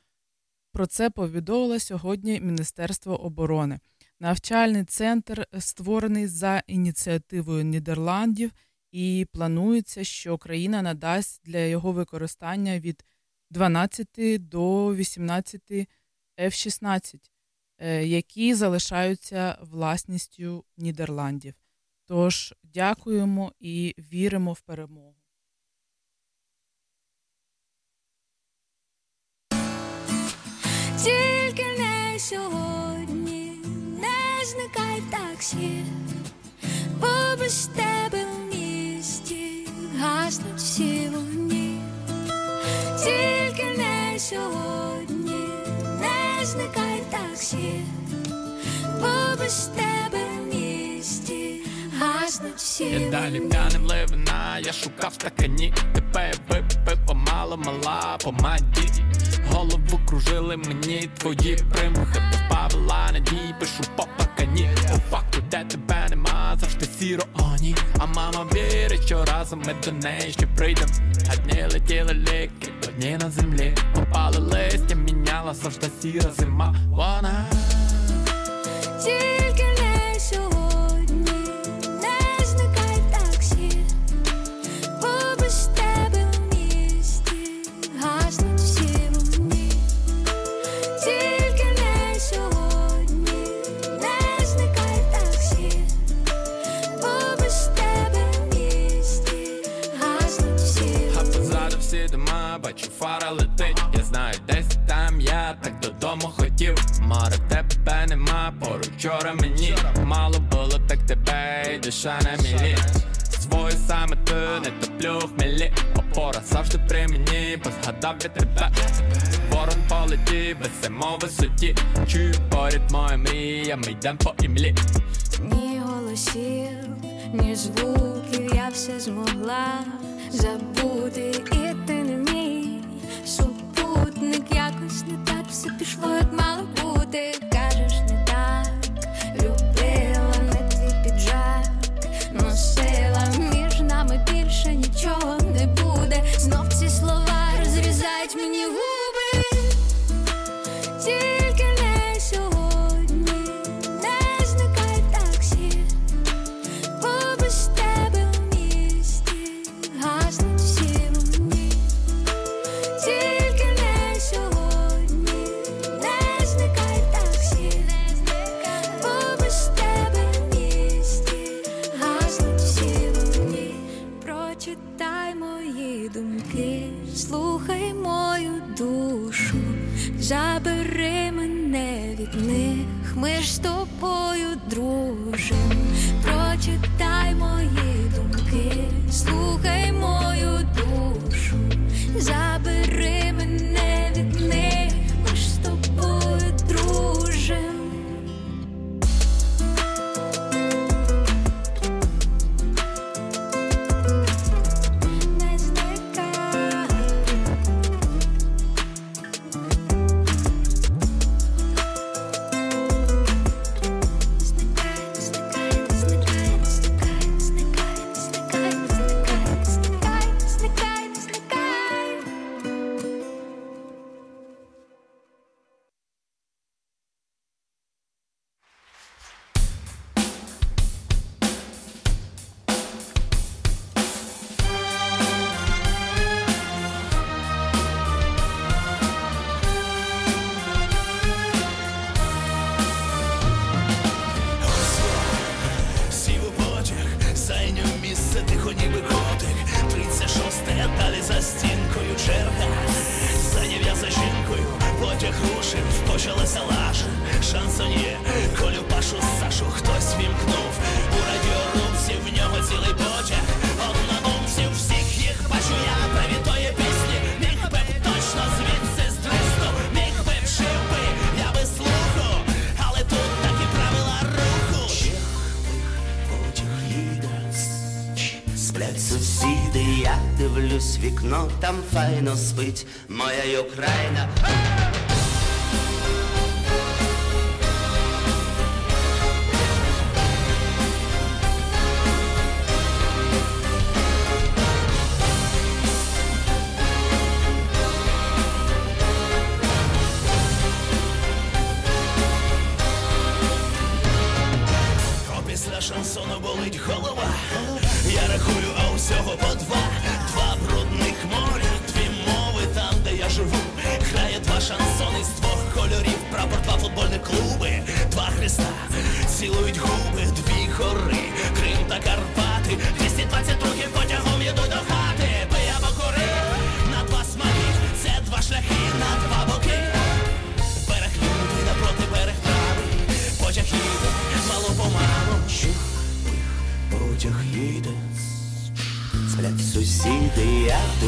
Про 0.71 0.87
це 0.87 1.09
повідомило 1.09 1.79
сьогодні 1.79 2.39
Міністерство 2.39 3.23
оборони. 3.23 3.79
Навчальний 4.19 4.83
центр 4.83 5.47
створений 5.59 6.27
за 6.27 6.63
ініціативою 6.67 7.63
Нідерландів, 7.63 8.51
і 8.91 9.27
планується, 9.31 10.03
що 10.03 10.37
країна 10.37 10.81
надасть 10.81 11.41
для 11.45 11.59
його 11.59 11.91
використання 11.91 12.79
від 12.79 13.03
12 13.49 14.07
до 14.47 14.95
18 14.95 15.87
F-16. 16.39 17.19
е, 17.79 18.05
які 18.05 18.53
залишаються 18.53 19.57
власністю 19.61 20.65
Нідерландів. 20.77 21.53
Тож 22.07 22.53
дякуємо 22.63 23.51
і 23.59 23.95
віримо 23.97 24.53
в 24.53 24.61
перемогу. 24.61 25.15
Тільки 31.03 31.63
не 31.79 32.19
сьогодні, 32.19 33.51
не 34.01 34.45
зникай 34.45 35.01
таксі, 35.11 35.83
бо 36.99 37.37
без 37.39 37.67
тебе 37.67 38.25
в 38.25 38.55
місті 38.55 39.67
гаснуть 39.99 40.55
всі 40.57 41.09
вогні. 41.09 41.81
Тільки 43.03 43.77
не 43.77 44.19
сьогодні, 44.19 45.47
не 45.99 46.45
зникай 46.45 47.03
таксі, 47.11 47.81
бо 49.01 49.37
без 49.39 49.67
тебе 49.67 50.36
гаснуть 52.37 52.55
всі 52.57 52.83
Я 52.83 53.09
далі 53.11 53.39
п'яним 53.39 53.85
ливина, 53.85 54.59
я 54.65 54.73
шукав 54.73 55.13
стакані, 55.13 55.73
тебе 55.93 56.33
випив 56.49 57.05
помало 57.07 57.57
мала 57.57 58.17
помаді. 58.23 59.03
Голову 59.51 59.99
кружили 60.07 60.57
мені 60.57 61.09
твої 61.17 61.57
примхи, 61.71 62.21
позбавила 62.31 63.09
надії, 63.13 63.55
пишу 63.59 63.83
по 63.95 64.07
пакані. 64.17 64.69
У 64.95 65.11
факту, 65.11 65.43
де 65.51 65.63
тебе 65.63 66.07
нема, 66.09 66.57
завжди 66.59 66.85
сіро 66.99 67.23
оні. 67.33 67.75
А 67.99 68.05
мама 68.05 68.45
вірить, 68.53 69.05
що 69.05 69.25
разом 69.25 69.63
ми 69.65 69.75
до 69.85 69.91
неї 69.91 70.31
ще 70.31 70.47
прийдем. 70.47 70.89
А 71.31 71.35
дні 71.35 71.63
летіли 71.73 72.13
ліки, 72.13 72.71
одні 72.87 73.17
на 73.17 73.31
землі. 73.31 73.75
Попали 73.95 74.37
листя, 74.37 74.95
міняла 74.95 75.53
завжди 75.53 75.87
сіра 76.01 76.31
зима. 76.37 76.75
Вона 76.89 77.45
Тільки 79.03 79.46
всі 102.57 102.63
бачу 102.63 102.89
фара 102.99 103.31
летить. 103.31 103.83
Я 103.97 104.03
знаю, 104.03 104.35
десь 104.47 104.77
там 104.87 105.21
я 105.21 105.57
так 105.61 105.79
додому 105.79 106.33
хотів. 106.37 106.75
Море 107.01 107.37
тебе 107.49 108.05
нема, 108.07 108.53
поруч 108.59 108.87
вчора 108.97 109.33
мені 109.33 109.75
мало 110.05 110.39
було, 110.39 110.79
так 110.87 110.99
тебе 111.05 111.63
і 111.75 111.77
душа 111.77 112.19
на 112.23 112.43
мілі. 112.43 112.77
Свою 113.39 113.71
саме 113.87 114.15
ти 114.15 114.33
не 114.63 114.71
топлю 114.81 115.29
хмелі 115.35 115.73
Опора 115.95 116.41
завжди 116.45 116.79
при 116.89 117.07
мені, 117.07 117.57
бо 117.63 117.69
згадав 117.81 118.15
я 118.23 118.29
тебе 118.29 118.71
Ворон 119.51 119.75
полетів, 119.89 120.57
висимо 120.59 121.17
висоті 121.21 121.75
Чую 122.07 122.35
поряд 122.49 122.91
моя 122.91 123.17
мрія, 123.17 123.75
ми 123.75 123.91
йдем 123.91 124.17
по 124.17 124.33
імлі 124.43 124.75
Ні 125.39 125.81
голосів, 125.85 126.69
ні 127.33 127.55
звуків, 127.55 128.55
я 128.55 128.69
все 128.73 128.99
змогла 128.99 129.67
забути, 130.31 131.31
і 131.51 131.87
ти 131.87 131.93
супутник, 133.97 134.43
якось 134.55 135.03
не 135.07 135.17
так 135.25 135.45
все 135.49 135.69
пішло, 135.69 136.13
як 136.13 136.33
мало 136.33 136.67
бути. 136.81 137.33
Кажеш, 137.51 137.93
не 138.09 138.25
так, 138.27 138.73
любила 139.35 140.33
не 140.43 140.69
твій 140.69 141.03
піджак, 141.03 141.71
носила 142.33 143.27
між 143.53 143.81
нами 143.81 144.25
більше 144.31 144.75
нічого 144.75 145.37
не 145.37 145.67
буде. 145.67 146.23
Знов 146.37 146.73
ці 146.73 146.89
слова 146.89 147.49
розрізають 147.59 148.35
мені 148.35 148.65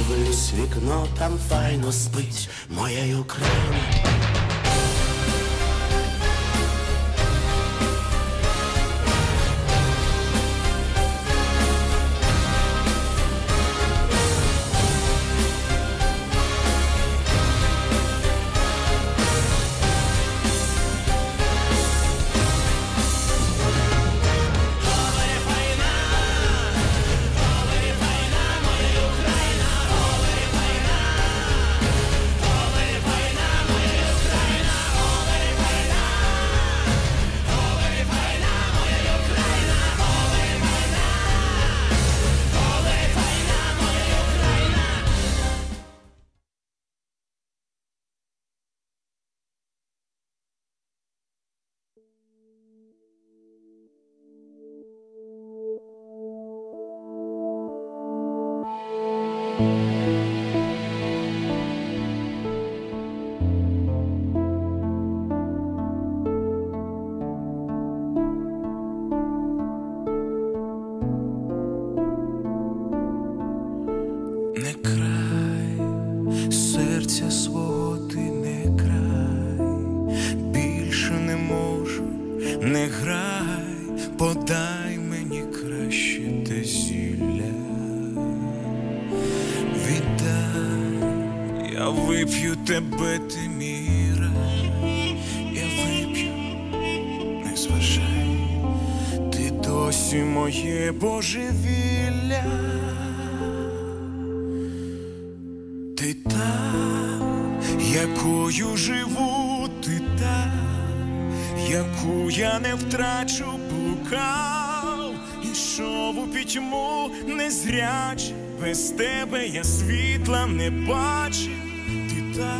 Дивлюсь 0.08 0.54
вікно, 0.54 1.08
там 1.18 1.40
файно 1.50 1.92
спить 1.92 2.50
моя 2.70 3.18
Україна. 3.18 3.99
тебе 119.30 119.48
я 119.48 119.64
світла 119.64 120.48
не 120.48 120.70
бачив, 120.70 121.52
ти 122.10 122.40
та, 122.40 122.60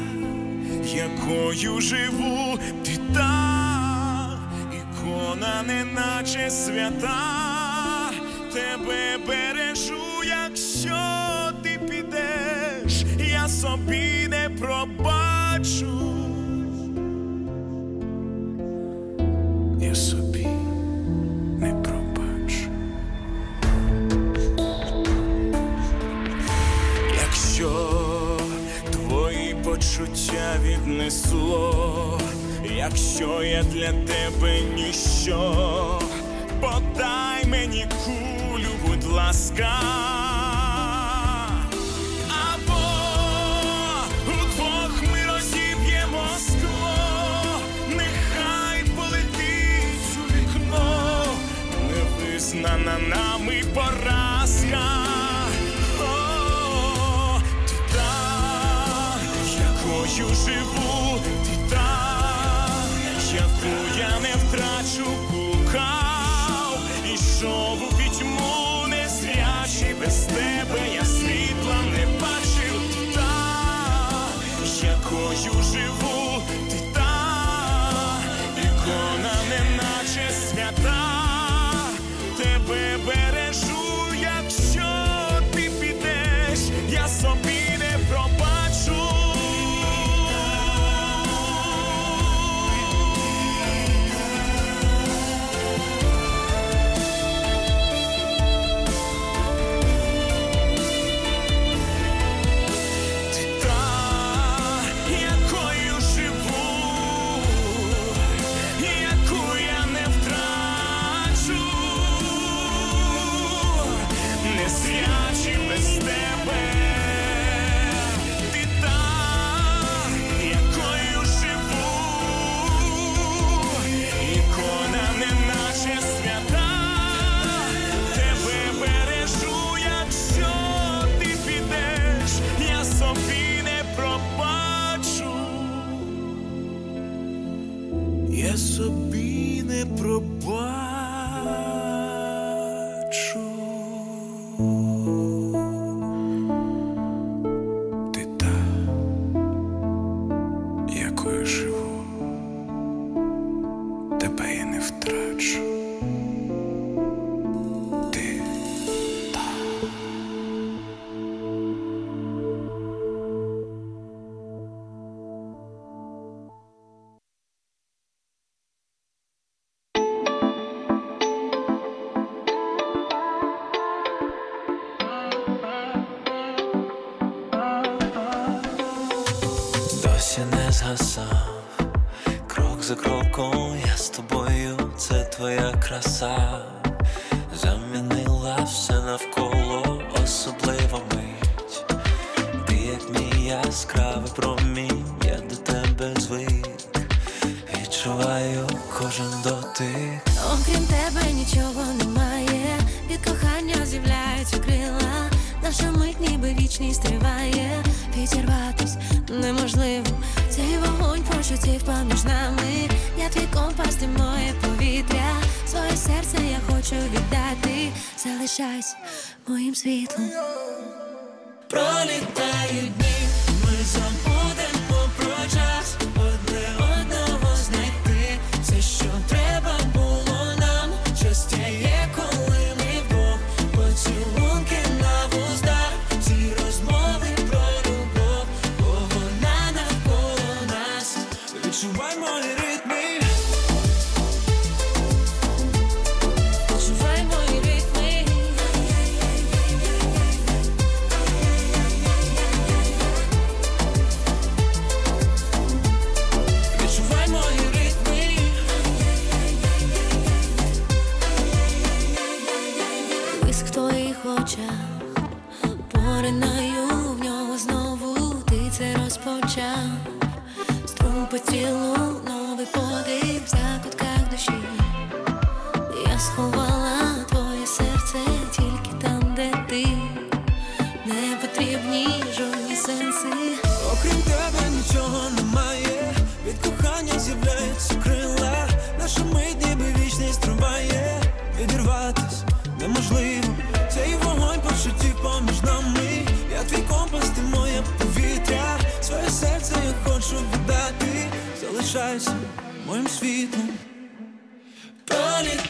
якою 0.96 1.82
живу, 1.82 2.60
ти 2.86 2.98
та, 3.14 4.40
ікона, 4.74 5.64
неначе 5.64 6.50
свята 6.50 8.12
тебе. 8.54 9.09
життя 30.30 30.56
віднесло, 30.64 32.20
якщо 32.76 33.44
я 33.44 33.64
для 33.64 33.92
тебе 33.92 34.62
ніщо, 34.76 36.02
подай 36.62 37.46
мені 37.46 37.88
кулю, 38.06 38.70
будь 38.88 39.06
ласка. 39.06 39.70
На 52.86 52.98
нами 52.98 53.62
пора. 53.74 54.19
залишайся 301.89 302.37
моїм 302.87 303.09
світлом. 303.09 303.69
Пролітають 305.05 305.68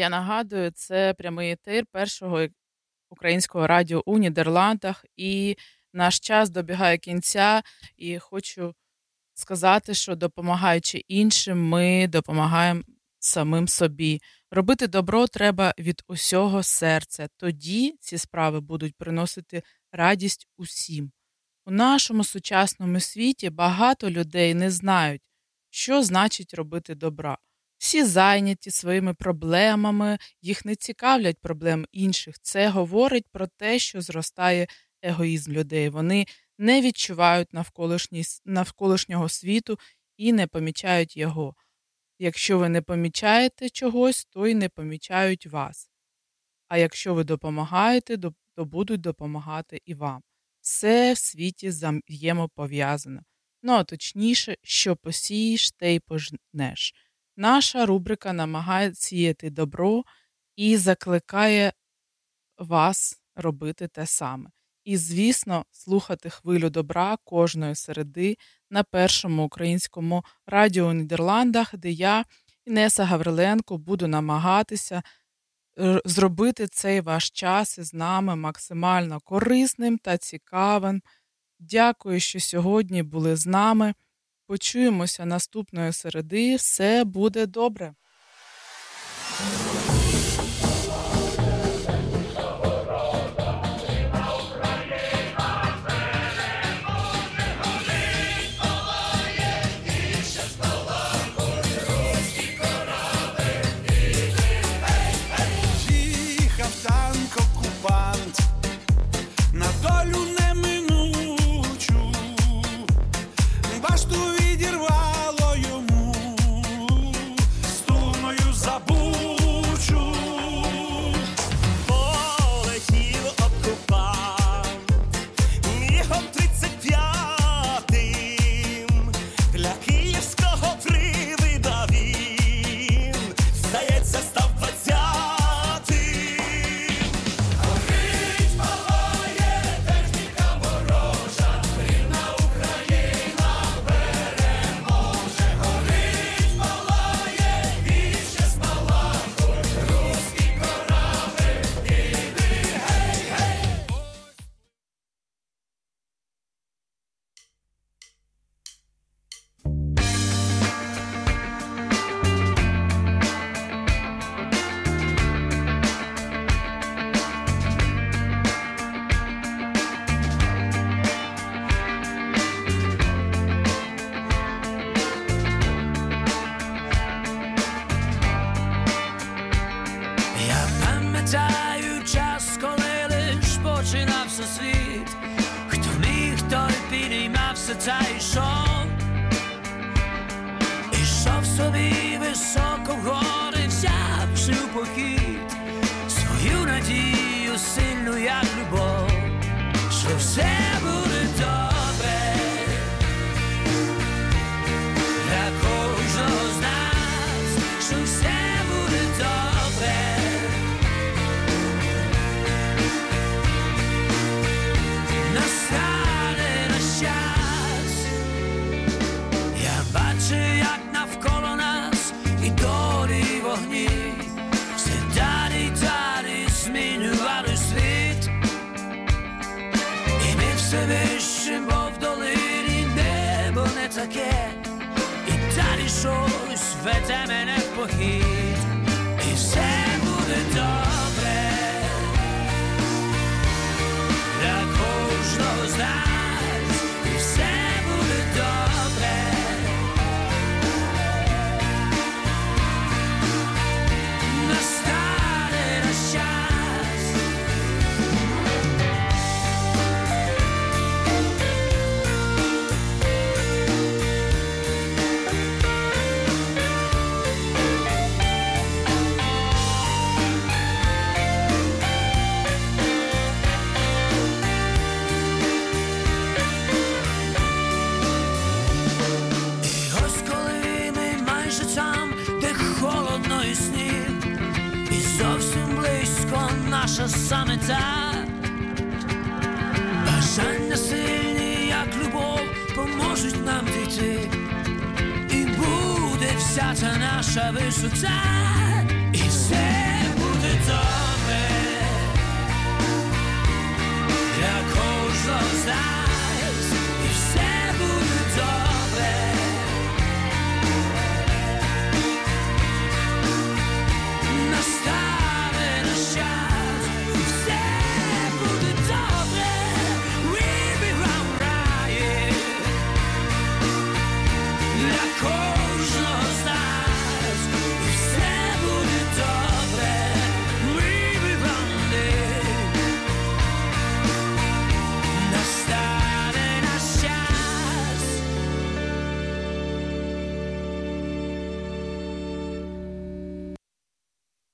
я 0.00 0.08
нагадую, 0.08 0.70
це 0.70 1.14
прямий 1.14 1.50
ефір 1.52 1.86
першого 1.92 2.46
українського 3.10 3.66
радіо 3.66 4.02
у 4.06 4.18
Нідерландах, 4.18 5.04
і 5.16 5.56
наш 5.92 6.20
час 6.20 6.50
добігає 6.50 6.98
кінця. 6.98 7.62
І 7.96 8.18
хочу 8.18 8.74
сказати, 9.34 9.94
що 9.94 10.14
допомагаючи 10.14 10.98
іншим, 11.08 11.68
ми 11.68 12.06
допомагаємо 12.08 12.82
самим 13.18 13.68
собі. 13.68 14.22
Робити 14.50 14.86
добро 14.86 15.26
треба 15.26 15.74
від 15.78 16.02
усього 16.08 16.62
серця. 16.62 17.28
Тоді 17.36 17.96
ці 18.00 18.18
справи 18.18 18.60
будуть 18.60 18.96
приносити 18.96 19.62
радість 19.92 20.48
усім. 20.56 21.12
У 21.66 21.70
нашому 21.70 22.24
сучасному 22.24 23.00
світі 23.00 23.50
багато 23.50 24.10
людей 24.10 24.54
не 24.54 24.70
знають, 24.70 25.22
що 25.70 26.02
значить 26.02 26.54
робити 26.54 26.94
добра. 26.94 27.38
Всі 27.80 28.04
зайняті 28.04 28.70
своїми 28.70 29.14
проблемами, 29.14 30.18
їх 30.42 30.64
не 30.64 30.76
цікавлять 30.76 31.38
проблем 31.38 31.86
інших. 31.92 32.40
Це 32.42 32.68
говорить 32.68 33.26
про 33.32 33.46
те, 33.46 33.78
що 33.78 34.02
зростає 34.02 34.66
егоїзм 35.02 35.52
людей. 35.52 35.88
Вони 35.88 36.26
не 36.58 36.80
відчувають 36.80 37.48
навколишнього 38.44 39.28
світу 39.28 39.78
і 40.16 40.32
не 40.32 40.46
помічають 40.46 41.16
його. 41.16 41.54
Якщо 42.18 42.58
ви 42.58 42.68
не 42.68 42.82
помічаєте 42.82 43.68
чогось, 43.68 44.24
то 44.24 44.46
й 44.46 44.54
не 44.54 44.68
помічають 44.68 45.46
вас. 45.46 45.90
А 46.68 46.78
якщо 46.78 47.14
ви 47.14 47.24
допомагаєте, 47.24 48.16
то 48.54 48.64
будуть 48.64 49.00
допомагати 49.00 49.80
і 49.84 49.94
вам. 49.94 50.22
Все 50.60 51.12
в 51.12 51.18
світі 51.18 51.68
взаємопов'язано. 51.68 53.20
Ну 53.62 53.72
а 53.72 53.84
точніше, 53.84 54.56
що 54.62 54.96
посієш, 54.96 55.70
те 55.70 55.94
й 55.94 56.00
пожнеш. 56.00 56.94
Наша 57.40 57.86
рубрика 57.86 58.32
намагає 58.32 58.94
сіяти 58.94 59.50
добро 59.50 60.02
і 60.56 60.76
закликає 60.76 61.72
вас 62.58 63.22
робити 63.36 63.88
те 63.88 64.06
саме. 64.06 64.50
І, 64.84 64.96
звісно, 64.96 65.64
слухати 65.70 66.30
хвилю 66.30 66.70
добра 66.70 67.16
кожної 67.24 67.74
середи 67.74 68.36
на 68.70 68.82
першому 68.82 69.44
українському 69.44 70.24
радіо 70.46 70.86
у 70.86 70.92
Нідерландах, 70.92 71.76
де 71.76 71.90
я, 71.90 72.24
Інеса 72.64 73.04
Гавриленко, 73.04 73.78
буду 73.78 74.08
намагатися 74.08 75.02
е, 75.78 76.00
зробити 76.04 76.66
цей 76.66 77.00
ваш 77.00 77.30
час 77.30 77.78
із 77.78 77.94
нами 77.94 78.36
максимально 78.36 79.20
корисним 79.20 79.98
та 79.98 80.18
цікавим. 80.18 81.02
Дякую, 81.58 82.20
що 82.20 82.40
сьогодні 82.40 83.02
були 83.02 83.36
з 83.36 83.46
нами. 83.46 83.94
Почуємося 84.50 85.24
наступної 85.24 85.92
середи. 85.92 86.56
Все 86.56 87.04
буде 87.04 87.46
добре. 87.46 87.94